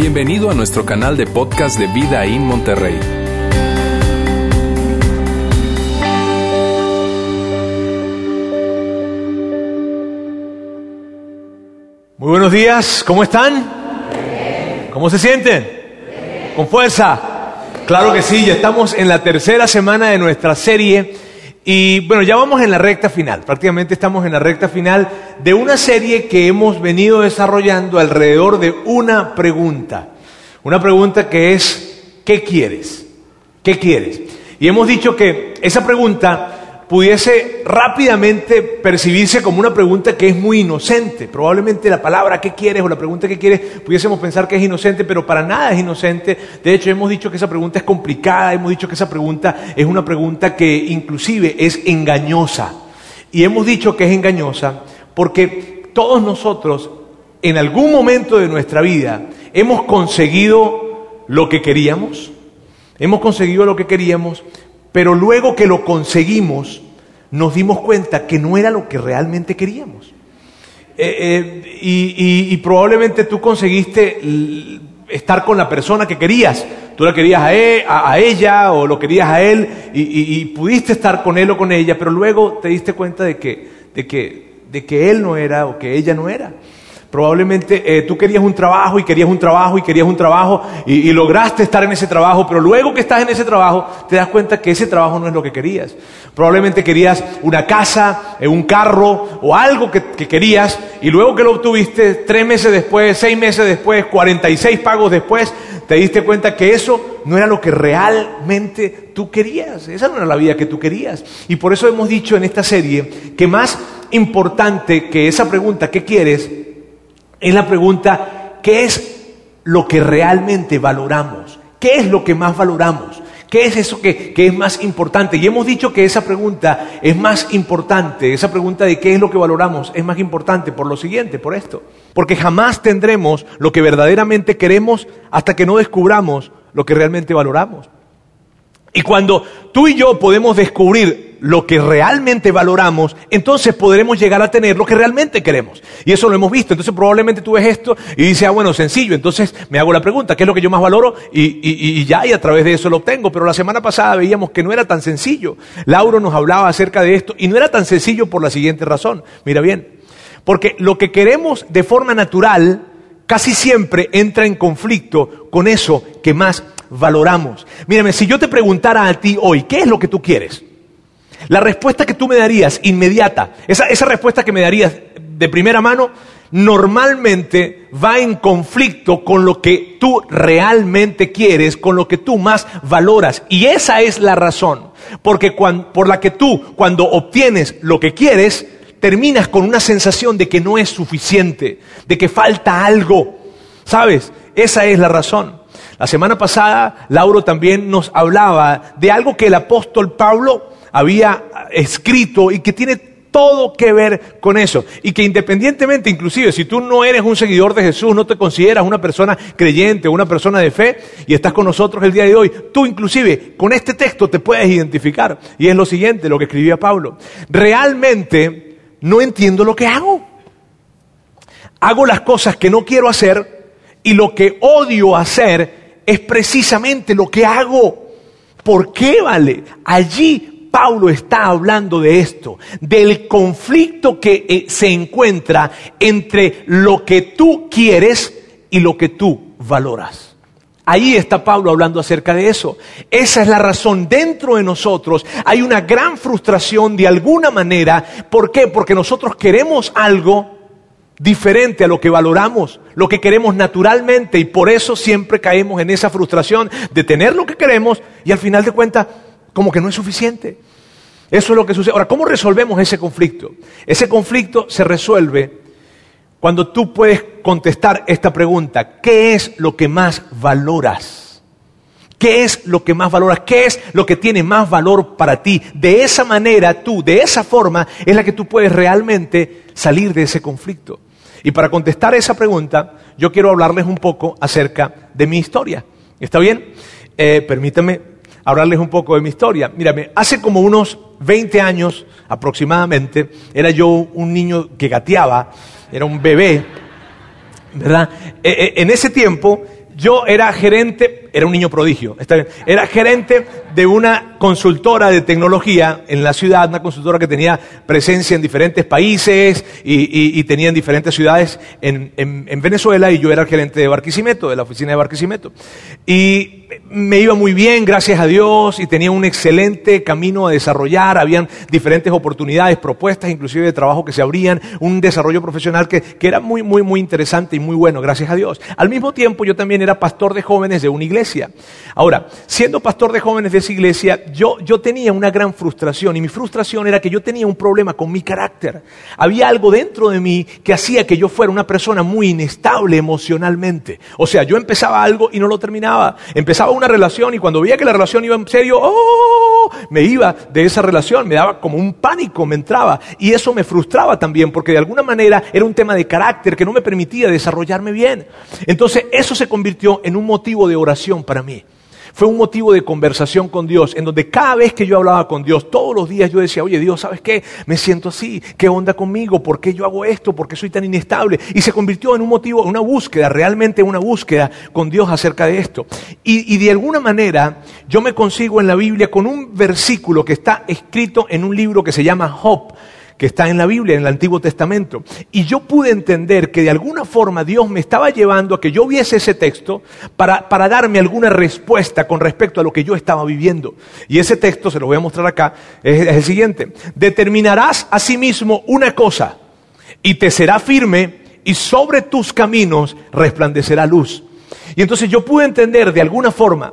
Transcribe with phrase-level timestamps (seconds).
[0.00, 3.00] Bienvenido a nuestro canal de podcast de Vida en Monterrey.
[12.16, 13.68] Muy buenos días, ¿cómo están?
[14.92, 15.68] ¿Cómo se sienten?
[16.54, 17.20] ¿Con fuerza?
[17.84, 21.16] Claro que sí, ya estamos en la tercera semana de nuestra serie
[21.70, 25.06] y bueno, ya vamos en la recta final, prácticamente estamos en la recta final
[25.44, 30.08] de una serie que hemos venido desarrollando alrededor de una pregunta.
[30.62, 33.04] Una pregunta que es, ¿qué quieres?
[33.62, 34.18] ¿Qué quieres?
[34.58, 36.57] Y hemos dicho que esa pregunta
[36.88, 41.28] pudiese rápidamente percibirse como una pregunta que es muy inocente.
[41.28, 42.82] Probablemente la palabra ¿qué quieres?
[42.82, 43.60] o la pregunta ¿qué quieres?
[43.84, 46.36] pudiésemos pensar que es inocente, pero para nada es inocente.
[46.64, 49.84] De hecho, hemos dicho que esa pregunta es complicada, hemos dicho que esa pregunta es
[49.84, 52.72] una pregunta que inclusive es engañosa.
[53.30, 54.82] Y hemos dicho que es engañosa
[55.14, 56.90] porque todos nosotros
[57.42, 62.32] en algún momento de nuestra vida hemos conseguido lo que queríamos,
[62.98, 64.42] hemos conseguido lo que queríamos,
[64.92, 66.82] pero luego que lo conseguimos,
[67.30, 70.14] nos dimos cuenta que no era lo que realmente queríamos.
[70.96, 74.20] Eh, eh, y, probablemente tú conseguiste
[75.08, 76.66] estar con la persona que querías.
[76.96, 81.38] Tú la querías a, a, ella o lo querías a él y, pudiste estar con
[81.38, 85.10] él o con ella, pero luego te diste cuenta de que, de que, de que
[85.10, 86.52] él no era o que ella no era.
[87.10, 91.10] Probablemente eh, tú querías un trabajo y querías un trabajo y querías un trabajo y,
[91.10, 94.60] lograste estar en ese trabajo, pero luego que estás en ese trabajo te das cuenta
[94.60, 95.94] que ese trabajo no es lo que querías.
[96.34, 101.44] Probablemente querías una casa, eh, un carro o algo que, que querías y luego que
[101.44, 105.50] lo obtuviste tres meses después, seis meses después, 46 pagos después,
[105.88, 109.88] te diste cuenta que eso no era lo que realmente tú querías.
[109.88, 111.24] Esa no era la vida que tú querías.
[111.48, 113.78] Y por eso hemos dicho en esta serie que más
[114.10, 116.67] importante que esa pregunta, ¿qué quieres?
[117.40, 119.26] Es la pregunta, ¿qué es
[119.64, 121.58] lo que realmente valoramos?
[121.78, 123.22] ¿Qué es lo que más valoramos?
[123.48, 125.38] ¿Qué es eso que, es más importante?
[125.38, 129.30] Y hemos dicho que esa pregunta es más importante, esa pregunta de qué es lo
[129.30, 131.82] que valoramos es más importante por lo siguiente, por esto.
[132.12, 137.88] Porque jamás tendremos lo que verdaderamente queremos hasta que no descubramos lo que realmente valoramos.
[138.92, 144.50] Y cuando tú y yo podemos descubrir lo que realmente valoramos, entonces podremos llegar a
[144.50, 145.82] tener lo que realmente queremos.
[146.04, 146.74] Y eso lo hemos visto.
[146.74, 149.14] Entonces probablemente tú ves esto y dices, ah, bueno, sencillo.
[149.14, 151.14] Entonces me hago la pregunta, ¿qué es lo que yo más valoro?
[151.32, 153.30] Y, y, ya, y a través de eso lo obtengo.
[153.32, 155.56] Pero la semana pasada veíamos que no era tan sencillo.
[155.84, 159.22] Lauro nos hablaba acerca de esto y no era tan sencillo por la siguiente razón.
[159.44, 160.00] Mira bien,
[160.44, 162.86] porque lo que queremos de forma natural
[163.26, 167.66] casi siempre entra en conflicto con eso que más valoramos.
[167.86, 170.64] Mírame, si yo te preguntara a ti hoy, ¿qué es lo que tú quieres?
[171.48, 176.10] La respuesta que tú me darías inmediata, esa, respuesta que me darías de primera mano,
[176.50, 182.66] normalmente va en conflicto con lo que tú realmente quieres, con lo que tú más
[182.82, 183.42] valoras.
[183.48, 184.90] Y esa es la razón,
[185.22, 188.66] porque por la que tú, cuando obtienes lo que quieres,
[189.00, 193.38] terminas con una sensación de que no es suficiente, de que falta algo.
[193.84, 194.32] ¿Sabes?
[194.54, 195.62] Esa es la razón.
[195.98, 202.50] La semana pasada, Lauro también nos hablaba de algo que el apóstol Pablo había escrito
[202.50, 202.96] y que tiene
[203.30, 204.84] todo que ver con eso.
[205.02, 208.84] Y que independientemente, inclusive, si tú no eres un seguidor de Jesús, no te consideras
[208.84, 212.50] una persona creyente una persona de fe y estás con nosotros el día de hoy,
[212.72, 215.38] tú inclusive con este texto te puedes identificar.
[215.58, 217.18] Y es lo siguiente, lo que escribía Pablo.
[217.48, 220.26] Realmente no entiendo lo que hago.
[221.80, 223.72] Hago las cosas que no quiero hacer
[224.02, 228.08] y lo que odio hacer es precisamente lo que hago.
[228.64, 229.62] ¿Por qué vale?
[229.84, 237.22] Allí Pablo está hablando de esto, del conflicto que eh, se encuentra entre lo que
[237.22, 238.34] tú quieres
[238.70, 240.36] y lo que tú valoras.
[240.90, 242.78] Ahí está Pablo hablando acerca de eso.
[243.10, 244.08] Esa es la razón.
[244.08, 248.02] Dentro de nosotros hay una gran frustración de alguna manera.
[248.30, 248.68] ¿Por qué?
[248.68, 250.58] Porque nosotros queremos algo
[251.18, 255.90] diferente a lo que valoramos, lo que queremos naturalmente y por eso siempre caemos en
[255.90, 259.06] esa frustración de tener lo que queremos y al final de cuentas
[259.58, 260.56] como que no es suficiente.
[261.32, 261.90] Eso es lo que sucede.
[261.90, 263.50] Ahora, ¿cómo resolvemos ese conflicto?
[263.84, 265.62] Ese conflicto se resuelve
[266.38, 271.42] cuando tú puedes contestar esta pregunta, ¿qué es lo que más valoras?
[272.18, 273.40] ¿Qué es lo que más valoras?
[273.40, 275.60] ¿Qué es lo que tiene más valor para ti?
[275.74, 280.22] De esa manera tú, de esa forma, es la que tú puedes realmente salir de
[280.22, 281.00] ese conflicto.
[281.42, 285.84] Y para contestar esa pregunta, yo quiero hablarles un poco acerca de mi historia.
[286.20, 286.74] ¿Está bien?
[287.16, 288.17] Eh, permítame
[288.48, 289.68] hablarles un poco de mi historia.
[289.68, 295.50] Mírame, hace como unos 20 años aproximadamente, era yo un niño que gateaba,
[295.92, 296.64] era un bebé,
[297.74, 298.08] ¿verdad?
[298.42, 299.64] Eh, eh, en ese tiempo
[299.94, 302.16] yo era gerente, era un niño prodigio,
[302.66, 308.34] era gerente de una consultora de tecnología en la ciudad, una consultora que tenía presencia
[308.34, 313.48] en diferentes países y, tenía en diferentes ciudades en, en, Venezuela y yo era el
[313.48, 315.52] gerente de Barquisimeto, de la oficina de Barquisimeto.
[316.06, 321.18] Y me iba muy bien, gracias a Dios, y tenía un excelente camino a desarrollar,
[321.18, 326.40] habían diferentes oportunidades, propuestas, inclusive de trabajo que se abrían, un desarrollo profesional que era
[326.40, 328.60] muy, muy, muy interesante y muy bueno, gracias a Dios.
[328.76, 331.27] Al mismo tiempo, yo también era pastor de jóvenes de una iglesia.
[331.94, 336.20] Ahora, siendo pastor de jóvenes de esa iglesia, yo, yo tenía una gran frustración, y
[336.20, 338.82] mi frustración era que yo tenía un problema con mi carácter.
[339.16, 343.98] Había algo dentro de mí que hacía que yo fuera una persona muy inestable emocionalmente.
[344.16, 346.16] O sea, yo empezaba algo y no lo terminaba.
[346.34, 349.57] Empezaba una relación y cuando veía que la relación iba en serio, ¡oh!
[349.90, 353.00] Me iba de esa relación, me daba como un pánico, me entraba.
[353.18, 356.64] Y eso me frustraba también, porque de alguna manera era un tema de carácter que
[356.64, 358.26] no me permitía desarrollarme bien.
[358.66, 361.64] Entonces eso se convirtió en un motivo de oración para mí
[362.18, 365.44] fue un motivo de conversación con Dios, en donde cada vez que yo hablaba con
[365.44, 367.44] Dios, todos los días yo decía, oye Dios, ¿sabes qué?
[367.66, 369.40] Me siento así, ¿qué onda conmigo?
[369.40, 370.32] ¿Por qué yo hago esto?
[370.32, 371.38] ¿Por qué soy tan inestable?
[371.54, 375.46] Y se convirtió en un motivo, en una búsqueda, realmente una búsqueda con Dios acerca
[375.46, 375.86] de esto.
[376.24, 380.32] Y, y de alguna manera yo me consigo en la Biblia con un versículo que
[380.32, 382.72] está escrito en un libro que se llama Job
[383.18, 385.02] que está en la Biblia, en el Antiguo Testamento.
[385.32, 388.86] Y yo pude entender que de alguna forma Dios me estaba llevando a que yo
[388.86, 389.82] viese ese texto
[390.16, 393.74] para, para darme alguna respuesta con respecto a lo que yo estaba viviendo.
[394.06, 396.72] Y ese texto, se lo voy a mostrar acá, es, es el siguiente.
[396.94, 399.36] Determinarás a sí mismo una cosa
[400.02, 404.22] y te será firme y sobre tus caminos resplandecerá luz.
[404.76, 406.72] Y entonces yo pude entender de alguna forma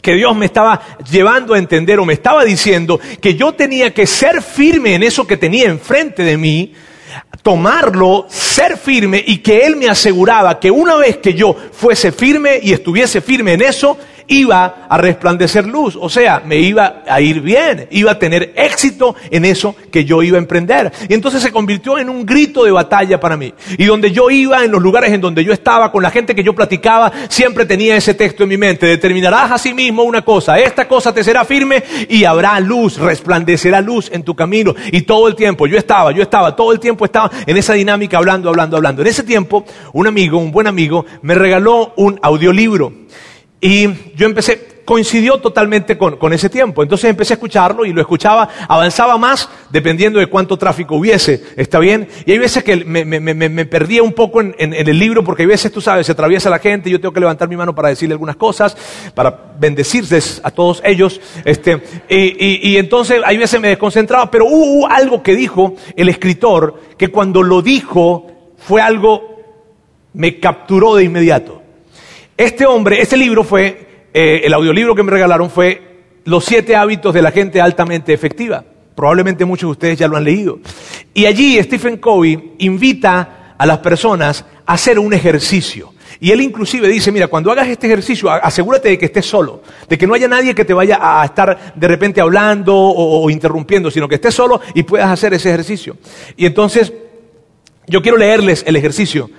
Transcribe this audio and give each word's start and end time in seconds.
que 0.00 0.14
Dios 0.14 0.34
me 0.36 0.46
estaba 0.46 0.80
llevando 1.10 1.54
a 1.54 1.58
entender 1.58 1.98
o 2.00 2.04
me 2.04 2.14
estaba 2.14 2.44
diciendo 2.44 2.98
que 3.20 3.34
yo 3.34 3.52
tenía 3.52 3.92
que 3.92 4.06
ser 4.06 4.42
firme 4.42 4.94
en 4.94 5.02
eso 5.02 5.26
que 5.26 5.36
tenía 5.36 5.66
enfrente 5.66 6.22
de 6.22 6.36
mí, 6.36 6.72
tomarlo, 7.42 8.26
ser 8.28 8.76
firme 8.76 9.22
y 9.26 9.38
que 9.38 9.60
Él 9.60 9.76
me 9.76 9.88
aseguraba 9.88 10.58
que 10.60 10.70
una 10.70 10.96
vez 10.96 11.18
que 11.18 11.34
yo 11.34 11.54
fuese 11.72 12.12
firme 12.12 12.60
y 12.62 12.72
estuviese 12.72 13.20
firme 13.20 13.54
en 13.54 13.62
eso, 13.62 13.98
iba 14.28 14.86
a 14.88 14.98
resplandecer 14.98 15.66
luz, 15.66 15.96
o 16.00 16.08
sea, 16.08 16.42
me 16.44 16.56
iba 16.56 17.02
a 17.06 17.20
ir 17.20 17.40
bien, 17.40 17.88
iba 17.90 18.12
a 18.12 18.18
tener 18.18 18.52
éxito 18.56 19.14
en 19.30 19.44
eso 19.44 19.74
que 19.90 20.04
yo 20.04 20.22
iba 20.22 20.36
a 20.36 20.40
emprender. 20.40 20.92
Y 21.08 21.14
entonces 21.14 21.42
se 21.42 21.52
convirtió 21.52 21.98
en 21.98 22.08
un 22.08 22.24
grito 22.24 22.64
de 22.64 22.70
batalla 22.70 23.20
para 23.20 23.36
mí. 23.36 23.52
Y 23.78 23.84
donde 23.84 24.10
yo 24.10 24.30
iba, 24.30 24.64
en 24.64 24.70
los 24.70 24.82
lugares 24.82 25.12
en 25.12 25.20
donde 25.20 25.44
yo 25.44 25.52
estaba, 25.52 25.92
con 25.92 26.02
la 26.02 26.10
gente 26.10 26.34
que 26.34 26.42
yo 26.42 26.54
platicaba, 26.54 27.12
siempre 27.28 27.66
tenía 27.66 27.96
ese 27.96 28.14
texto 28.14 28.42
en 28.44 28.50
mi 28.50 28.56
mente. 28.56 28.86
Determinarás 28.86 29.50
a 29.50 29.58
sí 29.58 29.74
mismo 29.74 30.02
una 30.02 30.22
cosa, 30.22 30.58
esta 30.58 30.88
cosa 30.88 31.12
te 31.12 31.24
será 31.24 31.44
firme 31.44 31.82
y 32.08 32.24
habrá 32.24 32.58
luz, 32.60 32.98
resplandecerá 32.98 33.80
luz 33.80 34.10
en 34.12 34.22
tu 34.22 34.34
camino. 34.34 34.74
Y 34.90 35.02
todo 35.02 35.28
el 35.28 35.34
tiempo, 35.34 35.66
yo 35.66 35.76
estaba, 35.76 36.12
yo 36.12 36.22
estaba, 36.22 36.56
todo 36.56 36.72
el 36.72 36.80
tiempo 36.80 37.01
estaba 37.04 37.30
en 37.46 37.56
esa 37.56 37.74
dinámica 37.74 38.18
hablando, 38.18 38.48
hablando, 38.48 38.76
hablando. 38.76 39.02
En 39.02 39.08
ese 39.08 39.22
tiempo, 39.22 39.64
un 39.92 40.06
amigo, 40.06 40.38
un 40.38 40.52
buen 40.52 40.66
amigo, 40.66 41.04
me 41.22 41.34
regaló 41.34 41.92
un 41.96 42.18
audiolibro. 42.22 42.92
Y 43.60 43.88
yo 44.16 44.26
empecé, 44.26 44.71
coincidió 44.84 45.38
totalmente 45.38 45.96
con, 45.96 46.32
ese 46.32 46.48
tiempo. 46.48 46.82
Entonces 46.82 47.08
empecé 47.08 47.34
a 47.34 47.36
escucharlo 47.36 47.84
y 47.84 47.92
lo 47.92 48.00
escuchaba, 48.00 48.48
avanzaba 48.68 49.16
más 49.18 49.48
dependiendo 49.70 50.18
de 50.18 50.26
cuánto 50.26 50.56
tráfico 50.56 50.96
hubiese, 50.96 51.42
¿está 51.56 51.78
bien? 51.78 52.08
Y 52.26 52.32
hay 52.32 52.38
veces 52.38 52.64
que 52.64 52.84
me, 52.84 53.64
perdía 53.66 54.02
un 54.02 54.12
poco 54.12 54.40
en, 54.40 54.54
el 54.58 54.98
libro 54.98 55.24
porque 55.24 55.42
hay 55.42 55.48
veces, 55.48 55.72
tú 55.72 55.80
sabes, 55.80 56.06
se 56.06 56.12
atraviesa 56.12 56.50
la 56.50 56.58
gente, 56.58 56.90
yo 56.90 57.00
tengo 57.00 57.12
que 57.12 57.20
levantar 57.20 57.48
mi 57.48 57.56
mano 57.56 57.74
para 57.74 57.88
decirle 57.88 58.14
algunas 58.14 58.36
cosas, 58.36 58.76
para 59.14 59.54
bendecirles 59.58 60.40
a 60.44 60.50
todos 60.50 60.82
ellos. 60.84 61.20
Este, 61.44 61.82
y, 62.08 62.76
entonces 62.76 63.20
hay 63.24 63.38
veces 63.38 63.60
me 63.60 63.68
desconcentraba, 63.68 64.30
pero 64.30 64.46
hubo 64.46 64.88
algo 64.88 65.22
que 65.22 65.34
dijo 65.34 65.74
el 65.96 66.08
escritor 66.08 66.80
que 66.98 67.08
cuando 67.08 67.42
lo 67.42 67.62
dijo 67.62 68.26
fue 68.58 68.80
algo, 68.80 69.40
me 70.14 70.38
capturó 70.38 70.96
de 70.96 71.04
inmediato. 71.04 71.62
Este 72.36 72.66
hombre, 72.66 73.00
este 73.00 73.16
libro 73.16 73.44
fue, 73.44 73.91
eh, 74.14 74.42
el 74.44 74.54
audiolibro 74.54 74.94
que 74.94 75.02
me 75.02 75.10
regalaron 75.10 75.50
fue 75.50 75.90
Los 76.24 76.44
siete 76.44 76.76
hábitos 76.76 77.14
de 77.14 77.22
la 77.22 77.32
gente 77.32 77.60
altamente 77.60 78.12
efectiva. 78.12 78.64
Probablemente 78.94 79.44
muchos 79.44 79.68
de 79.68 79.72
ustedes 79.72 79.98
ya 79.98 80.08
lo 80.08 80.16
han 80.16 80.24
leído. 80.24 80.60
Y 81.14 81.26
allí 81.26 81.60
Stephen 81.62 81.96
Covey 81.96 82.52
invita 82.58 83.54
a 83.58 83.66
las 83.66 83.78
personas 83.78 84.44
a 84.66 84.74
hacer 84.74 84.98
un 84.98 85.12
ejercicio. 85.14 85.92
Y 86.20 86.30
él 86.30 86.40
inclusive 86.40 86.86
dice, 86.88 87.10
mira, 87.10 87.26
cuando 87.26 87.50
hagas 87.50 87.66
este 87.66 87.86
ejercicio, 87.86 88.30
asegúrate 88.30 88.90
de 88.90 88.98
que 88.98 89.06
estés 89.06 89.26
solo, 89.26 89.62
de 89.88 89.98
que 89.98 90.06
no 90.06 90.14
haya 90.14 90.28
nadie 90.28 90.54
que 90.54 90.64
te 90.64 90.74
vaya 90.74 90.98
a 91.00 91.24
estar 91.24 91.72
de 91.74 91.88
repente 91.88 92.20
hablando 92.20 92.76
o, 92.76 93.24
o 93.24 93.30
interrumpiendo, 93.30 93.90
sino 93.90 94.06
que 94.06 94.16
estés 94.16 94.34
solo 94.34 94.60
y 94.74 94.84
puedas 94.84 95.10
hacer 95.10 95.34
ese 95.34 95.48
ejercicio. 95.48 95.96
Y 96.36 96.46
entonces, 96.46 96.92
yo 97.88 98.02
quiero 98.02 98.18
leerles 98.18 98.62
el 98.66 98.76
ejercicio 98.76 99.30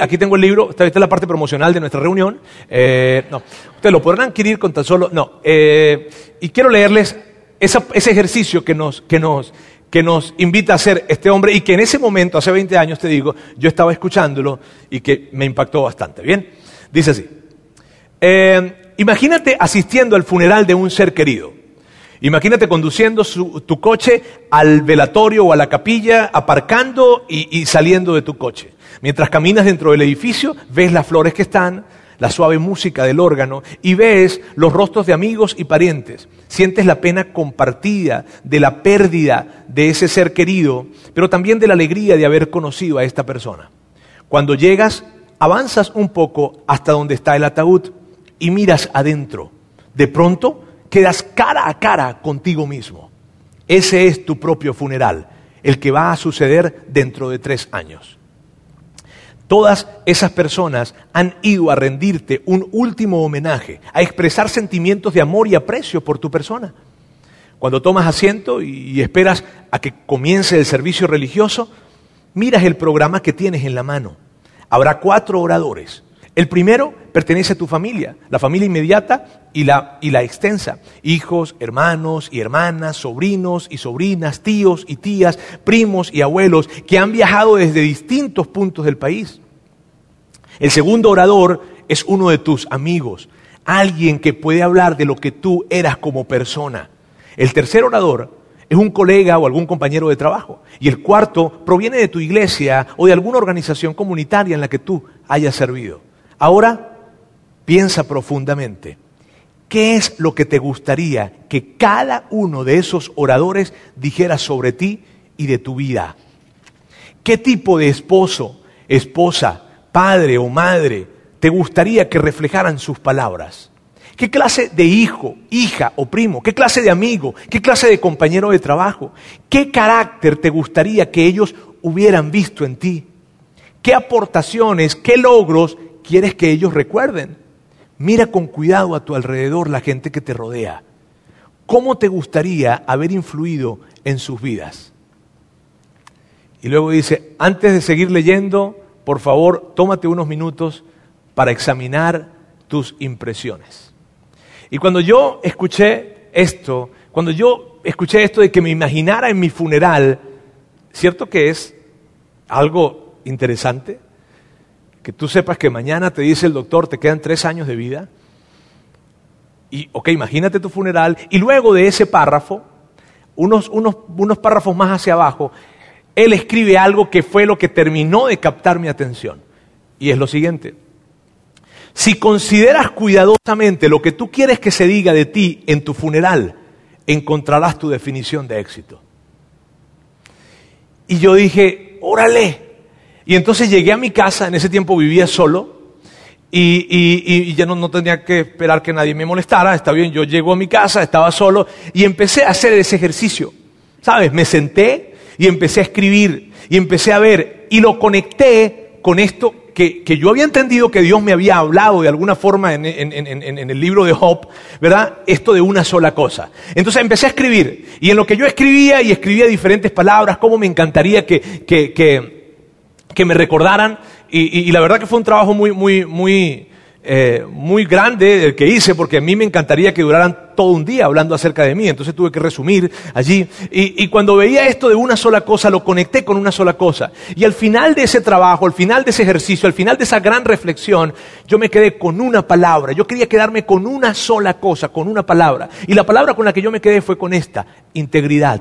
aquí 0.00 0.18
tengo 0.18 0.36
el 0.36 0.42
libro, 0.42 0.70
esta, 0.70 0.86
es 0.86 0.94
la 0.94 1.08
parte 1.08 1.26
promocional 1.26 1.72
de 1.72 1.80
nuestra 1.80 2.00
reunión. 2.00 2.40
Eh, 2.68 3.24
no, 3.30 3.42
ustedes 3.76 3.92
lo 3.92 4.02
podrán 4.02 4.28
adquirir 4.28 4.58
con 4.58 4.72
tan 4.72 4.84
solo, 4.84 5.08
no. 5.12 5.40
Eh, 5.42 6.10
y 6.40 6.50
quiero 6.50 6.68
leerles 6.70 7.16
ese 7.58 8.10
ejercicio 8.10 8.64
que 8.64 8.74
nos, 8.74 9.02
que, 9.02 9.18
nos, 9.18 9.52
que 9.90 10.02
nos 10.02 10.34
invita 10.38 10.72
a 10.72 10.76
hacer 10.76 11.04
este 11.08 11.30
hombre 11.30 11.52
y 11.52 11.60
que 11.60 11.74
en 11.74 11.80
ese 11.80 11.98
momento, 11.98 12.38
hace 12.38 12.50
20 12.50 12.76
años, 12.78 12.98
te 12.98 13.08
digo, 13.08 13.34
yo 13.56 13.68
estaba 13.68 13.92
escuchándolo 13.92 14.60
y 14.88 15.00
que 15.00 15.28
me 15.32 15.44
impactó 15.44 15.82
bastante. 15.82 16.22
Bien, 16.22 16.48
dice 16.90 17.10
así. 17.10 17.28
Eh, 18.20 18.92
imagínate 18.98 19.56
asistiendo 19.58 20.16
al 20.16 20.24
funeral 20.24 20.66
de 20.66 20.74
un 20.74 20.90
ser 20.90 21.14
querido. 21.14 21.59
Imagínate 22.22 22.68
conduciendo 22.68 23.24
tu 23.24 23.80
coche 23.80 24.22
al 24.50 24.82
velatorio 24.82 25.46
o 25.46 25.52
a 25.52 25.56
la 25.56 25.68
capilla, 25.68 26.30
aparcando 26.32 27.24
y 27.28 27.64
saliendo 27.66 28.14
de 28.14 28.22
tu 28.22 28.36
coche. 28.36 28.72
Mientras 29.00 29.30
caminas 29.30 29.64
dentro 29.64 29.92
del 29.92 30.02
edificio, 30.02 30.54
ves 30.68 30.92
las 30.92 31.06
flores 31.06 31.32
que 31.32 31.42
están, 31.42 31.84
la 32.18 32.30
suave 32.30 32.58
música 32.58 33.04
del 33.04 33.18
órgano 33.18 33.62
y 33.82 33.94
ves 33.94 34.40
los 34.54 34.72
rostros 34.72 35.06
de 35.06 35.14
amigos 35.14 35.56
y 35.58 35.64
parientes. 35.64 36.28
Sientes 36.48 36.86
la 36.86 37.00
pena 37.00 37.32
compartida 37.32 38.26
de 38.44 38.60
la 38.60 38.82
pérdida 38.82 39.64
de 39.68 39.88
ese 39.88 40.06
ser 40.06 40.32
querido, 40.32 40.86
pero 41.14 41.30
también 41.30 41.58
de 41.58 41.66
la 41.66 41.74
alegría 41.74 42.16
de 42.16 42.26
haber 42.26 42.50
conocido 42.50 42.98
a 42.98 43.04
esta 43.04 43.24
persona. 43.24 43.70
Cuando 44.28 44.54
llegas, 44.54 45.04
avanzas 45.38 45.90
un 45.94 46.10
poco 46.10 46.62
hasta 46.66 46.92
donde 46.92 47.14
está 47.14 47.34
el 47.34 47.44
ataúd 47.44 47.90
y 48.38 48.50
miras 48.50 48.90
adentro. 48.92 49.50
De 49.94 50.06
pronto, 50.06 50.64
quedas 50.90 51.22
cara 51.22 51.68
a 51.68 51.78
cara 51.78 52.20
contigo 52.20 52.66
mismo. 52.66 53.10
Ese 53.66 54.06
es 54.06 54.26
tu 54.26 54.38
propio 54.38 54.74
funeral, 54.74 55.28
el 55.62 55.78
que 55.78 55.90
va 55.90 56.12
a 56.12 56.16
suceder 56.16 56.84
dentro 56.88 57.30
de 57.30 57.38
tres 57.38 57.68
años. 57.70 58.18
Todas 59.46 59.88
esas 60.06 60.30
personas 60.32 60.94
han 61.12 61.34
ido 61.42 61.70
a 61.70 61.74
rendirte 61.74 62.42
un 62.46 62.68
último 62.72 63.24
homenaje, 63.24 63.80
a 63.92 64.02
expresar 64.02 64.48
sentimientos 64.48 65.14
de 65.14 65.20
amor 65.20 65.48
y 65.48 65.54
aprecio 65.54 66.04
por 66.04 66.18
tu 66.18 66.30
persona. 66.30 66.74
Cuando 67.58 67.82
tomas 67.82 68.06
asiento 68.06 68.62
y 68.62 69.00
esperas 69.00 69.44
a 69.70 69.80
que 69.80 69.92
comience 70.06 70.56
el 70.56 70.66
servicio 70.66 71.06
religioso, 71.06 71.70
miras 72.34 72.62
el 72.62 72.76
programa 72.76 73.22
que 73.22 73.32
tienes 73.32 73.64
en 73.64 73.74
la 73.74 73.82
mano. 73.82 74.16
Habrá 74.68 75.00
cuatro 75.00 75.40
oradores. 75.40 76.02
El 76.40 76.48
primero 76.48 76.94
pertenece 77.12 77.52
a 77.52 77.58
tu 77.58 77.66
familia, 77.66 78.16
la 78.30 78.38
familia 78.38 78.64
inmediata 78.64 79.50
y 79.52 79.64
la, 79.64 80.22
extensa. 80.22 80.78
Hijos, 81.02 81.54
hermanos 81.60 82.30
y 82.32 82.40
hermanas, 82.40 82.96
sobrinos 82.96 83.68
y 83.70 83.76
sobrinas, 83.76 84.40
tíos 84.40 84.86
y 84.88 84.96
tías, 84.96 85.38
primos 85.64 86.10
y 86.10 86.22
abuelos 86.22 86.66
que 86.86 86.96
han 86.96 87.12
viajado 87.12 87.56
desde 87.56 87.82
distintos 87.82 88.46
puntos 88.46 88.86
del 88.86 88.96
país. 88.96 89.42
El 90.60 90.70
segundo 90.70 91.10
orador 91.10 91.60
es 91.88 92.04
uno 92.04 92.30
de 92.30 92.38
tus 92.38 92.66
amigos, 92.70 93.28
alguien 93.66 94.18
que 94.18 94.32
puede 94.32 94.62
hablar 94.62 94.96
de 94.96 95.04
lo 95.04 95.16
que 95.16 95.32
tú 95.32 95.66
eras 95.68 95.98
como 95.98 96.24
persona. 96.24 96.88
El 97.36 97.52
tercer 97.52 97.84
orador 97.84 98.34
es 98.70 98.78
un 98.78 98.88
colega 98.88 99.36
o 99.36 99.44
algún 99.44 99.66
compañero 99.66 100.08
de 100.08 100.16
trabajo. 100.16 100.62
Y 100.78 100.88
el 100.88 101.02
cuarto 101.02 101.66
proviene 101.66 101.98
de 101.98 102.08
tu 102.08 102.18
iglesia 102.18 102.86
o 102.96 103.04
de 103.04 103.12
alguna 103.12 103.36
organización 103.36 103.92
comunitaria 103.92 104.54
en 104.54 104.62
la 104.62 104.68
que 104.68 104.78
tú 104.78 105.04
hayas 105.28 105.54
servido. 105.54 106.08
Ahora, 106.40 106.96
piensa 107.66 108.08
profundamente. 108.08 108.96
¿Qué 109.68 109.94
es 109.94 110.18
lo 110.18 110.34
que 110.34 110.46
te 110.46 110.58
gustaría 110.58 111.34
que 111.48 111.76
cada 111.76 112.24
uno 112.30 112.64
de 112.64 112.78
esos 112.78 113.12
oradores 113.14 113.74
dijera 113.94 114.38
sobre 114.38 114.72
ti 114.72 115.04
y 115.36 115.46
de 115.46 115.58
tu 115.58 115.74
vida? 115.76 116.16
¿Qué 117.22 117.36
tipo 117.36 117.76
de 117.78 117.88
esposo, 117.88 118.58
esposa, 118.88 119.64
padre 119.92 120.38
o 120.38 120.48
madre 120.48 121.06
te 121.38 121.50
gustaría 121.50 122.08
que 122.08 122.18
reflejaran 122.18 122.78
sus 122.78 122.98
palabras? 122.98 123.70
¿Qué 124.16 124.30
clase 124.30 124.70
de 124.70 124.84
hijo, 124.84 125.36
hija 125.50 125.92
o 125.96 126.06
primo? 126.06 126.42
¿Qué 126.42 126.54
clase 126.54 126.80
de 126.80 126.90
amigo? 126.90 127.34
¿Qué 127.50 127.60
clase 127.60 127.86
de 127.86 128.00
compañero 128.00 128.50
de 128.50 128.58
trabajo? 128.58 129.12
¿Qué 129.50 129.70
carácter 129.70 130.38
te 130.38 130.48
gustaría 130.48 131.10
que 131.10 131.26
ellos 131.26 131.54
hubieran 131.82 132.30
visto 132.30 132.64
en 132.64 132.76
ti? 132.76 133.06
¿Qué 133.82 133.94
aportaciones, 133.94 134.96
qué 134.96 135.18
logros 135.18 135.76
quieres 136.10 136.34
que 136.34 136.50
ellos 136.50 136.74
recuerden? 136.74 137.36
Mira 137.96 138.26
con 138.26 138.48
cuidado 138.48 138.96
a 138.96 139.04
tu 139.04 139.14
alrededor 139.14 139.70
la 139.70 139.80
gente 139.80 140.10
que 140.10 140.20
te 140.20 140.34
rodea. 140.34 140.82
¿Cómo 141.66 141.98
te 141.98 142.08
gustaría 142.08 142.82
haber 142.88 143.12
influido 143.12 143.78
en 144.02 144.18
sus 144.18 144.42
vidas? 144.42 144.92
Y 146.62 146.68
luego 146.68 146.90
dice, 146.90 147.36
antes 147.38 147.72
de 147.72 147.80
seguir 147.80 148.10
leyendo, 148.10 148.76
por 149.04 149.20
favor, 149.20 149.72
tómate 149.76 150.08
unos 150.08 150.26
minutos 150.26 150.82
para 151.36 151.52
examinar 151.52 152.32
tus 152.66 152.96
impresiones. 152.98 153.94
Y 154.68 154.78
cuando 154.78 154.98
yo 154.98 155.40
escuché 155.44 156.28
esto, 156.32 156.90
cuando 157.12 157.30
yo 157.30 157.78
escuché 157.84 158.24
esto 158.24 158.40
de 158.40 158.50
que 158.50 158.60
me 158.60 158.70
imaginara 158.70 159.30
en 159.30 159.38
mi 159.38 159.48
funeral, 159.48 160.18
¿cierto 160.92 161.28
que 161.28 161.50
es 161.50 161.72
algo 162.48 163.14
interesante? 163.24 164.00
Tú 165.12 165.28
sepas 165.28 165.58
que 165.58 165.70
mañana 165.70 166.12
te 166.12 166.22
dice 166.22 166.46
el 166.46 166.52
doctor, 166.52 166.88
te 166.88 166.98
quedan 166.98 167.20
tres 167.20 167.44
años 167.44 167.66
de 167.66 167.76
vida. 167.76 168.08
Y, 169.70 169.88
ok, 169.92 170.08
imagínate 170.08 170.60
tu 170.60 170.68
funeral. 170.68 171.16
Y 171.30 171.38
luego 171.38 171.72
de 171.72 171.86
ese 171.86 172.06
párrafo, 172.06 172.62
unos, 173.36 173.68
unos, 173.68 173.96
unos 174.16 174.38
párrafos 174.38 174.74
más 174.74 174.90
hacia 174.90 175.14
abajo, 175.14 175.52
él 176.14 176.32
escribe 176.32 176.76
algo 176.76 177.08
que 177.08 177.22
fue 177.22 177.46
lo 177.46 177.56
que 177.56 177.68
terminó 177.68 178.26
de 178.26 178.38
captar 178.38 178.78
mi 178.78 178.88
atención. 178.88 179.40
Y 179.98 180.10
es 180.10 180.18
lo 180.18 180.26
siguiente. 180.26 180.74
Si 181.92 182.18
consideras 182.18 182.90
cuidadosamente 182.90 183.88
lo 183.88 184.00
que 184.02 184.12
tú 184.12 184.30
quieres 184.30 184.60
que 184.60 184.70
se 184.70 184.86
diga 184.86 185.12
de 185.12 185.26
ti 185.26 185.62
en 185.66 185.84
tu 185.84 185.94
funeral, 185.94 186.56
encontrarás 187.06 187.78
tu 187.78 187.88
definición 187.88 188.48
de 188.48 188.60
éxito. 188.60 189.00
Y 191.06 191.18
yo 191.18 191.34
dije, 191.34 191.98
órale. 192.00 192.69
Y 193.26 193.36
entonces 193.36 193.70
llegué 193.70 193.92
a 193.92 193.96
mi 193.96 194.10
casa, 194.10 194.48
en 194.48 194.54
ese 194.54 194.68
tiempo 194.68 194.96
vivía 194.96 195.26
solo, 195.26 195.80
y, 196.52 197.54
ya 197.54 197.64
no, 197.64 197.76
no, 197.76 197.90
tenía 197.90 198.24
que 198.24 198.40
esperar 198.40 198.82
que 198.82 198.92
nadie 198.92 199.14
me 199.14 199.24
molestara, 199.24 199.74
está 199.74 199.92
bien, 199.92 200.10
yo 200.10 200.24
llego 200.24 200.52
a 200.52 200.56
mi 200.56 200.66
casa, 200.66 201.02
estaba 201.02 201.30
solo, 201.30 201.66
y 201.92 202.04
empecé 202.04 202.44
a 202.44 202.50
hacer 202.50 202.72
ese 202.72 202.96
ejercicio. 202.96 203.52
¿Sabes? 204.02 204.32
Me 204.32 204.44
senté 204.44 205.14
y 205.38 205.46
empecé 205.46 205.80
a 205.80 205.82
escribir, 205.84 206.52
y 206.68 206.76
empecé 206.76 207.12
a 207.12 207.18
ver, 207.18 207.66
y 207.70 207.80
lo 207.80 207.98
conecté 207.98 208.98
con 209.02 209.18
esto 209.18 209.54
que, 210.04 210.18
yo 210.18 210.30
había 210.30 210.44
entendido 210.44 210.90
que 210.90 211.00
Dios 211.00 211.22
me 211.22 211.32
había 211.32 211.56
hablado 211.56 212.02
de 212.02 212.08
alguna 212.08 212.34
forma 212.34 212.74
en, 212.74 212.84
el 212.84 213.80
libro 213.80 214.04
de 214.04 214.12
Job, 214.12 214.48
¿verdad? 214.80 215.18
Esto 215.26 215.52
de 215.52 215.60
una 215.60 215.84
sola 215.84 216.14
cosa. 216.14 216.50
Entonces 216.74 217.00
empecé 217.00 217.26
a 217.26 217.28
escribir. 217.30 217.88
Y 218.00 218.10
en 218.10 218.16
lo 218.16 218.26
que 218.26 218.36
yo 218.36 218.46
escribía 218.46 219.00
y 219.02 219.12
escribía 219.12 219.46
diferentes 219.46 219.90
palabras, 219.90 220.38
cómo 220.38 220.58
me 220.58 220.66
encantaría 220.66 221.24
que, 221.24 221.40
que, 221.40 221.92
que, 221.92 222.39
me 223.24 223.34
recordaran. 223.34 223.98
Y, 224.30 224.60
y, 224.60 224.72
la 224.72 224.80
verdad 224.80 224.98
que 224.98 225.06
fue 225.06 225.18
un 225.18 225.24
trabajo 225.24 225.54
muy, 225.54 225.72
muy, 225.72 226.04
muy, 226.06 226.68
eh, 227.02 227.46
muy 227.50 227.86
grande 227.86 228.44
el 228.44 228.54
que 228.54 228.66
hice, 228.66 228.94
porque 228.94 229.16
a 229.16 229.20
mí 229.20 229.34
me 229.34 229.44
encantaría 229.44 229.94
que 229.94 230.02
duraran 230.02 230.52
todo 230.54 230.72
un 230.72 230.84
día 230.84 231.06
hablando 231.06 231.34
acerca 231.34 231.64
de 231.64 231.74
mí, 231.74 231.88
entonces 231.88 232.14
tuve 232.14 232.30
que 232.30 232.38
resumir 232.38 232.92
allí. 233.14 233.48
Y, 233.70 234.04
y, 234.04 234.08
cuando 234.08 234.36
veía 234.36 234.66
esto 234.66 234.88
de 234.88 234.94
una 234.94 235.16
sola 235.16 235.40
cosa, 235.40 235.70
lo 235.70 235.82
conecté 235.82 236.24
con 236.24 236.36
una 236.36 236.52
sola 236.52 236.74
cosa. 236.74 237.10
Y 237.34 237.44
al 237.44 237.54
final 237.54 237.94
de 237.94 238.02
ese 238.02 238.20
trabajo, 238.20 238.66
al 238.66 238.74
final 238.74 239.02
de 239.02 239.10
ese 239.10 239.22
ejercicio, 239.22 239.66
al 239.66 239.72
final 239.72 239.96
de 239.96 240.04
esa 240.04 240.20
gran 240.20 240.44
reflexión, 240.44 241.14
yo 241.48 241.58
me 241.58 241.70
quedé 241.70 241.98
con 241.98 242.20
una 242.20 242.46
palabra. 242.46 242.92
Yo 242.92 243.06
quería 243.06 243.28
quedarme 243.28 243.64
con 243.64 243.86
una 243.86 244.14
sola 244.14 244.60
cosa, 244.60 244.90
con 244.90 245.08
una 245.08 245.24
palabra. 245.24 245.68
Y 245.86 245.94
la 245.94 246.04
palabra 246.04 246.34
con 246.34 246.44
la 246.44 246.52
que 246.52 246.62
yo 246.62 246.70
me 246.70 246.80
quedé 246.80 247.00
fue 247.00 247.16
con 247.16 247.32
esta, 247.32 247.66
integridad. 247.94 248.60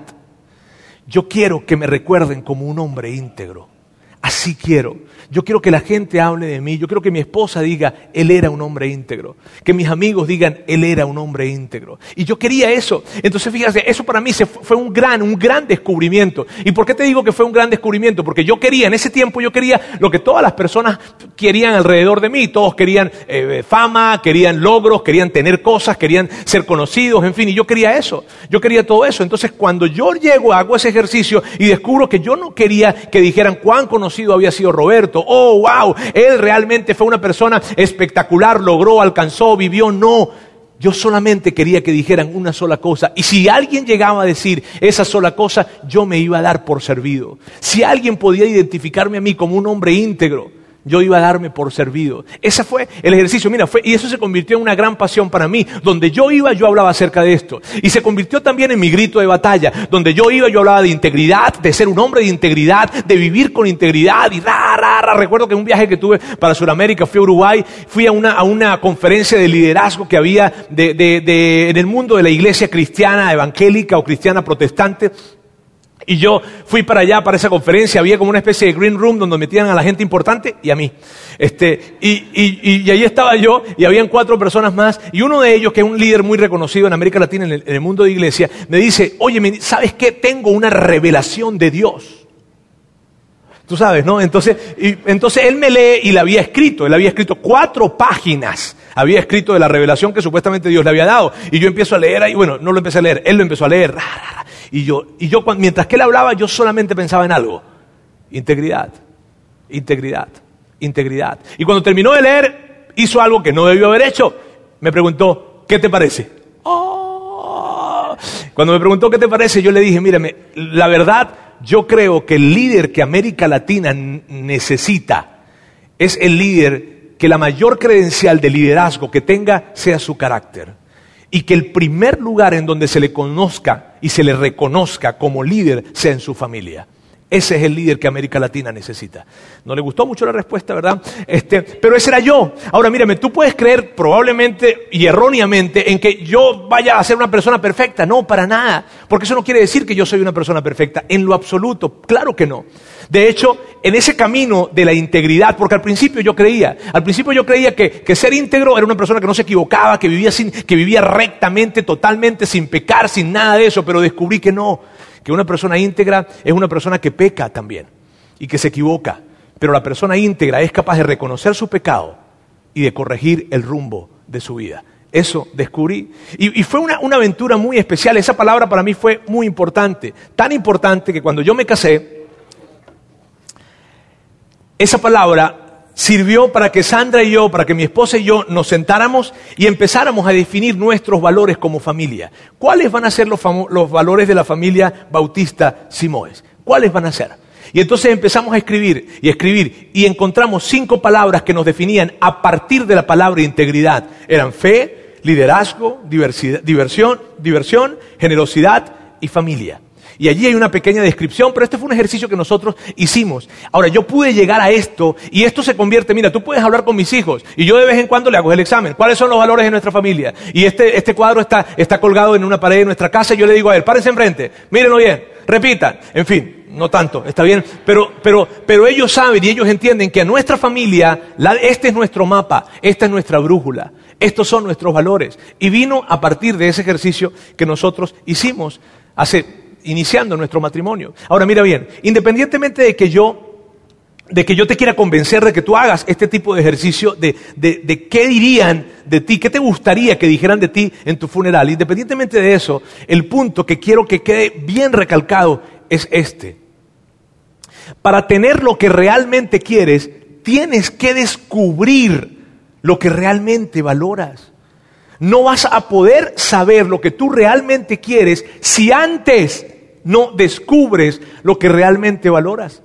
Yo 1.06 1.28
quiero 1.28 1.66
que 1.66 1.76
me 1.76 1.88
recuerden 1.88 2.42
como 2.42 2.66
un 2.66 2.80
hombre 2.80 3.12
íntegro. 3.12 3.79
Así 4.22 4.56
quiero. 4.56 4.98
Yo 5.32 5.46
quiero 5.46 5.62
que 5.62 5.72
la 5.72 5.80
gente 5.80 6.20
hable 6.20 6.48
de 6.48 6.60
mí. 6.60 6.78
Yo 6.78 6.88
quiero 6.88 7.02
que 7.02 7.12
mi 7.12 7.20
esposa 7.20 7.62
diga, 7.62 8.10
él 8.14 8.32
era 8.32 8.50
un 8.50 8.62
hombre 8.62 8.88
íntegro. 8.88 9.38
Que 9.64 9.74
mis 9.74 9.88
amigos 9.88 10.28
digan, 10.28 10.64
él 10.68 10.84
era 10.84 11.06
un 11.06 11.18
hombre 11.18 11.48
íntegro. 11.48 12.00
Y 12.16 12.26
yo 12.26 12.38
quería 12.38 12.72
eso. 12.72 13.04
Entonces, 13.24 13.54
fíjate, 13.54 13.90
eso 13.90 14.04
para 14.04 14.20
mí 14.20 14.34
fue 14.34 14.76
un 14.76 14.92
gran, 14.92 15.22
un 15.22 15.36
gran 15.36 15.68
descubrimiento. 15.68 16.48
¿Y 16.66 16.72
por 16.72 16.86
qué 16.86 16.96
te 16.96 17.04
digo 17.04 17.24
que 17.24 17.32
fue 17.32 17.46
un 17.46 17.52
gran 17.52 17.70
descubrimiento? 17.70 18.24
Porque 18.24 18.44
yo 18.44 18.60
quería, 18.60 18.88
en 18.88 18.94
ese 18.94 19.10
tiempo 19.10 19.40
yo 19.40 19.52
quería 19.52 19.80
lo 20.00 20.12
que 20.12 20.20
todas 20.20 20.42
las 20.42 20.54
personas 20.54 21.00
querían 21.38 21.76
alrededor 21.76 22.20
de 22.20 22.30
mí. 22.30 22.48
Todos 22.50 22.76
querían 22.76 23.12
eh, 23.28 23.64
fama, 23.66 24.20
querían 24.22 24.60
logros, 24.60 25.04
querían 25.04 25.30
tener 25.30 25.62
cosas, 25.62 25.96
querían 25.96 26.28
ser 26.44 26.66
conocidos, 26.66 27.24
en 27.24 27.34
fin. 27.34 27.48
Y 27.50 27.54
yo 27.54 27.66
quería 27.66 27.98
eso. 27.98 28.26
Yo 28.50 28.60
quería 28.60 28.86
todo 28.86 29.06
eso. 29.06 29.24
Entonces, 29.24 29.54
cuando 29.54 29.86
yo 29.86 30.12
llego, 30.14 30.52
hago 30.52 30.76
ese 30.76 30.90
ejercicio 30.90 31.42
y 31.58 31.68
descubro 31.68 32.10
que 32.10 32.20
yo 32.20 32.36
no 32.36 32.54
quería 32.56 32.94
que 32.94 33.22
dijeran 33.22 33.60
cuán 33.62 33.86
conocido 33.86 34.09
había 34.34 34.52
sido 34.52 34.72
Roberto 34.72 35.24
oh, 35.28 35.60
wow, 35.60 35.96
él 36.14 36.40
realmente 36.40 36.96
fue 36.96 37.08
una 37.08 37.22
persona 37.22 37.62
espectacular, 37.76 38.60
logró, 38.60 39.02
alcanzó, 39.02 39.56
vivió, 39.56 39.92
no. 39.92 40.30
Yo 40.80 40.94
solamente 40.94 41.54
quería 41.54 41.84
que 41.84 41.92
dijeran 41.92 42.32
una 42.34 42.54
sola 42.54 42.78
cosa. 42.78 43.12
Y 43.14 43.24
si 43.24 43.50
alguien 43.50 43.86
llegaba 43.86 44.22
a 44.22 44.26
decir 44.26 44.64
esa 44.80 45.04
sola 45.04 45.36
cosa, 45.36 45.68
yo 45.88 46.06
me 46.06 46.20
iba 46.20 46.38
a 46.38 46.42
dar 46.42 46.64
por 46.64 46.82
servido. 46.82 47.38
Si 47.60 47.84
alguien 47.84 48.16
podía 48.16 48.46
identificarme 48.46 49.18
a 49.18 49.22
mí 49.22 49.36
como 49.36 49.58
un 49.58 49.68
hombre 49.68 49.92
íntegro, 49.92 50.52
yo 50.90 51.02
iba 51.02 51.18
a 51.18 51.22
darme 51.22 51.50
por 51.50 51.72
servido. 51.72 52.26
Ese 52.42 52.64
fue 52.64 52.88
el 53.02 53.14
ejercicio. 53.14 53.50
Mira, 53.50 53.68
fue, 53.68 53.82
y 53.84 53.94
eso 53.94 54.10
se 54.10 54.18
convirtió 54.18 54.58
en 54.58 54.64
una 54.64 54.76
gran 54.76 54.98
pasión 54.98 55.30
para 55.30 55.48
mí. 55.48 55.66
Donde 55.84 56.12
yo 56.12 56.32
iba, 56.32 56.52
yo 56.54 56.68
hablaba 56.68 56.90
acerca 56.90 57.22
de 57.22 57.34
esto. 57.34 57.62
Y 57.82 57.90
se 57.90 58.02
convirtió 58.02 58.42
también 58.42 58.72
en 58.72 58.80
mi 58.80 58.90
grito 58.90 59.20
de 59.20 59.28
batalla. 59.28 59.72
Donde 59.90 60.14
yo 60.14 60.30
iba, 60.32 60.50
yo 60.50 60.60
hablaba 60.60 60.82
de 60.82 60.90
integridad, 60.90 61.54
de 61.60 61.72
ser 61.72 61.88
un 61.88 61.98
hombre 62.00 62.22
de 62.22 62.28
integridad, 62.28 63.06
de 63.06 63.16
vivir 63.16 63.54
con 63.54 63.68
integridad. 63.68 64.32
Y 64.32 64.40
ra, 64.40 64.76
ra. 64.76 65.14
Recuerdo 65.14 65.48
que 65.48 65.56
un 65.56 65.64
viaje 65.64 65.88
que 65.88 65.98
tuve 65.98 66.20
para 66.40 66.56
Sudamérica, 66.56 67.06
fui 67.06 67.20
a 67.20 67.22
Uruguay, 67.22 67.64
fui 67.88 68.08
a 68.08 68.12
una, 68.12 68.32
a 68.34 68.44
una 68.44 68.82
conferencia 68.82 69.38
de 69.38 69.48
liderazgo 69.48 70.08
que 70.08 70.18
había 70.18 70.52
de, 70.70 70.94
de, 70.94 71.70
en 71.70 71.78
el 71.78 71.86
mundo 71.86 72.18
de 72.18 72.24
la 72.24 72.30
iglesia 72.30 72.68
cristiana, 72.68 73.32
evangélica 73.32 73.98
o 73.98 74.04
cristiana 74.04 74.44
protestante. 74.44 75.12
Y 76.10 76.18
yo 76.18 76.42
fui 76.66 76.82
para 76.82 77.02
allá, 77.02 77.24
para 77.24 77.38
esa 77.38 77.50
conferencia, 77.50 78.02
había 78.02 78.18
como 78.18 78.32
una 78.32 78.40
especie 78.40 78.66
de 78.66 78.74
green 78.74 78.98
room 78.98 79.20
donde 79.20 79.38
metían 79.38 79.68
a 79.68 79.76
la 79.76 79.84
gente 79.84 80.02
importante 80.02 80.56
y 80.64 80.72
a 80.72 80.76
mí. 80.76 80.92
Este, 81.38 81.98
y, 82.02 82.10
y, 82.34 82.82
y, 82.84 82.90
ahí 82.90 83.04
estaba 83.04 83.36
yo 83.36 83.62
y 83.78 83.86
habían 83.86 84.08
cuatro 84.08 84.40
personas 84.40 84.74
más 84.74 85.00
y 85.12 85.22
uno 85.22 85.40
de 85.40 85.54
ellos, 85.54 85.72
que 85.72 85.82
es 85.82 85.86
un 85.86 86.00
líder 86.00 86.24
muy 86.24 86.40
reconocido 86.40 86.88
en 86.88 86.94
América 86.94 87.20
Latina, 87.20 87.46
en 87.46 87.62
el, 87.64 87.80
mundo 87.80 88.06
de 88.06 88.12
iglesia, 88.12 88.50
me 88.70 88.78
dice, 88.78 89.18
oye, 89.20 89.62
¿sabes 89.62 89.94
qué? 89.94 90.12
Tengo 90.12 90.50
una 90.50 90.72
revelación 90.72 91.60
de 91.60 91.70
Dios. 91.70 92.28
Tú 93.70 93.78
sabes, 93.78 94.04
¿no? 94.04 94.20
Entonces, 94.20 94.58
y, 94.80 94.98
entonces 95.06 95.44
él 95.46 95.56
me 95.56 95.70
lee 95.70 96.00
y 96.02 96.12
la 96.12 96.22
había 96.22 96.42
escrito, 96.42 96.88
él 96.88 96.94
había 96.96 97.10
escrito 97.10 97.36
cuatro 97.36 97.96
páginas, 97.96 98.76
había 98.96 99.20
escrito 99.20 99.54
de 99.54 99.60
la 99.60 99.68
revelación 99.68 100.12
que 100.12 100.24
supuestamente 100.24 100.70
Dios 100.70 100.84
le 100.84 100.90
había 100.90 101.06
dado. 101.06 101.32
Y 101.52 101.60
yo 101.60 101.68
empiezo 101.68 101.96
a 101.96 102.00
leer 102.00 102.24
ahí, 102.24 102.34
bueno, 102.34 102.58
no 102.58 102.72
lo 102.72 102.80
empecé 102.80 102.98
a 102.98 103.04
leer, 103.04 103.22
él 103.28 103.38
lo 103.38 103.44
empezó 103.44 103.66
a 103.66 103.70
leer. 103.70 103.94
Y 104.72 104.86
yo, 104.86 105.04
y 105.20 105.30
yo 105.30 105.44
mientras 105.56 105.86
que 105.86 105.98
él 105.98 106.02
hablaba, 106.02 106.34
yo 106.34 106.48
solamente 106.48 106.96
pensaba 106.96 107.26
en 107.26 107.32
algo. 107.32 107.62
Integridad, 108.32 108.90
integridad, 109.70 110.30
integridad. 110.80 111.38
Y 111.60 111.64
cuando 111.64 111.84
terminó 111.84 112.14
de 112.14 112.24
leer, 112.24 112.88
hizo 112.96 113.22
algo 113.22 113.44
que 113.44 113.54
no 113.54 113.68
debió 113.68 113.86
haber 113.86 114.02
hecho. 114.02 114.36
Me 114.80 114.92
preguntó, 114.92 115.64
¿qué 115.68 115.78
te 115.78 115.92
parece? 115.92 116.28
Oh. 116.64 118.18
Cuando 118.56 118.74
me 118.74 118.80
preguntó 118.80 119.12
qué 119.12 119.20
te 119.20 119.28
parece, 119.28 119.62
yo 119.62 119.72
le 119.72 119.80
dije, 119.80 120.02
mírame, 120.02 120.36
la 120.56 120.88
verdad, 120.88 121.30
yo 121.64 121.88
creo 121.88 122.26
que 122.26 122.36
el 122.36 122.54
líder 122.54 122.92
que 122.92 123.02
América 123.02 123.48
Latina 123.48 123.94
necesita 123.94 125.40
es 125.98 126.18
el 126.22 126.38
líder 126.38 127.16
que 127.18 127.28
la 127.28 127.38
mayor 127.38 127.80
credencial 127.80 128.40
de 128.40 128.50
liderazgo 128.50 129.12
que 129.12 129.22
tenga 129.22 129.72
sea 129.74 130.00
su 130.00 130.18
carácter 130.18 130.74
y 131.32 131.42
que 131.42 131.54
el 131.54 131.72
primer 131.72 132.20
lugar 132.20 132.54
en 132.54 132.66
donde 132.66 132.88
se 132.88 133.00
le 133.00 133.14
conozca 133.14 133.96
y 134.02 134.10
se 134.10 134.24
le 134.24 134.34
reconozca 134.34 135.18
como 135.18 135.44
líder 135.44 135.84
sea 135.94 136.14
en 136.14 136.20
su 136.20 136.34
familia. 136.34 136.88
Ese 137.32 137.58
es 137.58 137.64
el 137.64 137.76
líder 137.76 138.00
que 138.00 138.08
América 138.08 138.40
Latina 138.40 138.72
necesita. 138.72 139.24
No 139.64 139.76
le 139.76 139.82
gustó 139.82 140.08
mucho 140.08 140.26
la 140.26 140.32
respuesta, 140.32 140.74
¿verdad? 140.74 141.00
Este, 141.28 141.62
pero 141.62 141.96
ese 141.96 142.10
era 142.10 142.20
yo. 142.20 142.54
Ahora, 142.72 142.90
mírame, 142.90 143.18
tú 143.18 143.32
puedes 143.32 143.54
creer 143.54 143.94
probablemente 143.94 144.88
y 144.92 145.06
erróneamente 145.06 145.92
en 145.92 146.00
que 146.00 146.24
yo 146.24 146.68
vaya 146.68 146.98
a 146.98 147.04
ser 147.04 147.18
una 147.18 147.30
persona 147.30 147.62
perfecta. 147.62 148.04
No, 148.08 148.26
para 148.26 148.48
nada. 148.48 148.84
Porque 149.08 149.26
eso 149.26 149.36
no 149.36 149.44
quiere 149.44 149.60
decir 149.60 149.86
que 149.86 149.94
yo 149.94 150.08
soy 150.08 150.22
una 150.22 150.32
persona 150.32 150.64
perfecta. 150.64 151.06
En 151.08 151.24
lo 151.24 151.36
absoluto, 151.36 152.02
claro 152.02 152.36
que 152.36 152.48
no. 152.48 152.66
De 153.10 153.30
hecho, 153.30 153.58
en 153.84 153.94
ese 153.94 154.16
camino 154.16 154.68
de 154.72 154.86
la 154.86 154.94
integridad, 154.94 155.56
porque 155.56 155.76
al 155.76 155.82
principio 155.82 156.22
yo 156.22 156.36
creía, 156.36 156.78
al 156.92 157.04
principio 157.04 157.32
yo 157.32 157.46
creía 157.46 157.76
que, 157.76 158.16
ser 158.16 158.34
íntegro 158.34 158.76
era 158.76 158.86
una 158.86 158.98
persona 158.98 159.20
que 159.20 159.28
no 159.28 159.36
se 159.36 159.44
equivocaba, 159.44 160.00
que 160.00 160.08
vivía, 160.08 160.32
sin, 160.32 160.52
que 160.52 160.76
vivía 160.76 161.02
rectamente, 161.02 161.84
totalmente, 161.84 162.48
sin 162.48 162.68
pecar, 162.68 163.08
sin 163.08 163.32
nada 163.32 163.58
de 163.58 163.68
eso, 163.68 163.86
pero 163.86 164.02
descubrí 164.02 164.40
que 164.40 164.52
no 164.52 164.82
que 165.30 165.34
una 165.34 165.46
persona 165.46 165.78
íntegra 165.78 166.28
es 166.44 166.52
una 166.52 166.68
persona 166.68 167.00
que 167.00 167.12
peca 167.12 167.50
también 167.50 167.86
y 168.40 168.48
que 168.48 168.58
se 168.58 168.70
equivoca. 168.70 169.20
Pero 169.60 169.72
la 169.72 169.84
persona 169.84 170.18
íntegra 170.18 170.60
es 170.60 170.72
capaz 170.72 170.98
de 170.98 171.04
reconocer 171.04 171.54
su 171.54 171.68
pecado 171.68 172.18
y 172.74 172.82
de 172.82 172.96
corregir 172.96 173.48
el 173.52 173.62
rumbo 173.62 174.10
de 174.26 174.42
su 174.42 174.56
vida. 174.56 174.84
Eso 175.12 175.48
descubrí. 175.54 176.12
Y, 176.40 176.64
fue 176.64 176.80
una, 176.80 177.00
una, 177.02 177.18
aventura 177.18 177.58
muy 177.58 177.78
especial. 177.78 178.18
Esa 178.18 178.36
palabra 178.36 178.68
para 178.68 178.82
mí 178.82 178.96
fue 178.96 179.22
muy 179.28 179.46
importante. 179.46 180.16
Tan 180.36 180.52
importante 180.52 181.14
que 181.14 181.22
cuando 181.22 181.44
yo 181.44 181.54
me 181.54 181.64
casé, 181.64 182.26
esa 184.80 184.98
palabra 184.98 185.69
sirvió 186.00 186.50
para 186.54 186.72
que 186.72 186.82
Sandra 186.82 187.24
y 187.24 187.32
yo, 187.32 187.52
para 187.52 187.66
que 187.66 187.74
mi 187.74 187.84
esposa 187.84 188.18
y 188.18 188.24
yo 188.24 188.46
nos 188.48 188.68
sentáramos 188.68 189.34
y 189.58 189.68
empezáramos 189.68 190.26
a 190.26 190.32
definir 190.32 190.78
nuestros 190.78 191.20
valores 191.22 191.58
como 191.58 191.82
familia. 191.82 192.32
¿Cuáles 192.58 192.90
van 192.90 193.04
a 193.04 193.12
ser 193.12 193.28
los, 193.28 193.42
valores 193.92 194.26
de 194.26 194.34
la 194.34 194.46
familia 194.46 195.08
Bautista 195.12 195.88
Simoes? 195.90 196.46
¿Cuáles 196.64 196.94
van 196.94 197.06
a 197.06 197.12
ser? 197.12 197.32
Y 197.74 197.82
entonces 197.82 198.14
empezamos 198.14 198.54
a 198.54 198.58
escribir 198.58 199.20
y 199.22 199.28
escribir 199.28 199.92
y 199.94 200.06
encontramos 200.06 200.64
cinco 200.64 201.02
palabras 201.02 201.42
que 201.42 201.54
nos 201.54 201.66
definían 201.66 202.14
a 202.22 202.42
partir 202.42 202.86
de 202.86 202.96
la 202.96 203.06
palabra 203.06 203.42
integridad. 203.42 204.06
Eran 204.30 204.54
fe, 204.54 205.18
liderazgo, 205.24 206.02
diversión, 206.06 207.20
diversión, 207.38 208.00
generosidad 208.18 208.96
y 209.20 209.28
familia. 209.28 209.82
Y 210.20 210.28
allí 210.28 210.48
hay 210.48 210.54
una 210.54 210.70
pequeña 210.70 211.02
descripción, 211.02 211.54
pero 211.54 211.64
este 211.64 211.78
fue 211.78 211.86
un 211.86 211.94
ejercicio 211.94 212.28
que 212.28 212.36
nosotros 212.36 212.76
hicimos. 212.98 213.48
Ahora, 213.72 213.88
yo 213.88 214.06
pude 214.06 214.34
llegar 214.34 214.60
a 214.60 214.70
esto 214.70 215.16
y 215.32 215.46
esto 215.46 215.64
se 215.64 215.78
convierte, 215.78 216.14
mira, 216.14 216.30
tú 216.30 216.44
puedes 216.44 216.62
hablar 216.62 216.84
con 216.84 216.98
mis 216.98 217.14
hijos 217.14 217.46
y 217.56 217.64
yo 217.64 217.78
de 217.78 217.86
vez 217.86 217.98
en 217.98 218.08
cuando 218.08 218.30
le 218.30 218.36
hago 218.36 218.52
el 218.52 218.60
examen. 218.60 218.96
¿Cuáles 218.96 219.18
son 219.18 219.30
los 219.30 219.40
valores 219.40 219.64
de 219.64 219.72
nuestra 219.72 219.92
familia? 219.92 220.34
Y 220.52 220.66
este, 220.66 220.98
este 220.98 221.16
cuadro 221.16 221.40
está, 221.40 221.68
está 221.78 222.02
colgado 222.02 222.36
en 222.36 222.44
una 222.44 222.60
pared 222.60 222.80
de 222.80 222.86
nuestra 222.86 223.10
casa 223.10 223.34
y 223.34 223.38
yo 223.38 223.48
le 223.48 223.54
digo 223.54 223.70
a 223.70 223.78
él, 223.78 223.86
párense 223.86 224.10
enfrente, 224.10 224.52
mírenlo 224.72 224.98
bien, 224.98 225.24
repitan. 225.48 225.98
En 226.14 226.26
fin, 226.26 226.66
no 226.70 226.90
tanto, 226.90 227.24
está 227.26 227.44
bien, 227.44 227.64
pero, 227.86 228.12
pero, 228.22 228.46
pero 228.66 228.88
ellos 228.88 229.14
saben 229.14 229.42
y 229.42 229.48
ellos 229.48 229.70
entienden 229.70 230.12
que 230.12 230.20
a 230.20 230.26
nuestra 230.26 230.58
familia, 230.58 231.34
este 231.62 231.88
es 231.88 231.94
nuestro 231.94 232.26
mapa, 232.26 232.66
esta 232.82 233.06
es 233.06 233.12
nuestra 233.12 233.40
brújula, 233.40 233.94
estos 234.20 234.50
son 234.50 234.66
nuestros 234.66 234.94
valores. 234.94 235.40
Y 235.60 235.70
vino 235.70 236.04
a 236.06 236.20
partir 236.20 236.58
de 236.58 236.68
ese 236.68 236.82
ejercicio 236.82 237.32
que 237.56 237.66
nosotros 237.66 238.16
hicimos 238.26 238.82
hace 239.16 239.69
iniciando 239.84 240.36
nuestro 240.38 240.62
matrimonio. 240.62 241.14
Ahora 241.28 241.46
mira 241.46 241.62
bien, 241.62 241.88
independientemente 242.04 242.84
de 242.84 242.96
que 242.96 243.10
yo 243.10 243.50
de 244.30 244.46
que 244.46 244.56
yo 244.56 244.68
te 244.68 244.78
quiera 244.78 244.96
convencer 244.96 245.44
de 245.44 245.54
que 245.54 245.62
tú 245.62 245.76
hagas 245.76 246.06
este 246.08 246.28
tipo 246.28 246.54
de 246.54 246.62
ejercicio, 246.62 247.16
de, 247.16 247.36
de, 247.56 248.08
qué 248.08 248.28
dirían 248.28 248.86
de 249.06 249.22
ti, 249.22 249.40
qué 249.40 249.50
te 249.50 249.60
gustaría 249.60 250.20
que 250.20 250.28
dijeran 250.28 250.60
de 250.60 250.68
ti 250.68 250.94
en 251.06 251.18
tu 251.18 251.28
funeral. 251.28 251.70
Independientemente 251.70 252.40
de 252.40 252.54
eso, 252.54 252.82
el 253.08 253.26
punto 253.26 253.66
que 253.66 253.80
quiero 253.80 254.06
que 254.06 254.22
quede 254.22 254.54
bien 254.66 254.94
recalcado 254.94 255.64
es 255.90 256.08
este. 256.12 256.58
Para 258.02 258.28
tener 258.28 258.64
lo 258.64 258.78
que 258.78 258.90
realmente 258.90 259.60
quieres, 259.60 260.10
tienes 260.44 260.92
que 260.92 261.14
descubrir 261.14 262.38
lo 262.82 263.00
que 263.00 263.10
realmente 263.10 263.82
valoras. 263.82 264.52
No 265.20 265.44
vas 265.44 265.66
a 265.66 265.88
poder 265.90 266.34
saber 266.38 266.86
lo 266.86 267.02
que 267.02 267.12
tú 267.12 267.30
realmente 267.30 268.00
quieres 268.00 268.46
si 268.62 268.92
antes 268.92 269.66
no 270.04 270.32
descubres 270.32 271.22
lo 271.44 271.60
que 271.60 271.70
realmente 271.70 272.30
valoras. 272.30 272.82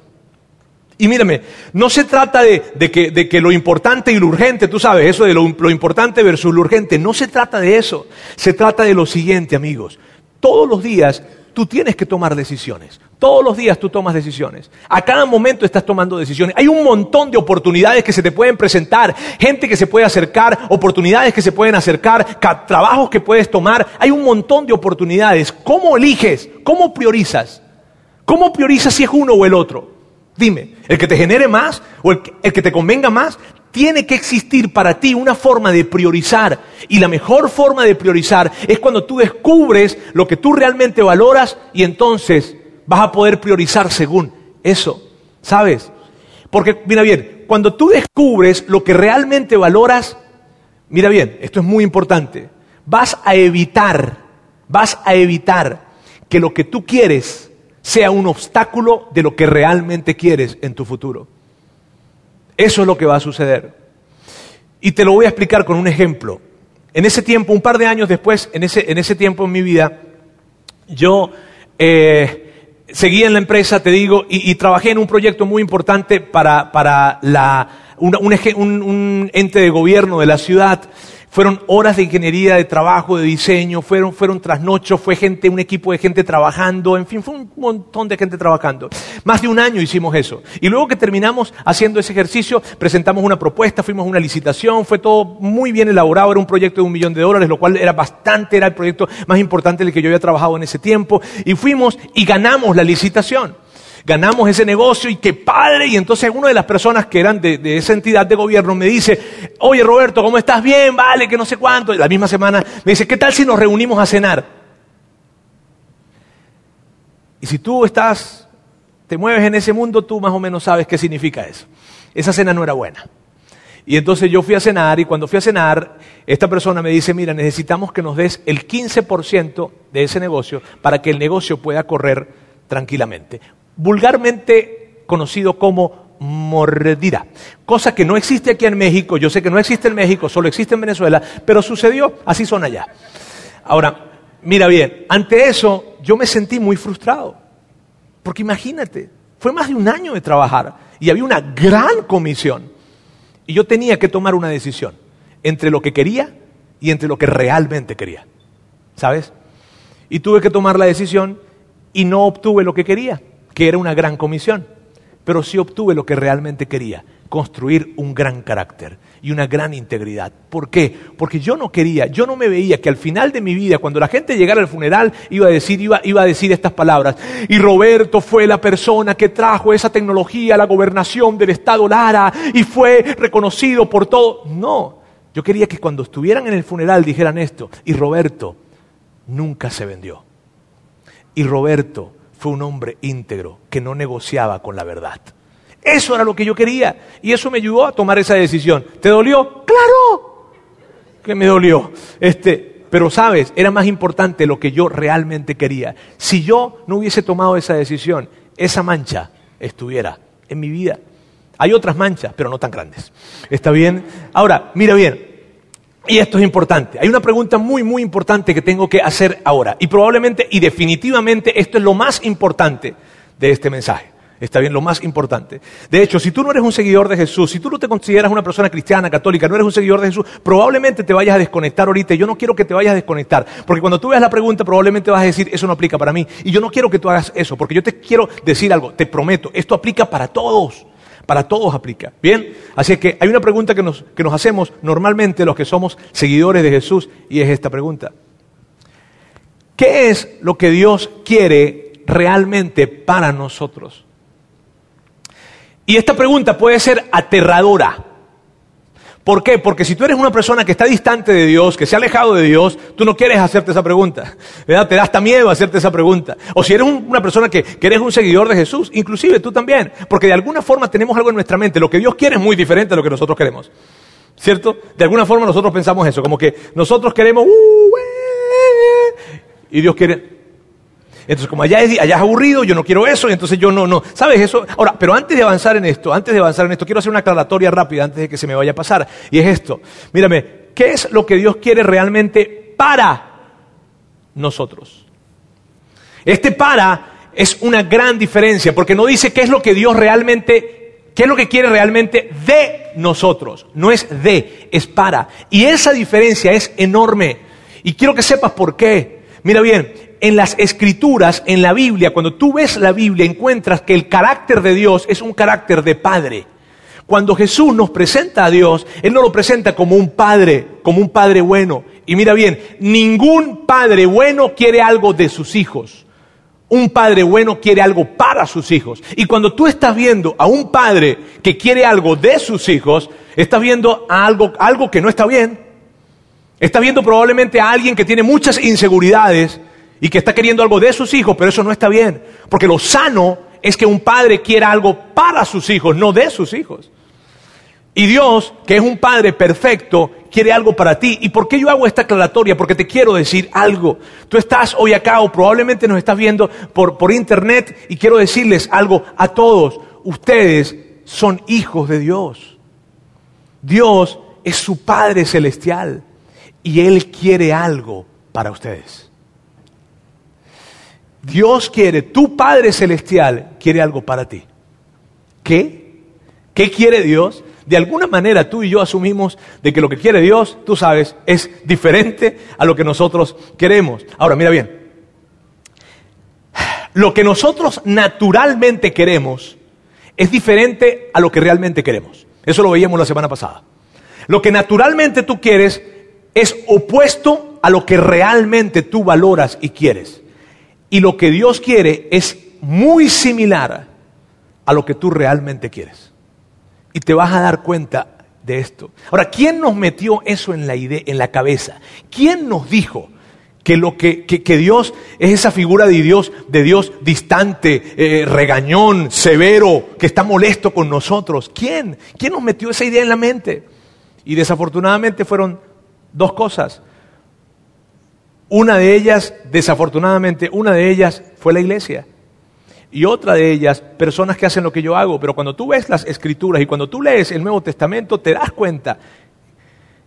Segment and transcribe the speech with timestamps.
[0.96, 1.42] Y mírame,
[1.72, 5.70] no se trata de, que, lo importante y lo urgente, tú sabes, eso de lo
[5.70, 8.06] importante versus lo urgente, no se trata de eso.
[8.36, 9.98] Se trata de lo siguiente, amigos.
[10.38, 13.00] Todos los días tú tienes que tomar decisiones.
[13.24, 14.70] Todos los días tú tomas decisiones.
[14.86, 16.54] A cada momento estás tomando decisiones.
[16.58, 20.66] Hay un montón de oportunidades que se te pueden presentar, gente que se puede acercar,
[20.68, 23.86] oportunidades que se pueden acercar, trabajos que puedes tomar.
[23.98, 25.52] Hay un montón de oportunidades.
[25.52, 26.50] ¿Cómo eliges?
[26.64, 27.62] ¿Cómo priorizas?
[28.26, 29.90] ¿Cómo priorizas si es uno o el otro?
[30.36, 33.38] Dime, ¿el que te genere más o el que, el que te convenga más?
[33.70, 36.58] Tiene que existir para ti una forma de priorizar.
[36.88, 41.56] Y la mejor forma de priorizar es cuando tú descubres lo que tú realmente valoras
[41.72, 45.10] y entonces vas a poder priorizar según eso.
[45.42, 45.90] ¿Sabes?
[46.50, 50.16] Porque, mira bien, cuando tú descubres lo que realmente valoras,
[50.88, 52.48] mira bien, esto es muy importante,
[52.86, 54.18] vas a evitar,
[54.68, 55.84] vas a evitar
[56.28, 57.50] que lo que tú quieres
[57.82, 61.28] sea un obstáculo de lo que realmente quieres en tu futuro.
[62.56, 63.74] Eso es lo que va a suceder.
[64.80, 66.40] Y te lo voy a explicar con un ejemplo.
[66.92, 69.62] En ese tiempo, un par de años después, en ese, en ese tiempo en mi
[69.62, 70.00] vida,
[70.88, 71.30] yo
[71.78, 72.43] eh,
[72.88, 77.18] seguí en la empresa, te digo, y, trabajé en un proyecto muy importante para, para
[77.22, 77.68] la,
[77.98, 80.82] un, un, ente de gobierno de la ciudad.
[81.34, 85.90] Fueron horas de ingeniería, de trabajo, de diseño, fueron, fueron trasnochos, fue gente, un equipo
[85.90, 88.88] de gente trabajando, en fin, fue un montón de gente trabajando.
[89.24, 90.44] Más de un año hicimos eso.
[90.60, 95.00] Y luego que terminamos haciendo ese ejercicio, presentamos una propuesta, fuimos a una licitación, fue
[95.00, 97.92] todo muy bien elaborado, era un proyecto de un millón de dólares, lo cual era
[97.92, 101.20] bastante, era el proyecto más importante en el que yo había trabajado en ese tiempo.
[101.44, 103.56] Y fuimos y ganamos la licitación
[104.04, 105.86] ganamos ese negocio y qué padre.
[105.86, 109.50] Y entonces una de las personas que eran de, esa entidad de gobierno me dice,
[109.60, 110.62] oye Roberto, ¿cómo estás?
[110.62, 111.94] Bien, vale, que no sé cuánto.
[111.94, 114.44] Y la misma semana me dice, ¿qué tal si nos reunimos a cenar?
[117.40, 118.48] Y si tú estás,
[119.06, 121.66] te mueves en ese mundo, tú más o menos sabes qué significa eso.
[122.14, 123.06] Esa cena no era buena.
[123.86, 127.12] Y entonces yo fui a cenar y cuando fui a cenar, esta persona me dice,
[127.12, 131.82] mira, necesitamos que nos des el 15% de ese negocio para que el negocio pueda
[131.82, 132.28] correr
[132.66, 133.42] tranquilamente
[133.76, 137.26] vulgarmente conocido como mordida,
[137.66, 140.48] cosa que no existe aquí en México, yo sé que no existe en México, solo
[140.48, 142.86] existe en Venezuela, pero sucedió, así son allá.
[143.64, 147.36] Ahora, mira bien, ante eso yo me sentí muy frustrado,
[148.22, 152.70] porque imagínate, fue más de un año de trabajar y había una gran comisión
[153.46, 154.94] y yo tenía que tomar una decisión
[155.42, 156.34] entre lo que quería
[156.80, 158.26] y entre lo que realmente quería,
[158.96, 159.32] ¿sabes?
[160.08, 161.38] Y tuve que tomar la decisión
[161.92, 163.20] y no obtuve lo que quería
[163.54, 164.66] que era una gran comisión,
[165.24, 170.32] pero sí obtuve lo que realmente quería, construir un gran carácter y una gran integridad.
[170.50, 170.94] ¿Por qué?
[171.16, 173.98] Porque yo no quería, yo no me veía que al final de mi vida, cuando
[173.98, 177.16] la gente llegara al funeral, iba a decir, iba, iba a decir estas palabras.
[177.48, 182.32] Y Roberto fue la persona que trajo esa tecnología a la gobernación del estado Lara
[182.52, 184.42] y fue reconocido por todo.
[184.46, 184.98] No,
[185.32, 187.70] yo quería que cuando estuvieran en el funeral dijeran esto.
[187.84, 188.56] Y Roberto
[189.26, 190.22] nunca se vendió.
[191.34, 192.12] Y Roberto
[192.44, 195.18] fue un hombre íntegro que no negociaba con la verdad.
[195.82, 196.94] Eso era lo que yo quería.
[197.22, 198.84] Y eso me ayudó a tomar esa decisión.
[199.00, 199.64] ¿Te dolió?
[199.64, 200.52] Claro
[201.22, 201.90] que me dolió.
[202.20, 205.94] Este, pero sabes, era más importante lo que yo realmente quería.
[206.18, 208.28] Si yo no hubiese tomado esa decisión,
[208.58, 210.98] esa mancha estuviera en mi vida.
[211.56, 213.10] Hay otras manchas, pero no tan grandes.
[213.48, 214.04] ¿Está bien?
[214.34, 215.33] Ahora, mira bien.
[216.06, 216.98] Y esto es importante.
[217.00, 219.76] Hay una pregunta muy, muy importante que tengo que hacer ahora.
[219.78, 222.94] Y probablemente y definitivamente esto es lo más importante
[223.38, 224.14] de este mensaje.
[224.40, 225.60] Está bien, lo más importante.
[225.90, 228.30] De hecho, si tú no eres un seguidor de Jesús, si tú no te consideras
[228.30, 231.86] una persona cristiana, católica, no eres un seguidor de Jesús, probablemente te vayas a desconectar
[231.86, 232.14] ahorita.
[232.14, 235.10] Yo no quiero que te vayas a desconectar, porque cuando tú veas la pregunta probablemente
[235.10, 236.26] vas a decir, eso no aplica para mí.
[236.42, 239.06] Y yo no quiero que tú hagas eso, porque yo te quiero decir algo, te
[239.06, 240.84] prometo, esto aplica para todos.
[241.26, 242.12] Para todos aplica.
[242.22, 245.98] Bien, así que hay una pregunta que nos, que nos hacemos normalmente los que somos
[246.12, 248.12] seguidores de Jesús, y es esta pregunta.
[249.76, 254.04] ¿Qué es lo que Dios quiere realmente para nosotros?
[255.86, 258.13] Y esta pregunta puede ser aterradora.
[259.24, 259.58] ¿Por qué?
[259.58, 262.34] Porque si tú eres una persona que está distante de Dios, que se ha alejado
[262.34, 264.36] de Dios, tú no quieres hacerte esa pregunta.
[264.66, 264.86] ¿verdad?
[264.86, 266.36] Te da hasta miedo hacerte esa pregunta.
[266.54, 269.90] O si eres una persona que, que, eres un seguidor de Jesús, inclusive tú también.
[270.10, 271.80] Porque de alguna forma tenemos algo en nuestra mente.
[271.80, 273.70] Lo que Dios quiere es muy diferente a lo que nosotros queremos.
[274.36, 274.76] ¿Cierto?
[274.94, 276.22] De alguna forma nosotros pensamos eso.
[276.22, 277.46] Como que nosotros queremos...
[277.46, 277.94] Uh,
[279.70, 280.33] y Dios quiere...
[281.26, 283.86] Entonces, como allá es, allá es aburrido, yo no quiero eso, y entonces yo no,
[283.86, 284.02] no.
[284.12, 284.66] ¿Sabes eso?
[284.76, 287.20] Ahora, pero antes de avanzar en esto, antes de avanzar en esto, quiero hacer una
[287.20, 289.08] aclaratoria rápida antes de que se me vaya a pasar.
[289.30, 289.80] Y es esto.
[290.12, 293.40] Mírame, ¿qué es lo que Dios quiere realmente para
[294.34, 295.06] nosotros?
[296.24, 301.02] Este para es una gran diferencia, porque no dice qué es lo que Dios realmente,
[301.14, 303.66] qué es lo que quiere realmente de nosotros.
[303.74, 305.28] No es de, es para.
[305.50, 307.38] Y esa diferencia es enorme.
[307.82, 309.23] Y quiero que sepas por qué.
[309.44, 313.92] Mira bien, en las escrituras, en la Biblia, cuando tú ves la Biblia, encuentras que
[313.92, 316.46] el carácter de Dios es un carácter de padre.
[317.04, 321.10] Cuando Jesús nos presenta a Dios, Él no lo presenta como un padre, como un
[321.10, 321.84] padre bueno.
[322.06, 326.06] Y mira bien, ningún padre bueno quiere algo de sus hijos.
[326.70, 329.02] Un padre bueno quiere algo para sus hijos.
[329.14, 333.60] Y cuando tú estás viendo a un padre que quiere algo de sus hijos, estás
[333.60, 335.63] viendo a algo, algo que no está bien.
[336.60, 339.60] Estás viendo probablemente a alguien que tiene muchas inseguridades
[340.00, 342.22] y que está queriendo algo de sus hijos, pero eso no está bien.
[342.48, 346.52] Porque lo sano es que un padre quiera algo para sus hijos, no de sus
[346.52, 346.90] hijos.
[347.94, 351.16] Y Dios, que es un Padre perfecto, quiere algo para ti.
[351.20, 352.56] ¿Y por qué yo hago esta aclaratoria?
[352.56, 353.98] Porque te quiero decir algo.
[354.28, 358.68] Tú estás hoy acá o probablemente nos estás viendo por, por internet y quiero decirles
[358.72, 359.78] algo a todos.
[360.02, 362.58] Ustedes son hijos de Dios.
[363.62, 366.02] Dios es su Padre celestial
[366.64, 369.08] y Él quiere algo para ustedes.
[371.22, 374.42] Dios quiere, tu Padre Celestial quiere algo para ti.
[375.42, 376.02] ¿Qué?
[376.52, 377.44] ¿Qué quiere Dios?
[377.66, 381.16] De alguna manera tú y yo asumimos de que lo que quiere Dios, tú sabes,
[381.26, 384.04] es diferente a lo que nosotros queremos.
[384.18, 384.84] Ahora, mira bien.
[386.94, 389.56] Lo que nosotros naturalmente queremos
[390.16, 392.26] es diferente a lo que realmente queremos.
[392.44, 393.62] Eso lo veíamos la semana pasada.
[394.26, 395.82] Lo que naturalmente tú quieres
[396.34, 400.20] es opuesto a lo que realmente tú valoras y quieres.
[400.90, 403.88] Y lo que Dios quiere es muy similar
[404.66, 406.12] a lo que tú realmente quieres.
[406.92, 408.08] Y te vas a dar cuenta
[408.44, 408.90] de esto.
[409.10, 411.80] Ahora, ¿quién nos metió eso en la idea, en la cabeza?
[412.10, 413.08] ¿Quién nos dijo
[413.62, 419.10] que lo que, que, Dios es esa figura de Dios, de Dios distante, eh, regañón,
[419.10, 421.50] severo, que está molesto con nosotros?
[421.54, 421.96] ¿Quién?
[422.18, 423.64] ¿Quién nos metió esa idea en la mente?
[424.24, 425.58] Y desafortunadamente fueron
[426.14, 426.80] dos cosas.
[428.48, 432.06] Una de ellas, desafortunadamente, una de ellas fue la iglesia.
[432.90, 435.18] Y otra de ellas, personas que hacen lo que yo hago.
[435.18, 438.52] Pero cuando tú ves las escrituras y cuando tú lees el Nuevo Testamento, te das
[438.52, 438.96] cuenta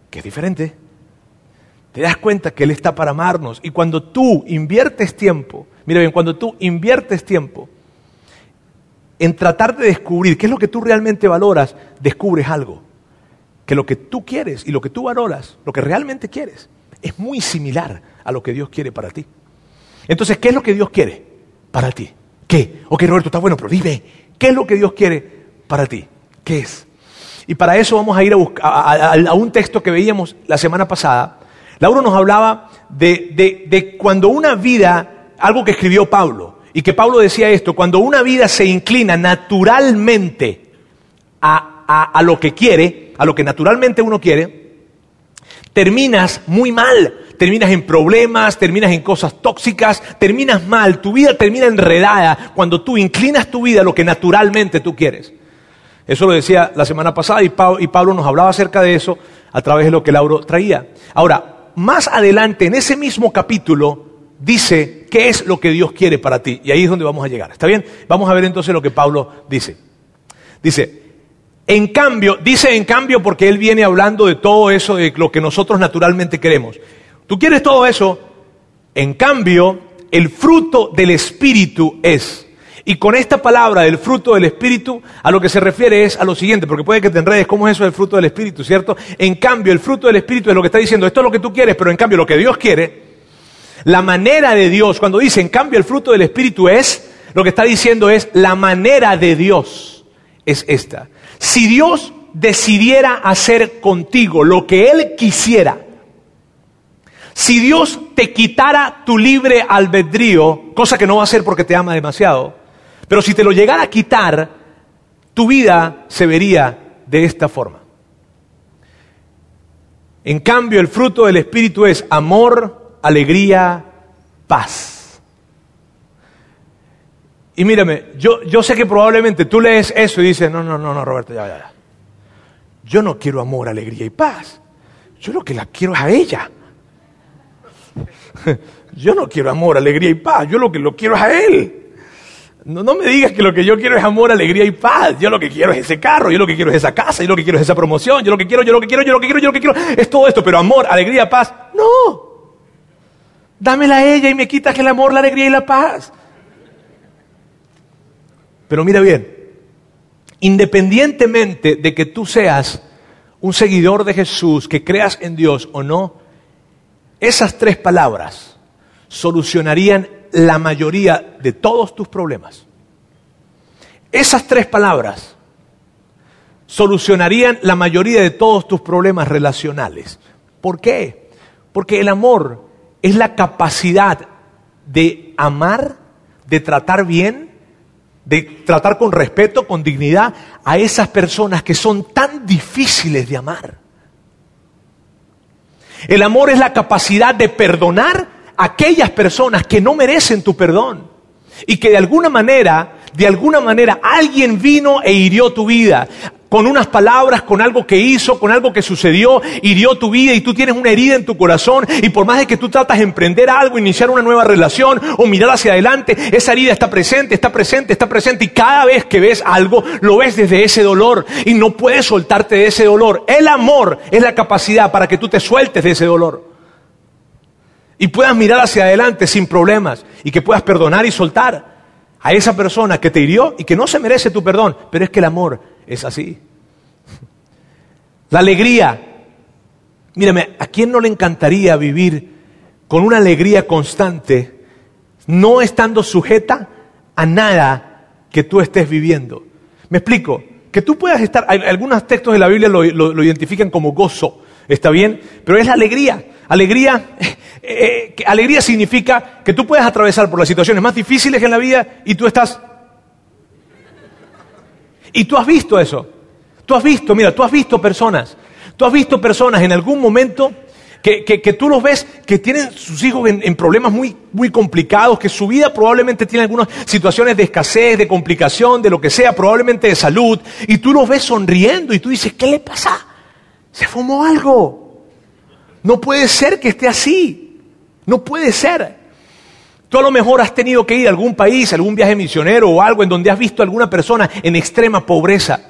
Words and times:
que 0.09 0.19
es 0.19 0.23
diferente. 0.23 0.73
Te 1.91 2.01
das 2.01 2.17
cuenta 2.17 2.51
que 2.51 2.63
Él 2.63 2.71
está 2.71 2.95
para 2.95 3.11
amarnos. 3.11 3.59
Y 3.61 3.71
cuando 3.71 4.01
tú 4.01 4.45
inviertes 4.47 5.17
tiempo, 5.17 5.67
mira 5.85 5.99
bien, 5.99 6.11
cuando 6.11 6.37
tú 6.37 6.55
inviertes 6.59 7.25
tiempo 7.25 7.67
en 9.19 9.35
tratar 9.35 9.75
de 9.75 9.87
descubrir 9.87 10.37
qué 10.37 10.45
es 10.45 10.51
lo 10.51 10.57
que 10.57 10.67
tú 10.67 10.79
realmente 10.79 11.27
valoras, 11.27 11.75
descubres 11.99 12.47
algo. 12.47 12.86
Que 13.67 13.75
lo 13.75 13.85
que 13.85 13.95
tú 13.95 14.25
quieres 14.25 14.65
y 14.65 14.71
lo 14.71 14.81
que 14.81 14.89
tú 14.89 15.03
valoras, 15.03 15.59
lo 15.63 15.71
que 15.71 15.81
realmente 15.81 16.29
quieres, 16.29 16.69
es 17.03 17.19
muy 17.19 17.39
similar 17.41 18.01
a 18.23 18.31
lo 18.31 18.41
que 18.41 18.53
Dios 18.53 18.69
quiere 18.69 18.91
para 18.91 19.11
ti. 19.11 19.27
Entonces, 20.07 20.39
¿qué 20.39 20.49
es 20.49 20.55
lo 20.55 20.63
que 20.63 20.73
Dios 20.73 20.89
quiere 20.89 21.23
para 21.69 21.91
ti? 21.91 22.11
¿Qué? 22.47 22.81
Ok, 22.89 23.03
Roberto, 23.03 23.27
está 23.27 23.37
bueno, 23.37 23.55
pero 23.55 23.69
dime, 23.69 24.01
¿qué 24.39 24.47
es 24.47 24.55
lo 24.55 24.65
que 24.65 24.75
Dios 24.75 24.93
quiere 24.93 25.45
para 25.67 25.85
ti? 25.85 26.07
¿Qué 26.43 26.59
es? 26.59 26.87
Y 27.45 27.53
para 27.53 27.77
eso 27.77 27.97
vamos 27.97 28.17
a 28.17 28.23
ir 28.23 28.33
a, 28.33 28.37
buscar, 28.37 28.65
a, 28.65 29.33
un 29.33 29.51
texto 29.51 29.83
que 29.83 29.91
veíamos 29.91 30.35
la 30.47 30.57
semana 30.57 30.87
pasada. 30.87 31.39
Lauro 31.79 32.01
nos 32.01 32.15
hablaba 32.15 32.71
de, 32.89 33.65
de 33.69 33.97
cuando 33.97 34.29
una 34.29 34.55
vida, 34.55 35.27
algo 35.37 35.63
que 35.63 35.71
escribió 35.71 36.09
Pablo, 36.09 36.57
y 36.77 36.83
que 36.83 36.93
Pablo 36.93 37.17
decía 37.17 37.49
esto, 37.49 37.73
cuando 37.73 37.97
una 37.97 38.21
vida 38.21 38.47
se 38.47 38.63
inclina 38.65 39.17
naturalmente 39.17 40.73
a, 41.41 42.11
a, 42.13 42.21
lo 42.21 42.39
que 42.39 42.53
quiere, 42.53 43.06
a 43.17 43.25
lo 43.25 43.35
que 43.35 43.43
naturalmente 43.43 44.01
uno 44.01 44.19
quiere, 44.19 44.67
terminas 45.73 46.41
muy 46.47 46.71
mal, 46.71 47.13
terminas 47.37 47.69
en 47.71 47.85
problemas, 47.85 48.57
terminas 48.57 48.91
en 48.91 49.01
cosas 49.01 49.41
tóxicas, 49.41 50.01
terminas 50.19 50.65
mal, 50.65 51.01
tu 51.01 51.13
vida 51.13 51.37
termina 51.37 51.65
enredada 51.65 52.51
cuando 52.55 52.81
tú 52.81 52.97
inclinas 52.97 53.51
tu 53.51 53.63
vida 53.63 53.81
a 53.81 53.83
lo 53.83 53.93
que 53.93 54.03
naturalmente 54.03 54.79
tú 54.79 54.95
quieres. 54.95 55.33
Eso 56.07 56.25
lo 56.25 56.31
decía 56.31 56.71
la 56.75 56.85
semana 56.85 57.13
pasada 57.13 57.43
y 57.43 57.49
Pablo, 57.49 58.13
nos 58.13 58.25
hablaba 58.25 58.49
acerca 58.49 58.81
de 58.81 58.95
eso 58.95 59.17
a 59.51 59.61
través 59.61 59.85
de 59.85 59.91
lo 59.91 60.03
que 60.03 60.11
Lauro 60.11 60.39
traía. 60.39 60.87
Ahora, 61.13 61.71
más 61.75 62.07
adelante 62.07 62.65
en 62.65 62.75
ese 62.75 62.95
mismo 62.95 63.31
capítulo 63.31 64.05
dice 64.39 65.05
qué 65.11 65.29
es 65.29 65.45
lo 65.45 65.59
que 65.59 65.69
Dios 65.71 65.91
quiere 65.91 66.17
para 66.17 66.41
ti. 66.41 66.61
Y 66.63 66.71
ahí 66.71 66.83
es 66.83 66.89
donde 66.89 67.05
vamos 67.05 67.25
a 67.25 67.27
llegar. 67.27 67.51
¿Está 67.51 67.67
bien? 67.67 67.85
Vamos 68.07 68.29
a 68.29 68.33
ver 68.33 68.45
entonces 68.45 68.73
lo 68.73 68.81
que 68.81 68.91
Pablo 68.91 69.45
dice. 69.49 69.77
Dice, 70.63 71.06
en 71.67 71.87
cambio, 71.87 72.37
dice 72.41 72.75
en 72.75 72.85
cambio 72.85 73.21
porque 73.21 73.49
él 73.49 73.57
viene 73.57 73.83
hablando 73.83 74.25
de 74.25 74.35
todo 74.35 74.71
eso, 74.71 74.95
de 74.95 75.13
lo 75.17 75.29
que 75.31 75.41
nosotros 75.41 75.77
naturalmente 75.79 76.39
queremos. 76.39 76.79
Tú 77.27 77.37
quieres 77.37 77.61
todo 77.61 77.85
eso, 77.85 78.19
en 78.95 79.13
cambio, 79.15 79.79
el 80.09 80.29
fruto 80.29 80.91
del 80.95 81.11
Espíritu 81.11 81.99
es. 82.01 82.47
Y 82.85 82.95
con 82.95 83.15
esta 83.15 83.41
palabra 83.41 83.81
del 83.81 83.97
fruto 83.97 84.35
del 84.35 84.45
Espíritu, 84.45 85.01
a 85.21 85.29
lo 85.29 85.41
que 85.41 85.49
se 85.49 85.59
refiere 85.59 86.05
es 86.05 86.15
a 86.15 86.23
lo 86.23 86.35
siguiente, 86.35 86.65
porque 86.65 86.85
puede 86.85 87.01
que 87.01 87.09
te 87.09 87.19
enredes, 87.19 87.45
¿cómo 87.45 87.67
es 87.67 87.75
eso 87.75 87.83
del 87.83 87.91
fruto 87.91 88.15
del 88.15 88.23
Espíritu, 88.23 88.63
cierto? 88.63 88.95
En 89.17 89.35
cambio, 89.35 89.73
el 89.73 89.79
fruto 89.79 90.07
del 90.07 90.15
Espíritu 90.15 90.49
es 90.49 90.55
lo 90.55 90.61
que 90.61 90.67
está 90.67 90.77
diciendo, 90.77 91.05
esto 91.05 91.19
es 91.19 91.25
lo 91.25 91.31
que 91.31 91.39
tú 91.39 91.51
quieres, 91.51 91.75
pero 91.75 91.91
en 91.91 91.97
cambio 91.97 92.17
lo 92.17 92.25
que 92.25 92.37
Dios 92.37 92.55
quiere, 92.55 93.03
la 93.83 94.01
manera 94.01 94.55
de 94.55 94.69
Dios, 94.69 94.99
cuando 95.01 95.17
dice 95.17 95.41
en 95.41 95.49
cambio 95.49 95.77
el 95.77 95.83
fruto 95.83 96.13
del 96.13 96.21
Espíritu 96.21 96.69
es, 96.69 97.11
lo 97.33 97.43
que 97.43 97.49
está 97.49 97.63
diciendo 97.63 98.09
es, 98.09 98.29
la 98.31 98.55
manera 98.55 99.17
de 99.17 99.35
Dios 99.35 100.05
es 100.45 100.63
esta. 100.69 101.09
Si 101.39 101.67
Dios 101.67 102.13
decidiera 102.33 103.15
hacer 103.15 103.79
contigo 103.79 104.43
lo 104.43 104.67
que 104.67 104.89
Él 104.89 105.15
quisiera, 105.17 105.77
si 107.33 107.59
Dios 107.59 107.99
te 108.15 108.33
quitara 108.33 109.03
tu 109.05 109.17
libre 109.17 109.63
albedrío, 109.67 110.73
cosa 110.73 110.97
que 110.97 111.05
no 111.05 111.17
va 111.17 111.21
a 111.21 111.25
hacer 111.25 111.43
porque 111.43 111.63
te 111.63 111.75
ama 111.75 111.93
demasiado, 111.93 112.55
pero 113.07 113.21
si 113.21 113.33
te 113.33 113.43
lo 113.43 113.51
llegara 113.51 113.83
a 113.83 113.89
quitar, 113.89 114.49
tu 115.33 115.47
vida 115.47 116.05
se 116.07 116.25
vería 116.25 116.95
de 117.05 117.23
esta 117.23 117.47
forma. 117.47 117.79
En 120.23 120.39
cambio, 120.39 120.79
el 120.79 120.87
fruto 120.87 121.27
del 121.27 121.37
Espíritu 121.37 121.85
es 121.85 122.03
amor, 122.09 122.97
alegría, 123.01 123.85
paz. 124.47 124.96
Y 127.57 127.65
mírame, 127.65 128.11
yo, 128.17 128.43
yo 128.43 128.61
sé 128.61 128.75
que 128.75 128.85
probablemente 128.85 129.45
tú 129.45 129.59
lees 129.59 129.91
eso 129.95 130.21
y 130.21 130.25
dices, 130.25 130.49
no, 130.49 130.63
no, 130.63 130.77
no, 130.77 130.93
no, 130.93 131.03
Roberto, 131.03 131.33
ya, 131.33 131.47
ya, 131.47 131.57
ya. 131.57 131.71
Yo 132.83 133.01
no 133.01 133.17
quiero 133.17 133.41
amor, 133.41 133.67
alegría 133.67 134.05
y 134.05 134.11
paz. 134.11 134.61
Yo 135.19 135.33
lo 135.33 135.43
que 135.43 135.55
la 135.55 135.65
quiero 135.65 135.93
es 135.93 135.99
a 135.99 136.09
ella. 136.09 136.51
Yo 138.93 139.13
no 139.13 139.27
quiero 139.27 139.51
amor, 139.51 139.77
alegría 139.77 140.09
y 140.09 140.15
paz, 140.15 140.47
yo 140.49 140.57
lo 140.57 140.71
que 140.71 140.79
lo 140.79 140.95
quiero 140.95 141.15
es 141.15 141.21
a 141.21 141.39
Él. 141.45 141.73
No, 142.65 142.83
no, 142.83 142.95
me 142.95 143.05
digas 143.07 143.31
que 143.31 143.41
lo 143.41 143.53
que 143.53 143.63
yo 143.63 143.77
quiero 143.77 143.97
es 143.97 144.03
amor, 144.03 144.31
alegría 144.31 144.63
y 144.63 144.71
paz. 144.71 145.15
Yo 145.19 145.29
lo 145.29 145.39
que 145.39 145.49
quiero 145.49 145.71
es 145.71 145.79
ese 145.79 145.99
carro, 145.99 146.31
yo 146.31 146.37
lo 146.37 146.47
que 146.47 146.55
quiero 146.55 146.71
es 146.71 146.77
esa 146.77 146.93
casa, 146.93 147.23
yo 147.23 147.29
lo 147.29 147.35
que 147.35 147.43
quiero 147.43 147.57
es 147.57 147.63
esa 147.63 147.75
promoción, 147.75 148.23
yo 148.23 148.31
lo 148.31 148.37
que 148.37 148.47
quiero, 148.47 148.63
yo 148.63 148.73
lo 148.73 148.81
que 148.81 148.87
quiero, 148.87 149.03
yo 149.03 149.13
lo 149.13 149.19
que 149.19 149.27
quiero, 149.27 149.39
yo 149.39 149.47
lo 149.47 149.53
que 149.53 149.59
quiero 149.59 149.75
es 149.75 150.09
todo 150.09 150.27
esto, 150.27 150.43
pero 150.43 150.57
amor, 150.57 150.85
alegría, 150.87 151.29
paz, 151.29 151.53
no. 151.73 152.55
Dámela 153.59 153.97
a 153.97 154.05
ella 154.05 154.29
y 154.29 154.35
me 154.35 154.47
quitas 154.47 154.77
el 154.77 154.87
amor, 154.87 155.13
la 155.13 155.19
alegría 155.19 155.45
y 155.45 155.49
la 155.49 155.65
paz. 155.65 156.11
Pero 158.67 158.83
mira 158.83 158.99
bien, 158.99 159.35
independientemente 160.39 161.75
de 161.75 161.93
que 161.93 162.05
tú 162.05 162.25
seas 162.25 162.81
un 163.39 163.53
seguidor 163.53 164.03
de 164.03 164.13
Jesús, 164.13 164.67
que 164.67 164.83
creas 164.83 165.17
en 165.21 165.35
Dios 165.35 165.69
o 165.71 165.83
no, 165.83 166.15
esas 167.19 167.57
tres 167.57 167.77
palabras 167.77 168.57
solucionarían 169.07 170.07
la 170.31 170.59
mayoría 170.59 171.37
de 171.41 171.53
todos 171.53 171.95
tus 171.95 172.07
problemas. 172.07 172.65
Esas 174.11 174.47
tres 174.47 174.65
palabras 174.65 175.35
solucionarían 176.65 177.59
la 177.61 177.75
mayoría 177.75 178.21
de 178.21 178.29
todos 178.29 178.67
tus 178.67 178.81
problemas 178.81 179.27
relacionales. 179.27 180.19
¿Por 180.61 180.79
qué? 180.79 181.29
Porque 181.71 181.99
el 181.99 182.09
amor 182.09 182.67
es 183.01 183.15
la 183.15 183.35
capacidad 183.35 184.27
de 184.85 185.33
amar, 185.37 185.97
de 186.47 186.59
tratar 186.59 187.05
bien, 187.05 187.46
de 188.27 188.41
tratar 188.65 188.97
con 188.97 189.13
respeto, 189.13 189.65
con 189.65 189.81
dignidad 189.81 190.33
a 190.65 190.77
esas 190.77 191.07
personas 191.07 191.63
que 191.63 191.73
son 191.73 192.11
tan 192.13 192.45
difíciles 192.45 193.29
de 193.29 193.37
amar. 193.37 193.77
El 196.09 196.21
amor 196.21 196.49
es 196.49 196.59
la 196.59 196.73
capacidad 196.73 197.33
de 197.33 197.47
perdonar 197.47 198.27
a 198.57 198.65
aquellas 198.65 199.11
personas 199.11 199.65
que 199.65 199.79
no 199.79 199.95
merecen 199.95 200.43
tu 200.43 200.57
perdón 200.57 201.09
y 201.65 201.77
que 201.77 201.89
de 201.89 201.97
alguna 201.97 202.27
manera, 202.27 202.97
de 203.13 203.27
alguna 203.27 203.61
manera 203.61 204.01
alguien 204.03 204.61
vino 204.61 205.01
e 205.01 205.13
hirió 205.13 205.53
tu 205.53 205.65
vida 205.65 206.05
con 206.49 206.65
unas 206.65 206.87
palabras, 206.87 207.41
con 207.41 207.61
algo 207.61 207.85
que 207.85 207.97
hizo, 207.97 208.39
con 208.39 208.51
algo 208.51 208.71
que 208.71 208.81
sucedió, 208.81 209.41
hirió 209.61 209.97
tu 209.97 210.09
vida 210.09 210.33
y 210.33 210.41
tú 210.41 210.53
tienes 210.53 210.75
una 210.75 210.89
herida 210.89 211.15
en 211.15 211.25
tu 211.25 211.37
corazón 211.37 211.85
y 212.01 212.09
por 212.09 212.25
más 212.25 212.39
de 212.39 212.47
que 212.47 212.57
tú 212.57 212.69
tratas 212.69 212.97
de 212.97 213.03
emprender 213.03 213.49
algo, 213.49 213.77
iniciar 213.77 214.09
una 214.09 214.21
nueva 214.21 214.43
relación 214.43 215.01
o 215.17 215.25
mirar 215.25 215.49
hacia 215.49 215.73
adelante, 215.73 216.15
esa 216.31 216.53
herida 216.53 216.71
está 216.71 216.89
presente, 216.89 217.35
está 217.35 217.51
presente, 217.51 217.93
está 217.93 218.07
presente 218.07 218.45
y 218.45 218.49
cada 218.49 218.85
vez 218.85 219.05
que 219.05 219.19
ves 219.19 219.43
algo, 219.45 219.83
lo 220.01 220.17
ves 220.17 220.35
desde 220.35 220.63
ese 220.63 220.83
dolor 220.83 221.25
y 221.45 221.53
no 221.53 221.71
puedes 221.71 222.05
soltarte 222.05 222.55
de 222.55 222.67
ese 222.67 222.85
dolor. 222.85 223.25
El 223.27 223.47
amor 223.47 223.99
es 224.11 224.21
la 224.21 224.33
capacidad 224.35 224.91
para 224.91 225.07
que 225.07 225.17
tú 225.17 225.27
te 225.27 225.39
sueltes 225.39 225.83
de 225.83 225.91
ese 225.91 226.05
dolor 226.05 226.47
y 227.97 228.07
puedas 228.07 228.35
mirar 228.35 228.61
hacia 228.61 228.83
adelante 228.83 229.27
sin 229.27 229.47
problemas 229.47 230.05
y 230.23 230.31
que 230.31 230.41
puedas 230.41 230.61
perdonar 230.61 231.05
y 231.05 231.11
soltar 231.11 231.77
a 232.21 232.33
esa 232.33 232.55
persona 232.55 232.99
que 232.99 233.11
te 233.11 233.19
hirió 233.19 233.55
y 233.57 233.63
que 233.63 233.75
no 233.75 233.87
se 233.87 233.99
merece 233.99 234.31
tu 234.31 234.43
perdón, 234.43 234.77
pero 234.91 235.05
es 235.05 235.11
que 235.11 235.19
el 235.19 235.25
amor 235.25 235.76
es 235.87 236.03
así. 236.03 236.37
La 238.29 238.39
alegría. 238.39 239.01
Mírame, 240.15 240.49
¿a 240.59 240.67
quién 240.67 240.91
no 240.91 240.99
le 240.99 241.07
encantaría 241.07 241.77
vivir 241.77 242.35
con 242.87 243.03
una 243.03 243.17
alegría 243.17 243.67
constante, 243.67 244.65
no 245.27 245.61
estando 245.61 246.03
sujeta 246.03 246.69
a 247.15 247.25
nada 247.25 248.07
que 248.31 248.43
tú 248.43 248.59
estés 248.59 248.89
viviendo? 248.89 249.45
Me 249.89 249.99
explico, 249.99 250.43
que 250.71 250.81
tú 250.81 250.97
puedas 250.97 251.21
estar, 251.21 251.45
algunos 251.47 252.05
textos 252.07 252.33
de 252.33 252.39
la 252.39 252.47
Biblia 252.47 252.67
lo, 252.67 253.23
identifican 253.23 253.69
como 253.69 253.91
gozo, 253.93 254.41
¿está 254.67 254.89
bien? 254.89 255.21
Pero 255.45 255.57
es 255.57 255.67
la 255.67 255.73
alegría. 255.73 256.23
Alegría, 256.49 257.11
eh, 257.19 258.15
eh, 258.17 258.23
alegría 258.25 258.61
significa 258.61 259.41
que 259.43 259.53
tú 259.53 259.67
puedes 259.67 259.85
atravesar 259.85 260.29
por 260.29 260.39
las 260.39 260.47
situaciones 260.47 260.81
más 260.81 260.95
difíciles 260.95 261.41
en 261.43 261.51
la 261.51 261.57
vida 261.57 262.01
y 262.05 262.15
tú 262.15 262.25
estás 262.25 262.59
y 265.17 265.25
tú 265.25 265.35
has 265.35 265.47
visto 265.47 265.79
eso. 265.79 266.07
Tú 266.63 266.75
has 266.75 266.83
visto, 266.83 267.15
mira, 267.15 267.33
tú 267.33 267.41
has 267.41 267.51
visto 267.51 267.81
personas. 267.81 268.37
Tú 268.75 268.85
has 268.85 268.93
visto 268.93 269.19
personas 269.19 269.63
en 269.63 269.71
algún 269.71 269.99
momento 269.99 270.53
que, 271.01 271.23
que, 271.23 271.53
tú 271.53 271.69
los 271.69 271.81
ves 271.81 272.05
que 272.23 272.37
tienen 272.37 272.71
sus 272.71 273.01
hijos 273.01 273.27
en, 273.27 273.55
problemas 273.55 273.91
muy, 273.91 274.15
muy 274.31 274.51
complicados, 274.51 275.17
que 275.17 275.27
su 275.27 275.47
vida 275.47 275.73
probablemente 275.73 276.27
tiene 276.27 276.43
algunas 276.43 276.67
situaciones 276.85 277.35
de 277.35 277.43
escasez, 277.43 277.97
de 277.97 278.07
complicación, 278.07 278.79
de 278.79 278.91
lo 278.91 279.01
que 279.01 279.09
sea, 279.09 279.33
probablemente 279.33 279.87
de 279.87 279.95
salud, 279.95 280.39
y 280.67 280.77
tú 280.77 280.93
los 280.93 281.09
ves 281.09 281.23
sonriendo 281.23 281.95
y 281.95 281.99
tú 281.99 282.09
dices, 282.09 282.33
¿qué 282.33 282.45
le 282.45 282.59
pasa? 282.59 283.07
Se 283.71 283.87
fumó 283.87 284.23
algo. 284.23 285.01
No 285.81 285.99
puede 285.99 286.27
ser 286.27 286.59
que 286.59 286.69
esté 286.69 286.87
así. 286.87 287.59
No 288.05 288.23
puede 288.23 288.51
ser. 288.51 288.97
Tú 289.89 289.99
a 289.99 290.01
lo 290.01 290.11
mejor 290.11 290.41
has 290.41 290.53
tenido 290.53 290.85
que 290.85 290.95
ir 290.95 291.07
a 291.07 291.09
algún 291.09 291.33
país, 291.35 291.71
algún 291.71 291.95
viaje 291.95 292.15
misionero 292.15 292.69
o 292.69 292.81
algo 292.81 293.03
en 293.03 293.09
donde 293.09 293.31
has 293.31 293.39
visto 293.39 293.61
a 293.61 293.65
alguna 293.65 293.89
persona 293.89 294.29
en 294.43 294.55
extrema 294.55 295.05
pobreza, 295.05 295.61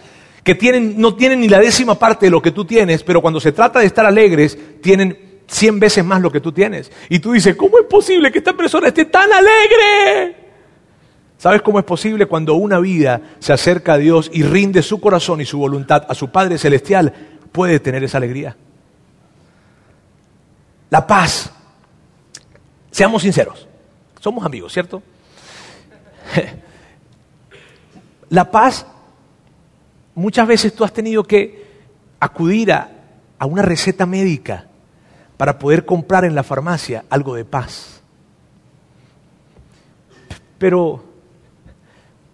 que 0.44 0.56
no 0.96 1.16
tienen 1.16 1.42
ni 1.42 1.48
la 1.48 1.60
décima 1.60 1.96
parte 1.96 2.26
de 2.26 2.32
lo 2.32 2.42
que 2.42 2.52
tú 2.52 2.66
tienes, 2.66 3.04
pero 3.04 3.22
cuando 3.22 3.40
se 3.40 3.52
trata 3.52 3.80
de 3.80 3.86
estar 3.86 4.06
alegres, 4.06 4.58
tienen 4.82 5.42
cien 5.48 5.80
veces 5.80 6.04
más 6.04 6.22
lo 6.22 6.32
que 6.32 6.42
tú 6.42 6.52
tienes. 6.52 6.92
Y 7.10 7.20
tú 7.20 7.34
dices, 7.34 7.56
¿cómo 7.56 7.78
es 7.78 7.86
posible 7.86 8.32
que 8.32 8.40
esta 8.40 8.54
persona 8.54 8.88
esté 8.88 9.06
tan 9.06 9.32
alegre? 9.32 10.36
¿Sabes 11.38 11.62
cómo 11.62 11.78
es 11.78 11.86
posible 11.86 12.26
cuando 12.26 12.56
una 12.56 12.80
vida 12.80 13.22
se 13.40 13.54
acerca 13.54 13.94
a 13.94 13.98
Dios 13.98 14.32
y 14.34 14.42
rinde 14.42 14.82
su 14.82 15.00
corazón 15.00 15.42
y 15.42 15.46
su 15.46 15.60
voluntad 15.60 16.04
a 16.10 16.16
su 16.16 16.32
Padre 16.32 16.58
Celestial? 16.58 17.14
Puede 17.52 17.80
tener 17.80 18.04
esa 18.04 18.18
alegría. 18.18 18.56
La 20.90 21.06
paz. 21.06 21.52
Seamos 22.90 23.22
sinceros. 23.22 23.68
Somos 24.20 24.46
amigos, 24.46 24.74
¿cierto? 24.74 25.02
La 28.30 28.52
paz, 28.52 28.86
muchas 30.16 30.48
veces 30.48 30.74
tú 30.74 30.84
has 30.84 30.92
tenido 30.92 31.24
que 31.24 31.66
acudir 32.20 32.74
a, 32.74 32.90
a 33.40 33.46
una 33.46 33.62
receta 33.62 34.06
médica 34.06 34.66
para 35.38 35.58
poder 35.58 35.86
comprar 35.86 36.26
en 36.26 36.36
la 36.36 36.44
farmacia 36.44 37.06
algo 37.10 37.36
de 37.36 37.46
paz. 37.46 38.02
Pero, 40.58 41.04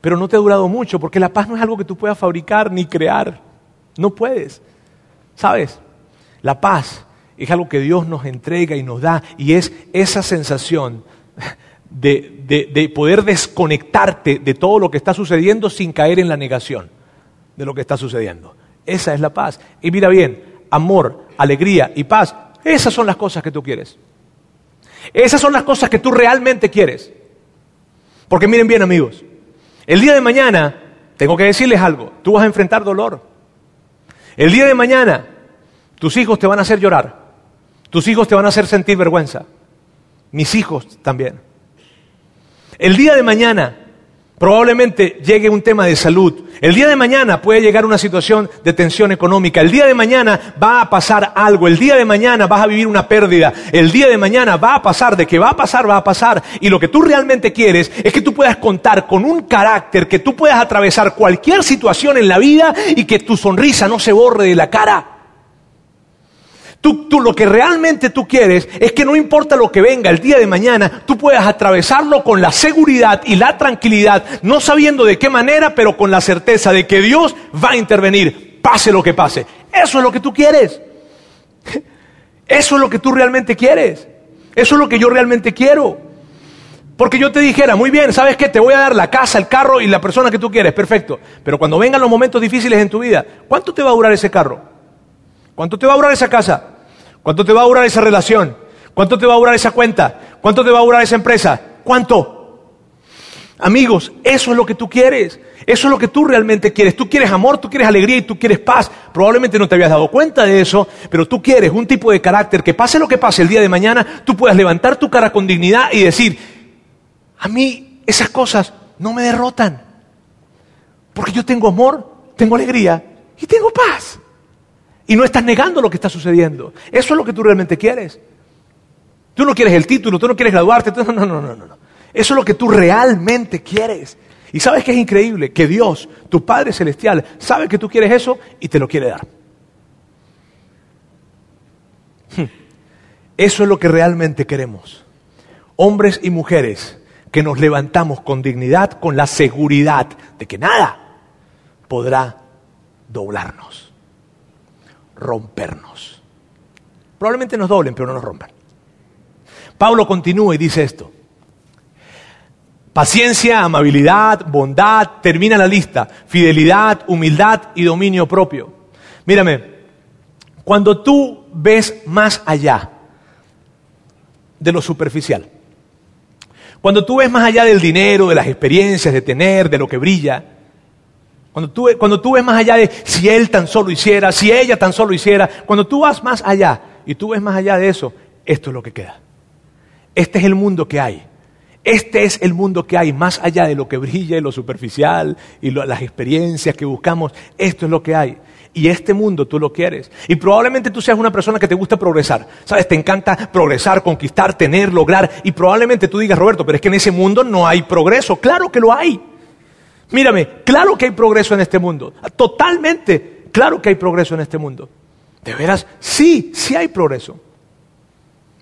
pero 0.01 0.17
no 0.17 0.27
te 0.27 0.35
ha 0.35 0.39
durado 0.39 0.67
mucho, 0.67 0.99
porque 0.99 1.19
la 1.19 1.29
paz 1.29 1.47
no 1.47 1.55
es 1.55 1.61
algo 1.61 1.77
que 1.77 1.85
tú 1.85 1.95
puedas 1.97 2.17
fabricar 2.17 2.71
ni 2.71 2.85
crear. 2.85 3.41
No 3.97 4.09
puedes. 4.11 4.61
¿Sabes? 5.35 5.79
La 6.41 6.59
paz 6.59 7.05
es 7.37 7.51
algo 7.51 7.67
que 7.67 7.79
Dios 7.79 8.07
nos 8.07 8.25
entrega 8.25 8.75
y 8.75 8.83
nos 8.83 9.01
da, 9.01 9.21
y 9.37 9.53
es 9.53 9.73
esa 9.91 10.23
sensación 10.23 11.03
de, 11.93 12.41
de, 12.47 12.69
de, 12.73 12.89
poder 12.89 13.23
desconectarte 13.23 14.39
de 14.39 14.53
todo 14.55 14.79
lo 14.79 14.89
que 14.89 14.97
está 14.97 15.13
sucediendo 15.13 15.69
sin 15.69 15.93
caer 15.93 16.19
en 16.19 16.27
la 16.27 16.35
negación 16.35 16.89
de 17.55 17.65
lo 17.65 17.73
que 17.73 17.81
está 17.81 17.97
sucediendo. 17.97 18.55
Esa 18.85 19.13
es 19.13 19.19
la 19.19 19.33
paz. 19.33 19.59
Y 19.81 19.91
mira 19.91 20.09
bien, 20.09 20.43
amor, 20.71 21.27
alegría 21.37 21.91
y 21.95 22.03
paz, 22.03 22.35
esas 22.63 22.93
son 22.93 23.05
las 23.05 23.15
cosas 23.15 23.43
que 23.43 23.51
tú 23.51 23.61
quieres. 23.61 23.97
Esas 25.13 25.39
son 25.39 25.53
las 25.53 25.63
cosas 25.63 25.89
que 25.89 25.99
tú 25.99 26.11
realmente 26.11 26.69
quieres. 26.69 27.11
Porque 28.27 28.47
miren 28.47 28.67
bien 28.67 28.81
amigos, 28.81 29.23
el 29.85 30.01
día 30.01 30.13
de 30.13 30.21
mañana, 30.21 30.81
tengo 31.17 31.37
que 31.37 31.43
decirles 31.43 31.79
algo, 31.79 32.13
tú 32.23 32.33
vas 32.33 32.43
a 32.43 32.47
enfrentar 32.47 32.83
dolor. 32.83 33.21
El 34.35 34.51
día 34.51 34.65
de 34.65 34.73
mañana, 34.73 35.27
tus 35.99 36.17
hijos 36.17 36.39
te 36.39 36.47
van 36.47 36.59
a 36.59 36.63
hacer 36.63 36.79
llorar. 36.79 37.21
Tus 37.89 38.07
hijos 38.07 38.27
te 38.27 38.33
van 38.33 38.45
a 38.45 38.47
hacer 38.47 38.65
sentir 38.65 38.97
vergüenza. 38.97 39.45
Mis 40.31 40.55
hijos 40.55 40.97
también. 41.03 41.39
El 42.83 42.97
día 42.97 43.15
de 43.15 43.23
mañana 43.23 43.77
probablemente 44.37 45.21
llegue 45.23 45.49
un 45.49 45.61
tema 45.61 45.85
de 45.85 45.95
salud. 45.95 46.33
El 46.59 46.75
día 46.75 46.89
de 46.89 46.97
mañana 46.97 47.41
puede 47.41 47.61
llegar 47.61 47.85
una 47.85 47.97
situación 47.97 48.49
de 48.61 48.73
tensión 48.73 49.13
económica. 49.13 49.61
El 49.61 49.71
día 49.71 49.85
de 49.85 49.93
mañana 49.93 50.37
va 50.61 50.81
a 50.81 50.89
pasar 50.89 51.31
algo. 51.33 51.69
El 51.69 51.79
día 51.79 51.95
de 51.95 52.03
mañana 52.03 52.45
vas 52.45 52.59
a 52.59 52.67
vivir 52.67 52.85
una 52.85 53.07
pérdida. 53.07 53.53
El 53.71 53.89
día 53.89 54.09
de 54.09 54.17
mañana 54.17 54.57
va 54.57 54.75
a 54.75 54.81
pasar. 54.81 55.15
De 55.15 55.25
que 55.25 55.39
va 55.39 55.51
a 55.51 55.55
pasar, 55.55 55.89
va 55.89 55.95
a 55.95 56.03
pasar. 56.03 56.43
Y 56.59 56.67
lo 56.67 56.77
que 56.77 56.89
tú 56.89 57.01
realmente 57.01 57.53
quieres 57.53 57.89
es 58.03 58.11
que 58.11 58.21
tú 58.21 58.33
puedas 58.33 58.57
contar 58.57 59.07
con 59.07 59.23
un 59.23 59.43
carácter, 59.43 60.05
que 60.05 60.19
tú 60.19 60.35
puedas 60.35 60.59
atravesar 60.59 61.15
cualquier 61.15 61.63
situación 61.63 62.17
en 62.17 62.27
la 62.27 62.37
vida 62.37 62.73
y 62.97 63.05
que 63.05 63.19
tu 63.19 63.37
sonrisa 63.37 63.87
no 63.87 63.97
se 63.97 64.11
borre 64.11 64.47
de 64.47 64.55
la 64.55 64.69
cara. 64.69 65.12
Tú, 66.83 67.05
tú, 67.07 67.21
lo 67.21 67.33
que 67.33 67.45
realmente 67.45 68.09
tú 68.09 68.27
quieres 68.27 68.67
es 68.77 68.91
que 68.91 69.05
no 69.05 69.15
importa 69.15 69.55
lo 69.55 69.71
que 69.71 69.79
venga 69.79 70.09
el 70.09 70.19
día 70.19 70.37
de 70.37 70.45
mañana, 70.45 71.03
tú 71.05 71.17
puedas 71.17 71.47
atravesarlo 71.47 72.25
con 72.25 72.41
la 72.41 72.51
seguridad 72.51 73.21
y 73.23 73.37
la 73.37 73.57
tranquilidad, 73.57 74.25
no 74.41 74.59
sabiendo 74.59 75.05
de 75.05 75.17
qué 75.17 75.29
manera, 75.29 75.75
pero 75.75 75.95
con 75.95 76.11
la 76.11 76.19
certeza 76.19 76.73
de 76.73 76.85
que 76.85 76.99
Dios 76.99 77.37
va 77.55 77.69
a 77.69 77.77
intervenir, 77.77 78.59
pase 78.61 78.91
lo 78.91 79.01
que 79.01 79.13
pase. 79.13 79.45
Eso 79.71 79.99
es 79.99 80.03
lo 80.03 80.11
que 80.11 80.19
tú 80.19 80.33
quieres. 80.33 80.81
Eso 82.49 82.75
es 82.75 82.81
lo 82.81 82.89
que 82.89 82.99
tú 82.99 83.13
realmente 83.13 83.55
quieres. 83.55 84.05
Eso 84.53 84.75
es 84.75 84.79
lo 84.79 84.89
que 84.89 84.99
yo 84.99 85.09
realmente 85.09 85.53
quiero. 85.53 85.97
Porque 86.97 87.17
yo 87.17 87.31
te 87.31 87.39
dijera, 87.39 87.77
muy 87.77 87.91
bien, 87.91 88.11
¿sabes 88.11 88.35
qué? 88.35 88.49
Te 88.49 88.59
voy 88.59 88.73
a 88.73 88.79
dar 88.79 88.93
la 88.93 89.09
casa, 89.09 89.37
el 89.37 89.47
carro 89.47 89.79
y 89.79 89.87
la 89.87 90.01
persona 90.01 90.29
que 90.29 90.37
tú 90.37 90.51
quieres, 90.51 90.73
perfecto. 90.73 91.17
Pero 91.45 91.57
cuando 91.57 91.79
vengan 91.79 92.01
los 92.01 92.09
momentos 92.09 92.41
difíciles 92.41 92.77
en 92.81 92.89
tu 92.89 92.99
vida, 92.99 93.25
¿cuánto 93.47 93.73
te 93.73 93.81
va 93.81 93.91
a 93.91 93.93
durar 93.93 94.11
ese 94.11 94.29
carro? 94.29 94.59
¿Cuánto 95.55 95.79
te 95.79 95.85
va 95.85 95.93
a 95.93 95.95
durar 95.95 96.11
esa 96.11 96.29
casa? 96.29 96.71
¿Cuánto 97.23 97.45
te 97.45 97.53
va 97.53 97.61
a 97.61 97.65
durar 97.65 97.85
esa 97.85 98.01
relación? 98.01 98.55
¿Cuánto 98.93 99.17
te 99.17 99.25
va 99.25 99.33
a 99.33 99.37
durar 99.37 99.55
esa 99.55 99.71
cuenta? 99.71 100.37
¿Cuánto 100.41 100.63
te 100.63 100.69
va 100.69 100.79
a 100.79 100.83
durar 100.83 101.01
esa 101.01 101.15
empresa? 101.15 101.59
¿Cuánto? 101.83 102.43
Amigos, 103.59 104.11
eso 104.23 104.51
es 104.51 104.57
lo 104.57 104.65
que 104.65 104.75
tú 104.75 104.89
quieres. 104.89 105.39
Eso 105.65 105.87
es 105.87 105.91
lo 105.91 105.97
que 105.97 106.09
tú 106.09 106.25
realmente 106.25 106.73
quieres. 106.73 106.97
Tú 106.97 107.09
quieres 107.09 107.31
amor, 107.31 107.57
tú 107.57 107.69
quieres 107.69 107.87
alegría 107.87 108.17
y 108.17 108.23
tú 108.23 108.37
quieres 108.37 108.59
paz. 108.59 108.91
Probablemente 109.13 109.57
no 109.57 109.69
te 109.69 109.75
habías 109.75 109.89
dado 109.89 110.11
cuenta 110.11 110.45
de 110.45 110.59
eso, 110.59 110.85
pero 111.09 111.25
tú 111.25 111.41
quieres 111.41 111.71
un 111.71 111.87
tipo 111.87 112.11
de 112.11 112.19
carácter 112.19 112.61
que 112.61 112.73
pase 112.73 112.99
lo 112.99 113.07
que 113.07 113.17
pase 113.17 113.41
el 113.41 113.47
día 113.47 113.61
de 113.61 113.69
mañana, 113.69 114.21
tú 114.25 114.35
puedas 114.35 114.57
levantar 114.57 114.97
tu 114.97 115.09
cara 115.09 115.31
con 115.31 115.47
dignidad 115.47 115.93
y 115.93 116.03
decir, 116.03 116.37
a 117.39 117.47
mí 117.47 118.01
esas 118.05 118.29
cosas 118.29 118.73
no 118.99 119.13
me 119.13 119.23
derrotan. 119.23 119.81
Porque 121.13 121.31
yo 121.31 121.45
tengo 121.45 121.69
amor, 121.69 122.33
tengo 122.35 122.55
alegría 122.55 123.01
y 123.39 123.45
tengo 123.45 123.71
paz. 123.71 124.19
Y 125.07 125.15
no 125.15 125.23
estás 125.23 125.43
negando 125.43 125.81
lo 125.81 125.89
que 125.89 125.97
está 125.97 126.09
sucediendo. 126.09 126.73
Eso 126.91 127.13
es 127.13 127.17
lo 127.17 127.25
que 127.25 127.33
tú 127.33 127.43
realmente 127.43 127.77
quieres. 127.77 128.19
Tú 129.33 129.45
no 129.45 129.53
quieres 129.53 129.73
el 129.73 129.87
título, 129.87 130.19
tú 130.19 130.27
no 130.27 130.35
quieres 130.35 130.53
graduarte, 130.53 130.91
no, 131.03 131.11
no, 131.11 131.25
no, 131.25 131.41
no, 131.41 131.55
no. 131.55 131.77
Eso 132.13 132.33
es 132.33 132.37
lo 132.37 132.45
que 132.45 132.53
tú 132.53 132.69
realmente 132.69 133.61
quieres. 133.61 134.17
Y 134.51 134.59
sabes 134.59 134.83
que 134.83 134.91
es 134.91 134.97
increíble 134.97 135.51
que 135.51 135.67
Dios, 135.67 136.07
tu 136.29 136.45
Padre 136.45 136.71
Celestial, 136.71 137.25
sabe 137.39 137.67
que 137.67 137.79
tú 137.79 137.89
quieres 137.89 138.11
eso 138.11 138.37
y 138.59 138.69
te 138.69 138.79
lo 138.79 138.87
quiere 138.87 139.09
dar. 139.09 139.27
Hmm. 142.37 142.49
Eso 143.35 143.63
es 143.63 143.69
lo 143.69 143.79
que 143.79 143.87
realmente 143.87 144.45
queremos. 144.45 145.03
Hombres 145.75 146.19
y 146.21 146.29
mujeres 146.29 146.99
que 147.31 147.41
nos 147.41 147.59
levantamos 147.59 148.21
con 148.21 148.43
dignidad, 148.43 148.99
con 148.99 149.17
la 149.17 149.25
seguridad 149.25 150.07
de 150.37 150.45
que 150.45 150.59
nada 150.59 151.17
podrá 151.87 152.37
doblarnos 153.09 153.92
rompernos. 155.15 156.21
Probablemente 157.17 157.57
nos 157.57 157.69
doblen, 157.69 157.93
pero 157.93 158.07
no 158.07 158.13
nos 158.13 158.23
rompan. 158.23 158.51
Pablo 159.77 160.07
continúa 160.07 160.55
y 160.55 160.57
dice 160.57 160.83
esto. 160.83 161.11
Paciencia, 162.91 163.61
amabilidad, 163.61 164.45
bondad, 164.45 165.21
termina 165.21 165.57
la 165.57 165.67
lista. 165.67 166.07
Fidelidad, 166.27 167.03
humildad 167.07 167.61
y 167.75 167.83
dominio 167.83 168.27
propio. 168.27 168.71
Mírame, 169.25 169.63
cuando 170.63 171.01
tú 171.01 171.45
ves 171.53 172.03
más 172.05 172.41
allá 172.45 172.89
de 174.59 174.71
lo 174.71 174.81
superficial, 174.81 175.49
cuando 176.81 177.05
tú 177.05 177.17
ves 177.17 177.31
más 177.31 177.43
allá 177.43 177.63
del 177.63 177.79
dinero, 177.79 178.27
de 178.27 178.35
las 178.35 178.47
experiencias, 178.47 179.13
de 179.13 179.21
tener, 179.21 179.69
de 179.69 179.77
lo 179.77 179.87
que 179.87 179.97
brilla, 179.97 180.52
cuando 181.53 181.69
tú, 181.69 181.87
cuando 181.99 182.19
tú 182.19 182.33
ves 182.33 182.43
más 182.43 182.57
allá 182.57 182.75
de 182.75 182.89
si 183.03 183.29
él 183.29 183.51
tan 183.51 183.67
solo 183.67 183.91
hiciera, 183.91 184.31
si 184.31 184.51
ella 184.51 184.77
tan 184.77 184.91
solo 184.91 185.13
hiciera, 185.13 185.47
cuando 185.67 185.85
tú 185.85 186.01
vas 186.01 186.23
más 186.23 186.41
allá 186.43 186.81
y 187.05 187.13
tú 187.13 187.29
ves 187.29 187.41
más 187.41 187.55
allá 187.55 187.77
de 187.77 187.89
eso, 187.89 188.11
esto 188.43 188.71
es 188.71 188.73
lo 188.73 188.81
que 188.81 188.91
queda. 188.91 189.19
Este 190.15 190.39
es 190.39 190.45
el 190.45 190.55
mundo 190.55 190.87
que 190.87 190.99
hay. 190.99 191.23
Este 191.83 192.23
es 192.23 192.41
el 192.41 192.55
mundo 192.55 192.87
que 192.87 192.97
hay, 192.97 193.13
más 193.13 193.39
allá 193.43 193.67
de 193.67 193.75
lo 193.75 193.87
que 193.87 193.97
brilla 193.97 194.37
y 194.37 194.41
lo 194.41 194.51
superficial 194.51 195.37
y 195.61 195.69
las 195.69 196.01
experiencias 196.01 196.75
que 196.75 196.85
buscamos. 196.85 197.33
Esto 197.57 197.85
es 197.85 197.91
lo 197.91 198.01
que 198.01 198.15
hay. 198.15 198.37
Y 198.73 198.87
este 198.87 199.13
mundo 199.13 199.47
tú 199.47 199.59
lo 199.59 199.71
quieres. 199.71 200.09
Y 200.27 200.37
probablemente 200.37 200.89
tú 200.89 201.01
seas 201.01 201.19
una 201.19 201.31
persona 201.31 201.59
que 201.59 201.67
te 201.67 201.75
gusta 201.75 201.97
progresar. 201.97 202.47
¿Sabes? 202.63 202.87
Te 202.87 202.95
encanta 202.95 203.51
progresar, 203.51 204.01
conquistar, 204.01 204.57
tener, 204.57 204.91
lograr. 204.91 205.29
Y 205.43 205.51
probablemente 205.51 206.07
tú 206.07 206.17
digas, 206.17 206.39
Roberto, 206.39 206.65
pero 206.65 206.77
es 206.77 206.81
que 206.81 206.87
en 206.87 206.95
ese 206.95 207.11
mundo 207.11 207.43
no 207.43 207.67
hay 207.67 207.83
progreso. 207.83 208.37
Claro 208.37 208.71
que 208.71 208.79
lo 208.79 208.91
hay. 208.91 209.21
Mírame, 210.13 210.61
claro 210.63 210.95
que 210.95 211.05
hay 211.05 211.11
progreso 211.11 211.55
en 211.55 211.61
este 211.61 211.79
mundo. 211.79 212.13
Totalmente, 212.35 213.47
claro 213.51 213.81
que 213.81 213.89
hay 213.89 213.95
progreso 213.95 214.35
en 214.35 214.41
este 214.41 214.59
mundo. 214.59 214.87
¿De 215.43 215.55
veras? 215.55 215.87
Sí, 215.99 216.51
sí 216.53 216.75
hay 216.75 216.87
progreso. 216.87 217.39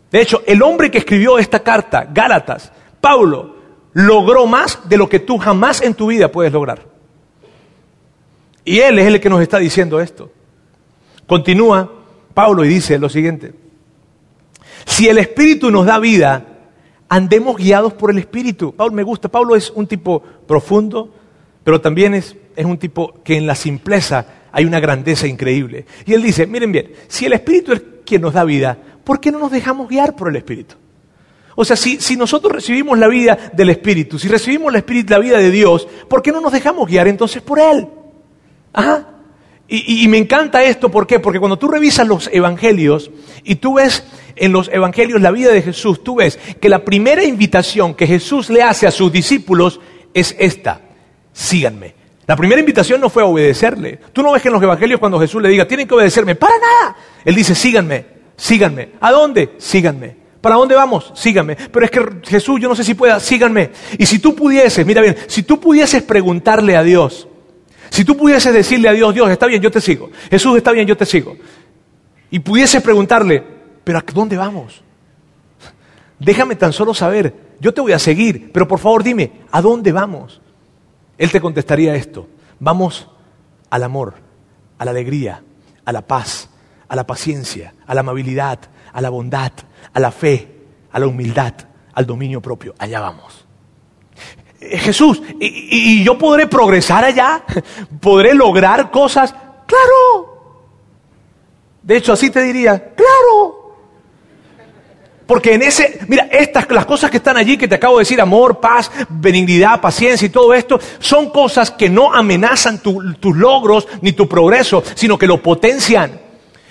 De 0.10 0.22
hecho, 0.22 0.44
el 0.48 0.64
hombre 0.64 0.90
que 0.90 1.00
escribió 1.00 1.38
esta 1.38 1.60
carta, 1.60 2.08
Gálatas, 2.10 2.72
Pablo, 3.02 3.56
logró 3.92 4.48
más 4.48 4.80
de 4.88 4.98
lo 4.98 5.10
que 5.10 5.20
tú 5.20 5.38
jamás 5.38 5.82
en 5.82 5.94
tu 5.94 6.08
vida 6.08 6.32
puedes 6.32 6.54
lograr. 6.54 6.86
Y 8.64 8.80
él 8.80 8.98
es 9.00 9.08
el 9.08 9.20
que 9.20 9.30
nos 9.30 9.42
está 9.42 9.58
diciendo 9.58 10.00
esto. 10.00 10.32
Continúa 11.28 11.92
Pablo 12.34 12.64
y 12.64 12.70
dice 12.70 12.98
lo 12.98 13.10
siguiente. 13.10 13.54
Si 14.86 15.10
el 15.10 15.18
Espíritu 15.18 15.70
nos 15.70 15.86
da 15.86 16.00
vida, 16.00 16.46
andemos 17.10 17.58
guiados 17.58 17.92
por 17.92 18.10
el 18.10 18.20
Espíritu. 18.20 18.74
Pablo 18.74 18.94
me 18.94 19.04
gusta, 19.04 19.28
Pablo 19.28 19.54
es 19.54 19.70
un 19.72 19.86
tipo 19.86 20.24
profundo, 20.48 21.14
pero 21.64 21.82
también 21.82 22.14
es, 22.14 22.36
un 22.58 22.78
tipo 22.78 23.22
que 23.24 23.38
en 23.38 23.48
la 23.48 23.56
simpleza 23.56 24.26
hay 24.52 24.66
una 24.66 24.80
grandeza 24.80 25.28
increíble. 25.28 25.86
Y 26.06 26.14
él 26.14 26.22
dice, 26.22 26.48
miren 26.48 26.72
bien, 26.72 26.92
si 27.08 27.26
el 27.26 27.34
Espíritu 27.34 27.74
es 27.74 27.82
quien 28.06 28.22
nos 28.22 28.34
da 28.34 28.44
vida, 28.44 28.78
¿por 29.04 29.20
qué 29.20 29.32
no 29.32 29.40
nos 29.40 29.52
dejamos 29.52 29.88
guiar 29.88 30.16
por 30.16 30.30
el 30.30 30.36
Espíritu? 30.36 30.76
O 31.56 31.66
sea, 31.66 31.76
si, 31.76 32.16
nosotros 32.16 32.54
recibimos 32.54 32.98
la 32.98 33.08
vida 33.08 33.38
del 33.54 33.70
Espíritu, 33.70 34.18
si 34.18 34.28
recibimos 34.28 34.74
Espíritu, 34.74 35.14
la 35.14 35.20
vida 35.20 35.38
de 35.38 35.52
Dios, 35.52 35.88
¿por 36.08 36.22
qué 36.22 36.32
no 36.32 36.42
nos 36.42 36.52
dejamos 36.52 36.88
guiar 36.88 37.08
entonces 37.08 37.42
por 37.42 37.60
Él? 37.60 37.88
Ajá. 38.74 39.08
Y, 39.68 40.04
y, 40.04 40.08
me 40.08 40.18
encanta 40.18 40.64
esto, 40.64 40.90
¿por 40.90 41.08
qué? 41.08 41.20
Porque 41.20 41.40
cuando 41.40 41.58
tú 41.58 41.68
revisas 41.70 42.06
los 42.06 42.30
evangelios 42.34 43.10
y 43.44 43.56
tú 43.56 43.76
ves 43.76 44.04
en 44.36 44.52
los 44.52 44.70
evangelios 44.70 45.22
la 45.22 45.32
vida 45.32 45.52
de 45.52 45.62
Jesús, 45.62 46.04
tú 46.04 46.16
ves 46.16 46.38
que 46.60 46.68
la 46.68 46.84
primera 46.84 47.24
invitación 47.24 47.94
que 47.94 48.08
Jesús 48.08 48.50
le 48.50 48.64
hace 48.64 48.88
a 48.88 48.92
sus 48.92 49.12
discípulos 49.12 49.80
es 50.14 50.36
esta 50.40 50.82
síganme. 51.34 51.96
La 52.28 52.36
primera 52.36 52.60
invitación 52.60 53.02
no 53.02 53.10
fue 53.10 53.24
a 53.24 53.26
obedecerle. 53.26 54.00
Tú 54.14 54.24
no 54.24 54.32
ves 54.32 54.42
que 54.42 54.48
en 54.48 54.54
los 54.54 54.64
evangelios 54.64 55.00
cuando 55.00 55.20
Jesús 55.20 55.42
le 55.42 55.50
diga, 55.50 55.68
tienen 55.68 55.88
que 55.88 55.96
obedecerme, 55.96 56.36
para 56.36 56.56
nada. 56.58 56.96
Él 57.26 57.36
dice, 57.36 57.56
síganme, 57.56 58.06
síganme. 58.38 58.92
¿A 59.02 59.12
dónde? 59.12 59.56
Síganme. 59.58 60.16
¿Para 60.40 60.56
dónde 60.56 60.76
vamos? 60.76 61.12
Síganme. 61.16 61.56
Pero 61.56 61.86
es 61.86 61.92
que 61.92 62.02
Jesús, 62.24 62.60
yo 62.60 62.70
no 62.70 62.76
sé 62.76 62.84
si 62.84 62.94
pueda, 62.94 63.20
síganme. 63.20 63.72
Y 63.98 64.06
si 64.06 64.20
tú 64.20 64.36
pudieses, 64.36 64.86
mira 64.86 65.02
bien, 65.02 65.16
si 65.28 65.44
tú 65.44 65.60
pudieses 65.60 66.04
preguntarle 66.04 66.76
a 66.76 66.84
Dios, 66.84 67.28
si 67.90 68.06
tú 68.06 68.16
pudieses 68.16 68.54
decirle 68.54 68.88
a 68.88 68.94
Dios, 68.94 69.14
Dios, 69.14 69.30
está 69.30 69.48
bien, 69.48 69.62
yo 69.62 69.70
te 69.70 69.82
sigo. 69.82 70.10
Jesús, 70.30 70.58
está 70.58 70.72
bien, 70.72 70.88
yo 70.88 70.96
te 70.96 71.06
sigo. 71.06 71.36
Y 72.30 72.40
pudieses 72.40 72.82
preguntarle, 72.82 73.44
pero 73.84 74.00
¿a 74.00 74.04
dónde 74.14 74.38
vamos? 74.38 74.82
Déjame 76.18 76.56
tan 76.56 76.72
solo 76.72 76.94
saber, 76.94 77.34
yo 77.60 77.74
te 77.74 77.82
voy 77.82 77.92
a 77.92 78.00
seguir, 78.00 78.52
pero 78.54 78.68
por 78.68 78.80
favor 78.80 79.04
dime, 79.04 79.32
¿a 79.52 79.62
dónde 79.62 79.92
vamos? 79.92 80.40
Él 81.22 81.32
te 81.32 81.40
contestaría 81.40 81.94
esto, 81.94 82.28
vamos 82.60 83.08
al 83.70 83.84
amor, 83.84 84.16
a 84.80 84.86
la 84.86 84.90
alegría, 84.90 85.44
a 85.86 85.92
la 85.92 86.02
paz, 86.02 86.50
a 86.88 86.96
la 86.96 87.06
paciencia, 87.06 87.76
a 87.86 87.94
la 87.94 88.00
amabilidad, 88.00 88.58
a 88.92 89.02
la 89.02 89.12
bondad, 89.12 89.52
a 89.94 90.00
la 90.00 90.10
fe, 90.10 90.66
a 90.92 90.98
la 90.98 91.06
humildad, 91.06 91.54
al 91.94 92.08
dominio 92.08 92.42
propio. 92.42 92.74
Allá 92.80 93.02
vamos. 93.02 93.46
Eh, 94.60 94.80
Jesús, 94.80 95.22
¿y, 95.40 96.04
yo 96.04 96.18
podré 96.18 96.48
progresar 96.48 97.04
allá? 97.04 97.44
¿Podré 98.02 98.34
lograr 98.34 98.90
cosas? 98.90 99.32
Claro. 99.68 100.66
De 101.84 101.98
hecho, 101.98 102.14
así 102.14 102.32
te 102.32 102.42
diría, 102.42 102.96
claro. 102.96 103.51
Porque 105.32 105.54
en 105.54 105.62
ese, 105.62 105.98
mira, 106.10 106.28
estas, 106.30 106.70
las 106.72 106.86
cosas 106.86 107.10
que 107.10 107.16
están 107.16 107.38
allí 107.38 107.56
que 107.58 107.66
te 107.66 107.76
acabo 107.76 107.98
de 107.98 108.02
decir, 108.02 108.20
amor, 108.20 108.60
paz, 108.60 108.92
benignidad, 109.08 109.80
paciencia 109.80 110.26
y 110.26 110.30
todo 110.30 110.54
esto, 110.54 110.78
son 111.00 111.30
cosas 111.30 111.72
que 111.72 111.90
no 111.90 112.14
amenazan 112.14 112.80
tus 112.80 113.38
logros 113.38 113.88
ni 114.02 114.12
tu 114.12 114.28
progreso, 114.28 114.84
sino 114.94 115.18
que 115.18 115.28
lo 115.28 115.42
potencian. 115.42 116.20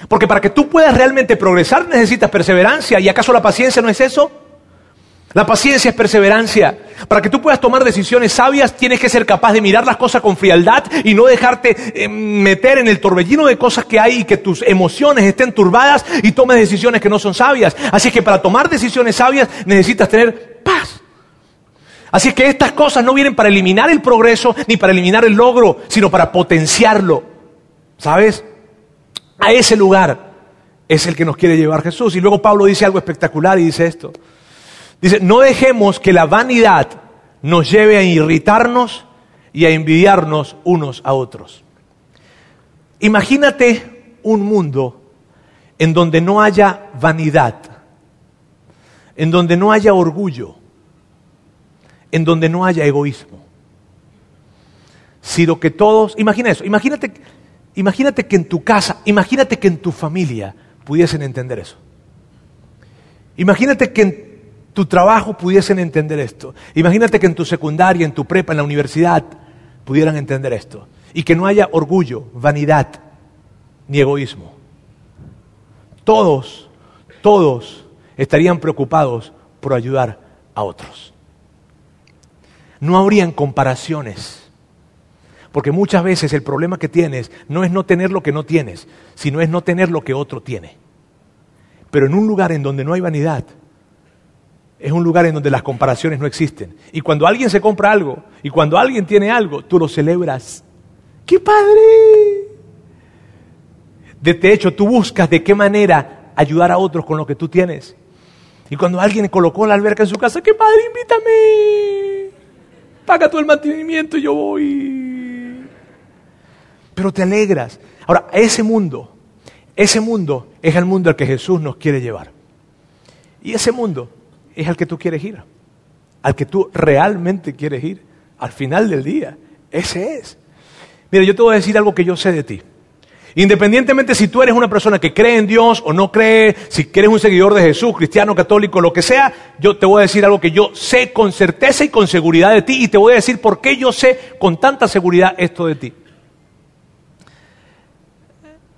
Porque 0.07 0.29
para 0.29 0.43
que 0.43 0.51
tú 0.51 0.69
puedas 0.69 0.95
realmente 0.95 1.39
progresar 1.39 1.89
necesitas 1.89 2.29
perseverancia. 2.29 3.01
¿Y 3.01 3.09
acaso 3.09 3.33
la 3.33 3.41
paciencia 3.41 3.81
no 3.81 3.89
es 3.89 3.99
eso? 3.99 4.31
La 5.33 5.47
paciencia 5.47 5.91
es 5.91 5.95
perseverancia. 5.95 6.77
Para 7.07 7.23
que 7.23 7.31
tú 7.31 7.41
puedas 7.41 7.61
tomar 7.61 7.85
decisiones 7.85 8.33
sabias 8.33 8.77
tienes 8.77 8.99
que 8.99 9.09
ser 9.09 9.25
capaz 9.25 9.53
de 9.53 9.61
mirar 9.61 9.87
las 9.87 9.97
cosas 9.97 10.21
con 10.21 10.37
frialdad 10.37 10.85
y 11.05 11.15
no 11.15 11.25
dejarte 11.25 11.77
eh, 11.95 12.09
meter 12.09 12.79
en 12.79 12.89
el 12.89 13.01
torbellino 13.01 13.47
de 13.47 13.57
cosas 13.57 13.85
que 13.85 14.01
hay 14.01 14.21
y 14.21 14.25
que 14.25 14.39
tus 14.39 14.63
emociones 14.63 15.25
estén 15.25 15.53
turbadas 15.53 16.05
y 16.23 16.33
tomes 16.33 16.57
decisiones 16.59 17.01
que 17.01 17.09
no 17.09 17.19
son 17.21 17.33
sabias. 17.33 17.77
Así 17.93 18.11
que 18.11 18.23
para 18.23 18.43
tomar 18.43 18.69
decisiones 18.69 19.17
sabias 19.17 19.49
necesitas 19.67 20.09
tener 20.09 20.61
paz. 20.65 21.01
Así 22.11 22.33
que 22.33 22.49
estas 22.49 22.73
cosas 22.73 23.05
no 23.05 23.15
vienen 23.15 23.37
para 23.37 23.49
eliminar 23.49 23.89
el 23.89 24.03
progreso 24.03 24.57
ni 24.67 24.77
para 24.77 24.93
eliminar 24.93 25.25
el 25.25 25.35
logro, 25.35 25.79
sino 25.87 26.11
para 26.11 26.33
potenciarlo. 26.33 27.23
¿Sabes? 27.99 28.45
A 29.39 29.53
ese 29.53 29.77
lugar 29.77 30.33
es 30.89 31.07
el 31.07 31.15
que 31.15 31.25
nos 31.25 31.37
quiere 31.37 31.57
llevar 31.57 31.83
Jesús. 31.83 32.17
Y 32.17 32.21
luego 32.21 32.43
Pablo 32.43 32.65
dice 32.65 32.85
algo 32.85 32.99
espectacular 32.99 33.61
y 33.61 33.67
dice 33.67 33.87
esto. 33.87 34.13
Dice, 35.01 35.21
no 35.21 35.41
dejemos 35.41 35.99
que 35.99 36.13
la 36.13 36.27
vanidad 36.27 36.89
nos 37.43 37.71
lleve 37.71 37.97
a 37.97 38.03
irritarnos 38.03 39.07
y 39.53 39.65
a 39.65 39.71
envidiarnos 39.71 40.57
unos 40.65 41.01
a 41.05 41.15
otros. 41.15 41.65
Imagínate 43.01 44.17
un 44.23 44.43
mundo 44.43 45.01
en 45.79 45.95
donde 45.95 46.21
no 46.21 46.43
haya 46.43 46.91
vanidad, 47.01 47.57
en 49.17 49.31
donde 49.31 49.57
no 49.57 49.73
haya 49.73 49.95
orgullo, 49.95 50.57
en 52.13 52.25
donde 52.25 52.49
no 52.49 52.67
haya 52.67 52.85
egoísmo, 52.85 53.45
sino 55.23 55.59
que 55.59 55.71
todos, 55.71 56.15
imagina 56.19 56.51
eso, 56.51 56.65
imagínate 56.65 57.13
Imagínate 57.75 58.27
que 58.27 58.37
en 58.37 58.45
tu 58.47 58.65
casa, 58.65 59.01
imagínate 59.05 59.59
que 59.59 59.69
en 59.69 59.79
tu 59.79 59.93
familia 59.93 60.55
pudiesen 60.85 61.23
entender 61.23 61.61
eso. 61.61 61.77
Imagínate 63.37 63.93
que 63.93 64.03
en 64.03 64.30
tu 64.73 64.87
trabajo 64.87 65.37
pudiesen 65.37 65.79
entender 65.79 66.19
esto. 66.21 66.55
Imagínate 66.75 67.19
que 67.19 67.27
en 67.27 67.35
tu 67.35 67.45
secundaria, 67.45 68.05
en 68.05 68.13
tu 68.13 68.25
prepa, 68.25 68.53
en 68.53 68.59
la 68.59 68.65
universidad 68.65 69.25
pudieran 69.85 70.17
entender 70.17 70.53
esto. 70.53 70.87
Y 71.13 71.23
que 71.23 71.35
no 71.35 71.47
haya 71.47 71.69
orgullo, 71.73 72.25
vanidad, 72.33 72.89
ni 73.89 74.01
egoísmo. 74.01 74.55
Todos, 76.05 76.69
todos 77.23 77.87
estarían 78.17 78.59
preocupados 78.59 79.33
por 79.61 79.75
ayudar 79.75 80.21
a 80.55 80.63
otros. 80.63 81.13
No 82.79 82.97
habrían 82.97 83.33
comparaciones 83.33 84.41
porque 85.53 85.73
muchas 85.73 86.05
veces 86.05 86.33
el 86.33 86.43
problema 86.43 86.79
que 86.79 86.89
tienes 86.89 87.31
no 87.49 87.65
es 87.65 87.71
no 87.71 87.85
tener 87.85 88.11
lo 88.11 88.23
que 88.23 88.33
no 88.33 88.45
tienes, 88.45 88.87
sino 89.15 89.41
es 89.41 89.49
no 89.49 89.63
tener 89.63 89.91
lo 89.91 90.03
que 90.03 90.15
otro 90.15 90.43
tiene. 90.43 90.77
Pero 91.91 92.07
en 92.07 92.15
un 92.15 92.27
lugar 92.27 92.53
en 92.53 92.63
donde 92.63 92.85
no 92.85 92.93
hay 92.93 93.01
vanidad, 93.01 93.45
es 94.81 94.93
un 94.93 95.05
lugar 95.05 95.27
en 95.27 95.35
donde 95.35 95.51
las 95.51 95.63
comparaciones 95.63 96.19
no 96.19 96.27
existen. 96.27 96.75
Y 96.93 97.01
cuando 97.01 97.27
alguien 97.27 97.51
se 97.51 97.61
compra 97.61 97.93
algo, 97.93 98.25
y 98.43 98.51
cuando 98.51 98.79
alguien 98.79 99.07
tiene 99.07 99.31
algo, 99.31 99.63
tú 99.63 99.79
lo 99.79 99.89
celebras. 99.89 100.65
¡Qué 101.27 101.39
padre! 101.39 101.81
De 104.21 104.39
hecho, 104.53 104.73
tú 104.73 104.89
buscas 104.89 105.29
de 105.31 105.43
qué 105.43 105.55
manera 105.55 106.33
ayudar 106.35 106.71
a 106.73 106.79
otros 106.79 107.05
con 107.05 107.17
lo 107.17 107.27
que 107.27 107.35
tú 107.35 107.49
tienes. 107.49 107.95
Y 108.69 108.77
cuando 108.77 109.01
alguien 109.01 109.29
colocó 109.29 109.67
la 109.67 109.75
alberca 109.75 110.03
en 110.03 110.09
su 110.09 110.17
casa, 110.17 110.41
¡qué 110.41 110.55
padre, 110.55 110.81
invítame! 110.87 112.31
Paga 113.05 113.31
tú 113.31 113.39
el 113.39 113.47
mantenimiento 113.47 114.17
y 114.17 114.23
yo 114.23 114.35
voy 114.35 115.01
pero 117.01 117.13
te 117.13 117.23
alegras. 117.23 117.81
Ahora, 118.07 118.27
ese 118.31 118.63
mundo, 118.63 119.11
ese 119.75 120.01
mundo 120.01 120.49
es 120.61 120.77
el 120.77 120.85
mundo 120.85 121.09
al 121.09 121.17
que 121.17 121.25
Jesús 121.25 121.59
nos 121.59 121.77
quiere 121.77 122.03
llevar. 122.03 122.31
Y 123.43 123.55
ese 123.55 123.73
mundo 123.73 124.11
es 124.61 124.69
al 124.69 124.77
que 124.77 124.87
tú 124.87 124.99
quieres 124.99 125.23
ir, 125.25 125.39
al 126.23 126.35
que 126.35 126.47
tú 126.47 126.71
realmente 126.73 127.55
quieres 127.55 127.83
ir, 127.83 128.03
al 128.39 128.53
final 128.53 128.89
del 128.91 129.03
día. 129.03 129.37
Ese 129.71 130.17
es. 130.17 130.39
Mira, 131.11 131.25
yo 131.25 131.35
te 131.35 131.43
voy 131.43 131.53
a 131.53 131.57
decir 131.57 131.77
algo 131.77 131.95
que 131.95 132.05
yo 132.05 132.17
sé 132.17 132.33
de 132.33 132.43
ti. 132.43 132.63
Independientemente 133.37 134.15
si 134.15 134.29
tú 134.29 134.43
eres 134.43 134.55
una 134.55 134.69
persona 134.69 134.99
que 134.99 135.15
cree 135.15 135.37
en 135.37 135.47
Dios 135.47 135.83
o 135.85 135.93
no 135.93 136.11
cree, 136.11 136.57
si 136.69 136.91
eres 136.93 137.09
un 137.09 137.21
seguidor 137.21 137.55
de 137.55 137.63
Jesús, 137.63 137.97
cristiano, 137.97 138.35
católico, 138.35 138.81
lo 138.81 138.93
que 138.93 139.03
sea, 139.03 139.33
yo 139.61 139.77
te 139.77 139.87
voy 139.87 140.01
a 140.01 140.03
decir 140.03 140.25
algo 140.25 140.41
que 140.41 140.51
yo 140.51 140.71
sé 140.75 141.13
con 141.13 141.31
certeza 141.31 141.85
y 141.85 141.89
con 141.91 142.09
seguridad 142.09 142.53
de 142.53 142.63
ti 142.63 142.83
y 142.83 142.89
te 142.89 142.99
voy 142.99 143.13
a 143.13 143.17
decir 143.17 143.41
por 143.41 143.61
qué 143.61 143.77
yo 143.77 143.93
sé 143.93 144.35
con 144.39 144.59
tanta 144.59 144.89
seguridad 144.89 145.35
esto 145.39 145.67
de 145.67 145.75
ti. 145.77 145.93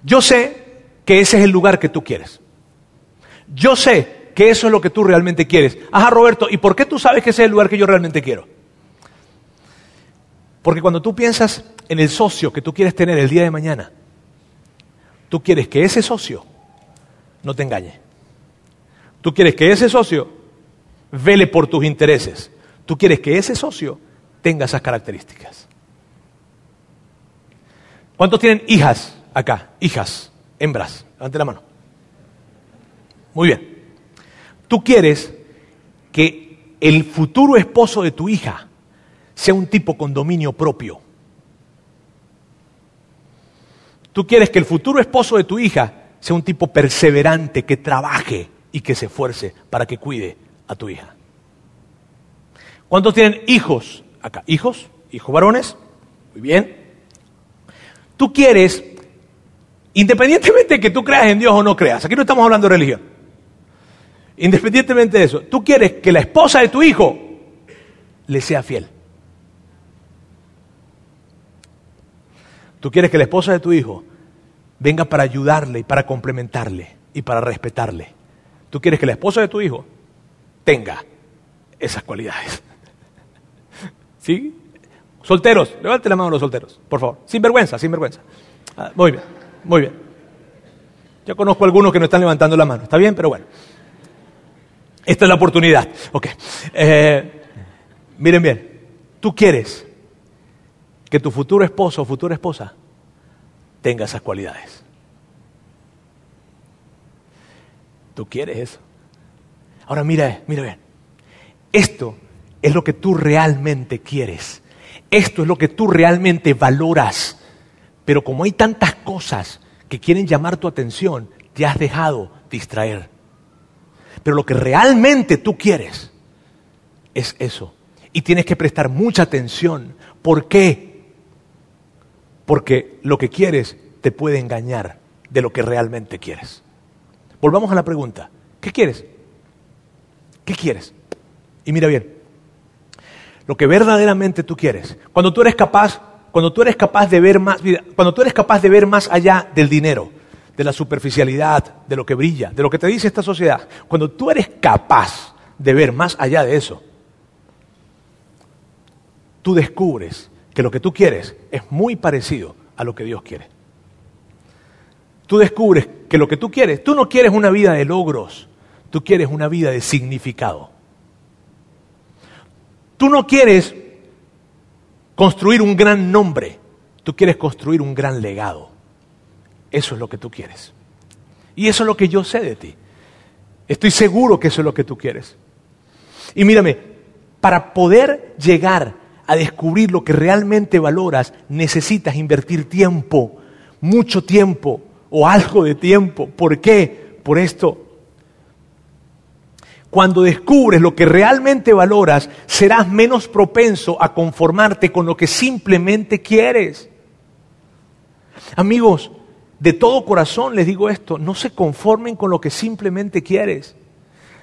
Yo 0.05 0.21
sé 0.21 0.63
que 1.05 1.21
ese 1.21 1.39
es 1.39 1.45
el 1.45 1.51
lugar 1.51 1.79
que 1.79 1.89
tú 1.89 2.05
quieres. 2.05 2.41
Yo 3.55 3.75
sé 3.75 4.22
que 4.35 4.51
eso 4.51 4.67
es 4.67 4.73
lo 4.73 4.81
que 4.81 4.91
tú 4.91 5.05
realmente 5.05 5.47
quieres. 5.47 5.79
Ajá, 5.91 6.11
Roberto, 6.11 6.49
¿y 6.51 6.57
por 6.57 6.77
qué 6.77 6.85
tú 6.85 6.99
sabes 6.99 7.23
que 7.23 7.31
ese 7.31 7.43
es 7.43 7.47
el 7.47 7.53
lugar 7.53 7.69
que 7.69 7.79
yo 7.79 7.87
realmente 7.87 8.23
quiero? 8.23 8.47
Porque 10.63 10.81
cuando 10.81 11.03
tú 11.03 11.15
piensas 11.15 11.65
en 11.89 11.99
el 11.99 12.09
socio 12.09 12.53
que 12.53 12.63
tú 12.63 12.73
quieres 12.73 12.95
tener 12.95 13.19
el 13.19 13.29
día 13.29 13.43
de 13.43 13.51
mañana, 13.51 13.91
tú 15.29 15.43
quieres 15.43 15.69
que 15.69 15.83
ese 15.83 16.03
socio 16.03 16.45
no 17.43 17.55
te 17.55 17.63
engañe. 17.63 18.01
Tú 19.21 19.35
quieres 19.35 19.55
que 19.55 19.71
ese 19.71 19.89
socio 19.89 20.29
vele 21.11 21.47
por 21.47 21.67
tus 21.67 21.85
intereses. 21.85 22.51
Tú 22.87 22.97
quieres 22.97 23.21
que 23.21 23.39
ese 23.39 23.55
socio 23.55 23.99
tenga 24.41 24.65
esas 24.65 24.81
características. 24.81 25.69
¿Cuántos 28.17 28.41
tienen 28.41 28.63
hijas 28.69 29.17
acá, 29.35 29.71
hijas, 29.81 30.33
hembras, 30.59 31.05
levante 31.19 31.39
la 31.39 31.45
mano. 31.45 31.63
Muy 33.35 33.49
bien. 33.49 33.72
Tú 34.73 34.83
quieres 34.83 35.31
que 36.11 36.77
el 36.81 37.05
futuro 37.05 37.59
esposo 37.59 38.01
de 38.01 38.13
tu 38.13 38.31
hija 38.31 38.69
sea 39.35 39.53
un 39.53 39.67
tipo 39.67 39.99
con 39.99 40.15
dominio 40.15 40.55
propio. 40.55 40.99
Tú 44.15 44.27
quieres 44.27 44.49
que 44.49 44.59
el 44.59 44.65
futuro 44.65 44.99
esposo 44.99 45.37
de 45.37 45.45
tu 45.45 45.59
hija 45.59 45.93
sea 46.21 46.35
un 46.35 46.41
tipo 46.41 46.69
perseverante, 46.69 47.67
que 47.67 47.77
trabaje 47.77 48.49
y 48.73 48.81
que 48.81 48.95
se 48.95 49.05
esfuerce 49.05 49.55
para 49.69 49.85
que 49.85 49.99
cuide 49.99 50.39
a 50.67 50.75
tu 50.75 50.89
hija. 50.89 51.17
¿Cuántos 52.89 53.13
tienen 53.13 53.43
hijos 53.49 54.03
acá? 54.23 54.43
¿Hijos? 54.47 54.89
¿Hijos 55.11 55.35
varones? 55.35 55.77
Muy 56.33 56.41
bien. 56.41 56.95
Tú 58.17 58.33
quieres 58.33 58.83
Independientemente 59.95 60.75
de 60.75 60.81
que 60.81 60.91
tú 60.91 61.05
creas 61.05 61.27
en 61.27 61.39
Dios 61.39 61.53
o 61.53 61.63
no 61.63 61.77
creas, 61.77 62.03
aquí 62.05 62.17
no 62.17 62.23
estamos 62.23 62.43
hablando 62.45 62.67
de 62.67 62.75
religión. 62.75 63.12
Independientemente 64.43 65.19
de 65.19 65.25
eso, 65.25 65.41
tú 65.43 65.63
quieres 65.63 65.93
que 66.03 66.11
la 66.11 66.19
esposa 66.19 66.59
de 66.59 66.69
tu 66.69 66.83
hijo 66.83 67.17
le 68.27 68.41
sea 68.41 68.61
fiel. 68.65 68.89
Tú 72.81 72.91
quieres 72.91 73.09
que 73.09 73.19
la 73.19 73.25
esposa 73.25 73.53
de 73.53 73.61
tu 73.61 73.73
hijo 73.73 74.03
venga 74.81 75.05
para 75.05 75.23
ayudarle 75.23 75.79
y 75.79 75.83
para 75.85 76.05
complementarle 76.07 76.97
y 77.15 77.23
para 77.23 77.41
respetarle. 77.41 78.09
Tú 78.69 78.81
quieres 78.81 78.99
que 78.99 79.07
la 79.07 79.13
esposa 79.13 79.43
de 79.43 79.47
tu 79.47 79.61
hijo 79.61 79.85
tenga 80.65 81.05
esas 81.79 82.03
cualidades. 82.03 82.65
¿Sí? 84.19 84.59
Solteros, 85.23 85.77
levante 85.81 86.09
la 86.09 86.17
mano 86.17 86.27
a 86.27 86.31
los 86.33 86.41
solteros, 86.41 86.81
por 86.89 86.99
favor. 86.99 87.19
Sin 87.27 87.41
vergüenza, 87.41 87.79
sin 87.79 87.93
vergüenza. 87.93 88.21
Ah, 88.77 88.91
muy 88.97 89.13
bien. 89.13 89.23
Muy 89.63 89.83
bien. 89.83 89.93
Yo 91.27 91.37
conozco 91.37 91.65
algunos 91.65 91.93
que 91.93 92.01
no 92.01 92.07
están 92.07 92.23
levantando 92.23 92.57
la 92.57 92.65
mano. 92.65 92.83
Está 92.83 92.97
bien, 92.97 93.15
pero 93.15 93.29
bueno. 93.29 93.45
Esta 95.05 95.25
es 95.25 95.29
la 95.29 95.35
oportunidad. 95.35 95.89
Ok. 96.13 96.29
Eh, 96.73 97.43
miren 98.19 98.43
bien, 98.43 98.81
tú 99.21 99.35
quieres 99.35 99.87
que 101.11 101.21
tu 101.21 101.31
futuro 101.31 101.65
esposo 101.65 102.03
o 102.03 102.05
futura 102.05 102.35
esposa 102.35 102.75
tenga 103.81 104.05
esas 104.05 104.23
cualidades. 104.23 104.83
Tú 108.15 108.27
quieres 108.27 108.59
eso. 108.59 108.79
Ahora 109.87 110.05
mira, 110.05 110.43
mira 110.47 110.63
bien. 110.63 110.79
Esto 111.73 112.17
es 112.61 112.75
lo 112.75 112.85
que 112.85 112.93
tú 112.93 113.15
realmente 113.15 114.01
quieres. 114.01 114.63
Esto 115.11 115.43
es 115.43 115.49
lo 115.49 115.57
que 115.57 115.69
tú 115.69 115.89
realmente 115.89 116.55
valoras. 116.55 117.39
Pero 118.05 118.23
como 118.23 118.45
hay 118.45 118.53
tantas 118.53 118.95
cosas 118.95 119.61
que 119.89 120.01
quieren 120.01 120.27
llamar 120.27 120.57
tu 120.57 120.69
atención, 120.69 121.29
te 121.53 121.67
has 121.67 121.79
dejado 121.79 122.31
distraer. 122.51 123.12
Pero 124.23 124.37
lo 124.37 124.47
que 124.47 124.55
realmente 124.55 125.37
tú 125.37 125.57
quieres 125.57 126.11
es 127.15 127.37
eso. 127.39 127.75
Y 128.13 128.23
tienes 128.23 128.45
que 128.45 128.57
prestar 128.57 128.89
mucha 128.89 129.23
atención. 129.23 129.95
¿Por 130.23 130.49
qué? 130.49 131.03
Porque 132.45 132.99
lo 133.03 133.19
que 133.19 133.29
quieres 133.29 133.77
te 134.01 134.13
puede 134.13 134.39
engañar 134.39 134.99
de 135.31 135.43
lo 135.43 135.51
que 135.51 135.63
realmente 135.63 136.19
quieres. 136.19 136.63
Volvamos 137.41 137.71
a 137.73 137.75
la 137.75 137.85
pregunta. 137.85 138.31
¿Qué 138.61 138.71
quieres? 138.71 139.05
¿Qué 140.45 140.55
quieres? 140.55 140.93
Y 141.65 141.73
mira 141.73 141.89
bien, 141.89 142.15
lo 143.47 143.57
que 143.57 143.67
verdaderamente 143.67 144.43
tú 144.43 144.57
quieres. 144.57 144.97
Cuando 145.13 145.33
tú 145.33 145.41
eres 145.43 145.55
capaz, 145.55 146.01
cuando 146.31 146.53
tú 146.53 146.63
eres 146.63 146.77
capaz 146.77 147.07
de 147.07 147.21
ver 147.21 147.39
más, 147.39 147.61
cuando 147.95 148.15
tú 148.15 148.23
eres 148.23 148.33
capaz 148.33 148.61
de 148.61 148.69
ver 148.69 148.87
más 148.87 149.09
allá 149.11 149.49
del 149.55 149.69
dinero, 149.69 150.11
de 150.57 150.65
la 150.65 150.73
superficialidad, 150.73 151.87
de 151.87 151.97
lo 151.97 152.05
que 152.05 152.15
brilla, 152.15 152.51
de 152.51 152.63
lo 152.63 152.71
que 152.71 152.79
te 152.79 152.87
dice 152.87 153.07
esta 153.07 153.23
sociedad, 153.23 153.69
cuando 153.89 154.11
tú 154.11 154.31
eres 154.31 154.51
capaz 154.61 155.35
de 155.59 155.75
ver 155.75 155.93
más 155.93 156.17
allá 156.19 156.45
de 156.45 156.57
eso, 156.57 156.83
tú 159.43 159.55
descubres 159.55 160.31
que 160.55 160.63
lo 160.63 160.71
que 160.71 160.81
tú 160.81 160.93
quieres 160.93 161.37
es 161.51 161.63
muy 161.71 161.97
parecido 161.97 162.55
a 162.77 162.85
lo 162.85 162.95
que 162.95 163.05
Dios 163.05 163.23
quiere. 163.23 163.49
Tú 165.27 165.39
descubres 165.39 165.89
que 166.09 166.19
lo 166.19 166.29
que 166.29 166.37
tú 166.37 166.51
quieres, 166.51 166.85
tú 166.85 166.95
no 166.95 167.09
quieres 167.09 167.33
una 167.33 167.51
vida 167.51 167.73
de 167.73 167.85
logros, 167.85 168.49
tú 168.91 169.03
quieres 169.03 169.29
una 169.31 169.49
vida 169.49 169.71
de 169.71 169.81
significado. 169.81 170.71
Tú 172.99 173.09
no 173.09 173.27
quieres 173.27 173.75
construir 175.15 175.63
un 175.63 175.75
gran 175.75 176.13
nombre, 176.13 176.59
tú 177.03 177.17
quieres 177.17 177.37
construir 177.37 177.81
un 177.81 177.95
gran 177.95 178.21
legado. 178.21 178.72
Eso 179.73 179.95
es 179.95 180.01
lo 180.01 180.09
que 180.09 180.19
tú 180.19 180.31
quieres. 180.31 180.73
Y 181.57 181.69
eso 181.69 181.83
es 181.83 181.87
lo 181.87 181.97
que 181.97 182.09
yo 182.09 182.23
sé 182.23 182.41
de 182.41 182.55
ti. 182.55 182.75
Estoy 183.67 183.91
seguro 183.91 184.39
que 184.39 184.49
eso 184.49 184.61
es 184.61 184.65
lo 184.65 184.75
que 184.75 184.85
tú 184.85 184.97
quieres. 184.97 185.37
Y 186.35 186.45
mírame, 186.45 186.79
para 187.41 187.75
poder 187.75 188.37
llegar 188.39 188.95
a 189.27 189.35
descubrir 189.35 189.91
lo 189.91 190.05
que 190.05 190.13
realmente 190.13 190.79
valoras, 190.79 191.33
necesitas 191.49 192.15
invertir 192.15 192.69
tiempo, 192.69 193.41
mucho 193.81 194.23
tiempo 194.23 194.81
o 195.11 195.27
algo 195.27 195.65
de 195.65 195.75
tiempo. 195.75 196.29
¿Por 196.29 196.61
qué? 196.61 197.19
Por 197.23 197.39
esto 197.39 197.93
cuando 199.93 200.23
descubres 200.23 200.81
lo 200.81 200.95
que 200.95 201.05
realmente 201.05 201.75
valoras, 201.75 202.31
serás 202.47 202.89
menos 202.89 203.29
propenso 203.29 204.03
a 204.03 204.15
conformarte 204.15 204.91
con 204.91 205.05
lo 205.05 205.19
que 205.19 205.27
simplemente 205.27 206.23
quieres. 206.23 206.89
Amigos, 208.57 209.11
de 209.63 209.73
todo 209.73 210.05
corazón 210.05 210.57
les 210.57 210.67
digo 210.67 210.91
esto, 210.91 211.19
no 211.19 211.37
se 211.37 211.51
conformen 211.51 212.17
con 212.17 212.33
lo 212.33 212.41
que 212.41 212.51
simplemente 212.51 213.23
quieres. 213.23 213.77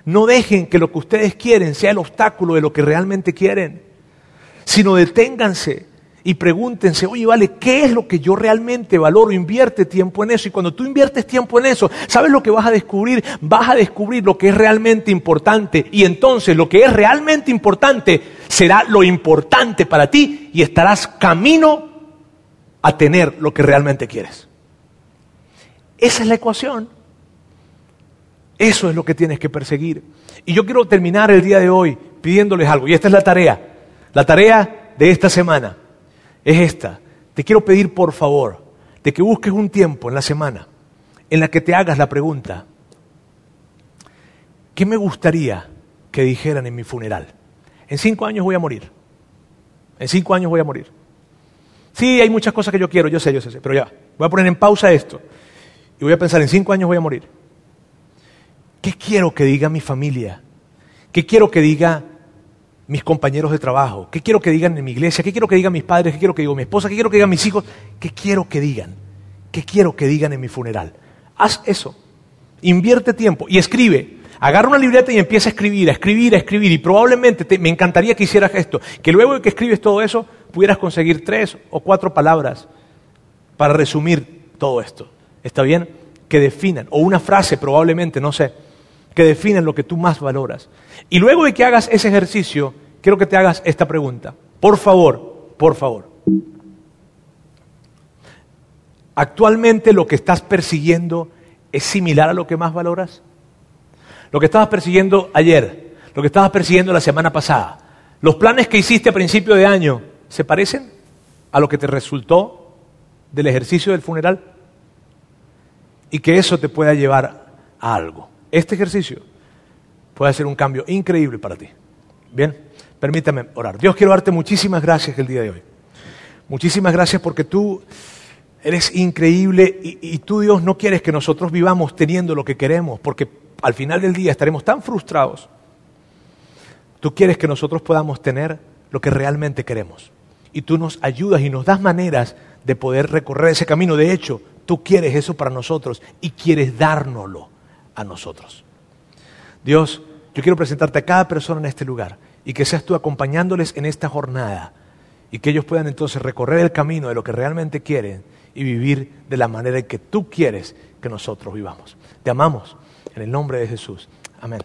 No 0.06 0.26
dejen 0.26 0.68
que 0.68 0.80
lo 0.80 0.94
que 0.94 0.98
ustedes 0.98 1.36
quieren 1.36 1.76
sea 1.76 1.92
el 1.92 1.98
obstáculo 1.98 2.54
de 2.54 2.62
lo 2.62 2.72
que 2.72 2.82
realmente 2.82 3.34
quieren, 3.34 3.82
sino 4.64 4.96
deténganse 4.96 5.88
y 6.24 6.36
pregúntense, 6.36 7.06
oye, 7.06 7.26
vale, 7.26 7.52
¿qué 7.60 7.84
es 7.84 7.92
lo 7.92 8.08
que 8.08 8.22
yo 8.22 8.38
realmente 8.38 8.98
valoro? 8.98 9.34
Invierte 9.34 9.84
tiempo 9.84 10.24
en 10.24 10.32
eso. 10.32 10.48
Y 10.48 10.52
cuando 10.52 10.74
tú 10.74 10.86
inviertes 10.86 11.28
tiempo 11.28 11.60
en 11.60 11.66
eso, 11.66 11.92
¿sabes 12.08 12.32
lo 12.32 12.42
que 12.42 12.52
vas 12.52 12.68
a 12.68 12.72
descubrir? 12.72 13.22
Vas 13.42 13.68
a 13.68 13.76
descubrir 13.76 14.24
lo 14.24 14.38
que 14.38 14.48
es 14.50 14.56
realmente 14.56 15.12
importante. 15.12 15.86
Y 15.92 16.06
entonces 16.06 16.56
lo 16.56 16.70
que 16.70 16.86
es 16.86 16.94
realmente 16.94 17.52
importante 17.52 18.22
será 18.48 18.86
lo 18.88 19.04
importante 19.04 19.86
para 19.86 20.10
ti 20.10 20.50
y 20.54 20.62
estarás 20.62 21.08
camino 21.08 21.90
a 22.82 22.98
tener 22.98 23.36
lo 23.42 23.54
que 23.54 23.64
realmente 23.64 24.08
quieres. 24.08 24.49
Esa 26.00 26.24
es 26.24 26.30
la 26.30 26.36
ecuación. 26.36 26.88
Eso 28.58 28.89
es 28.89 28.95
lo 28.95 29.04
que 29.04 29.16
tienes 29.16 29.39
que 29.39 29.50
perseguir. 29.50 30.04
Y 30.45 30.54
yo 30.54 30.66
quiero 30.66 30.86
terminar 30.86 31.32
el 31.32 31.41
día 31.41 31.60
de 31.60 31.70
hoy 31.70 31.97
pidiéndoles 32.22 32.68
algo. 32.68 32.88
Y 32.88 32.93
esta 32.93 33.08
es 33.08 33.14
la 33.14 33.22
tarea. 33.22 33.76
La 34.14 34.26
tarea 34.26 34.93
de 34.97 35.12
esta 35.12 35.30
semana 35.30 35.78
es 36.43 36.60
esta. 36.60 37.00
Te 37.34 37.43
quiero 37.43 37.64
pedir 37.64 37.93
por 37.93 38.12
favor 38.12 38.64
de 39.04 39.14
que 39.14 39.22
busques 39.22 39.52
un 39.52 39.70
tiempo 39.70 40.10
en 40.10 40.16
la 40.16 40.22
semana 40.22 40.68
en 41.30 41.39
la 41.39 41.47
que 41.50 41.62
te 41.62 41.76
hagas 41.76 41.97
la 41.97 42.10
pregunta, 42.10 42.66
¿qué 44.74 44.86
me 44.86 44.97
gustaría 44.97 45.70
que 46.12 46.24
dijeran 46.24 46.66
en 46.66 46.76
mi 46.76 46.84
funeral? 46.84 47.28
En 47.88 47.97
cinco 47.97 48.26
años 48.26 48.43
voy 48.43 48.56
a 48.56 48.60
morir. 48.60 48.89
En 50.00 50.08
cinco 50.08 50.34
años 50.34 50.50
voy 50.50 50.60
a 50.60 50.64
morir. 50.64 50.88
Sí, 51.93 52.20
hay 52.20 52.30
muchas 52.30 52.54
cosas 52.54 52.72
que 52.72 52.80
yo 52.80 52.89
quiero, 52.89 53.10
yo 53.10 53.20
sé, 53.20 53.32
yo 53.32 53.41
sé, 53.41 53.62
pero 53.62 53.76
ya, 53.76 53.91
voy 54.18 54.26
a 54.26 54.30
poner 54.30 54.47
en 54.47 54.56
pausa 54.56 54.91
esto 54.91 55.22
y 56.00 56.04
voy 56.04 56.14
a 56.14 56.18
pensar, 56.18 56.41
en 56.41 56.47
cinco 56.47 56.72
años 56.72 56.88
voy 56.88 56.97
a 56.97 57.02
morir. 57.02 57.24
¿Qué 58.82 58.93
quiero 58.93 59.34
que 59.34 59.43
diga 59.43 59.68
mi 59.68 59.82
familia? 59.82 60.41
¿Qué 61.12 61.26
quiero 61.26 61.52
que 61.52 61.60
diga 61.60 62.04
mis 62.88 63.04
compañeros 63.04 63.52
de 63.52 63.60
trabajo? 63.60 64.08
¿Qué 64.10 64.22
quiero 64.22 64.39
que 64.39 64.50
digan 64.50 64.78
en 64.78 64.86
mi 64.86 64.91
iglesia? 64.91 65.24
¿Qué 65.24 65.34
quiero 65.34 65.47
que 65.47 65.56
digan 65.56 65.74
mis 65.74 65.84
padres? 65.84 66.14
¿Qué 66.14 66.20
quiero 66.20 66.34
que 66.34 66.43
diga 66.43 66.56
mi 66.56 66.62
esposa? 66.62 66.88
¿Qué 66.88 66.95
quiero 66.95 67.10
que 67.10 67.18
digan 67.18 67.30
mis 67.30 67.45
hijos? 67.45 67.66
¿Qué 68.00 68.12
quiero 68.12 68.47
que 68.47 68.62
digan? 68.62 68.95
¿Qué 69.52 69.64
quiero 69.64 69.95
que 69.95 70.08
digan 70.08 70.32
en 70.32 70.39
mi 70.39 70.47
funeral? 70.47 70.93
Haz 71.36 71.62
eso. 71.66 71.97
Invierte 72.62 73.14
tiempo 73.14 73.45
y 73.50 73.58
escribe. 73.58 74.20
Agarra 74.39 74.70
una 74.70 74.78
libreta 74.78 75.12
y 75.12 75.20
empieza 75.20 75.50
a 75.50 75.52
escribir, 75.52 75.89
a 75.89 75.93
escribir, 75.93 76.34
a 76.34 76.38
escribir. 76.38 76.72
Y 76.72 76.78
probablemente 76.78 77.60
me 77.60 77.68
encantaría 77.68 78.16
que 78.16 78.24
hicieras 78.24 78.52
esto. 78.56 78.80
Que 79.02 79.12
luego 79.12 79.34
de 79.34 79.41
que 79.41 79.50
escribes 79.50 79.82
todo 79.82 80.02
eso, 80.02 80.26
pudieras 80.54 80.78
conseguir 80.78 81.26
tres 81.26 81.58
o 81.70 81.82
cuatro 81.82 82.14
palabras 82.14 82.70
para 83.58 83.74
resumir 83.74 84.54
todo 84.58 84.80
esto. 84.80 85.19
¿Está 85.50 85.64
bien? 85.64 85.89
Que 86.28 86.39
definan, 86.39 86.86
o 86.91 87.00
una 87.00 87.20
frase 87.20 87.58
probablemente, 87.58 88.22
no 88.22 88.32
sé 88.32 88.54
que 89.16 89.24
definen 89.24 89.66
lo 89.66 89.74
que 89.74 89.84
tú 89.84 89.97
más 89.97 90.20
valoras. 90.20 90.70
Y 91.10 91.20
luego 91.20 91.43
de 91.43 91.54
que 91.54 91.64
hagas 91.66 91.89
ese 91.91 92.08
ejercicio, 92.08 92.74
quiero 93.02 93.18
que 93.18 93.26
te 93.26 93.36
hagas 93.36 93.62
esta 93.66 93.88
pregunta. 93.88 94.36
Por 94.60 94.78
favor, 94.78 95.50
por 95.58 95.76
favor. 95.76 96.10
¿Actualmente 99.16 99.91
lo 99.91 100.08
que 100.08 100.16
estás 100.16 100.41
persiguiendo 100.41 101.30
es 101.72 101.84
similar 101.84 102.30
a 102.30 102.34
lo 102.34 102.47
que 102.47 102.56
más 102.56 102.74
valoras? 102.74 103.22
Lo 104.32 104.39
que 104.39 104.45
estabas 104.45 104.70
persiguiendo 104.70 105.32
ayer, 105.34 105.95
lo 106.16 106.22
que 106.22 106.28
estabas 106.28 106.52
persiguiendo 106.52 106.93
la 106.93 107.02
semana 107.02 107.34
pasada, 107.34 107.78
los 108.22 108.36
planes 108.36 108.68
que 108.68 108.78
hiciste 108.78 109.10
a 109.10 109.14
principio 109.14 109.56
de 109.56 109.66
año, 109.66 110.02
¿se 110.30 110.45
parecen 110.45 110.91
a 111.52 111.60
lo 111.60 111.68
que 111.68 111.78
te 111.78 111.88
resultó 111.88 112.78
del 113.32 113.47
ejercicio 113.47 113.91
del 113.91 114.02
funeral? 114.02 114.39
Y 116.12 116.20
que 116.20 116.38
eso 116.38 116.57
te 116.57 116.70
pueda 116.70 116.93
llevar 116.93 117.47
a 117.80 117.95
algo. 117.95 118.30
Este 118.51 118.76
ejercicio 118.76 119.22
puede 120.14 120.32
hacer 120.32 120.45
un 120.45 120.55
cambio 120.55 120.84
increíble 120.88 121.38
para 121.39 121.55
ti. 121.55 121.70
Bien, 122.32 122.55
permítame 122.99 123.47
orar. 123.55 123.78
Dios, 123.78 123.95
quiero 123.95 124.12
darte 124.12 124.32
muchísimas 124.32 124.82
gracias 124.82 125.18
el 125.18 125.28
día 125.28 125.41
de 125.41 125.49
hoy. 125.51 125.62
Muchísimas 126.47 126.93
gracias 126.93 127.22
porque 127.22 127.43
tú 127.43 127.82
eres 128.64 128.93
increíble 128.95 129.80
y, 129.84 129.99
y, 130.01 130.18
tú, 130.20 130.41
Dios, 130.41 130.64
no 130.64 130.78
quieres 130.78 131.01
que 131.01 131.12
nosotros 131.12 131.51
vivamos 131.51 131.95
teniendo 131.95 132.36
lo 132.36 132.43
que 132.43 132.57
queremos, 132.57 132.99
porque 132.99 133.30
al 133.62 133.74
final 133.74 134.01
del 134.01 134.14
día 134.14 134.32
estaremos 134.32 134.64
tan 134.64 134.82
frustrados. 134.82 135.47
Tú 136.99 137.14
quieres 137.16 137.38
que 137.38 137.47
nosotros 137.47 137.82
podamos 137.82 138.22
tener 138.22 138.60
lo 138.91 138.99
que 138.99 139.10
realmente 139.10 139.64
queremos. 139.64 140.12
Y 140.51 140.64
tú 140.64 140.78
nos 140.78 140.99
ayudas 141.01 141.41
y 141.41 141.49
nos 141.49 141.66
das 141.66 141.80
maneras 141.80 142.36
de 142.66 142.76
poder 142.76 143.10
recorrer 143.12 143.51
ese 143.51 143.66
camino. 143.66 143.95
De 143.95 144.12
hecho, 144.12 144.41
tú 144.70 144.84
quieres 144.84 145.16
eso 145.16 145.34
para 145.34 145.50
nosotros 145.50 146.00
y 146.22 146.30
quieres 146.30 146.78
dárnoslo 146.78 147.50
a 147.96 148.04
nosotros. 148.04 148.64
Dios, 149.64 150.04
yo 150.36 150.44
quiero 150.44 150.56
presentarte 150.56 151.00
a 151.00 151.06
cada 151.06 151.28
persona 151.28 151.60
en 151.60 151.66
este 151.66 151.86
lugar 151.86 152.20
y 152.46 152.54
que 152.54 152.66
seas 152.66 152.84
tú 152.84 152.94
acompañándoles 152.94 153.76
en 153.76 153.88
esta 153.88 154.08
jornada 154.10 154.74
y 155.32 155.40
que 155.40 155.50
ellos 155.50 155.66
puedan 155.66 155.88
entonces 155.88 156.22
recorrer 156.22 156.60
el 156.60 156.72
camino 156.72 157.08
de 157.08 157.16
lo 157.16 157.24
que 157.24 157.32
realmente 157.32 157.82
quieren 157.82 158.24
y 158.54 158.64
vivir 158.64 159.12
de 159.28 159.38
la 159.38 159.48
manera 159.48 159.80
en 159.80 159.88
que 159.88 159.98
tú 159.98 160.30
quieres 160.30 160.76
que 161.02 161.10
nosotros 161.10 161.52
vivamos. 161.52 161.98
Te 162.22 162.30
amamos 162.30 162.78
en 163.16 163.24
el 163.24 163.32
nombre 163.32 163.58
de 163.58 163.68
Jesús. 163.68 164.08
Amén. 164.40 164.62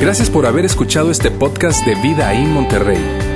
Gracias 0.00 0.28
por 0.28 0.44
haber 0.44 0.64
escuchado 0.64 1.12
este 1.12 1.30
podcast 1.30 1.86
de 1.86 1.94
Vida 2.02 2.34
en 2.34 2.52
Monterrey. 2.52 3.35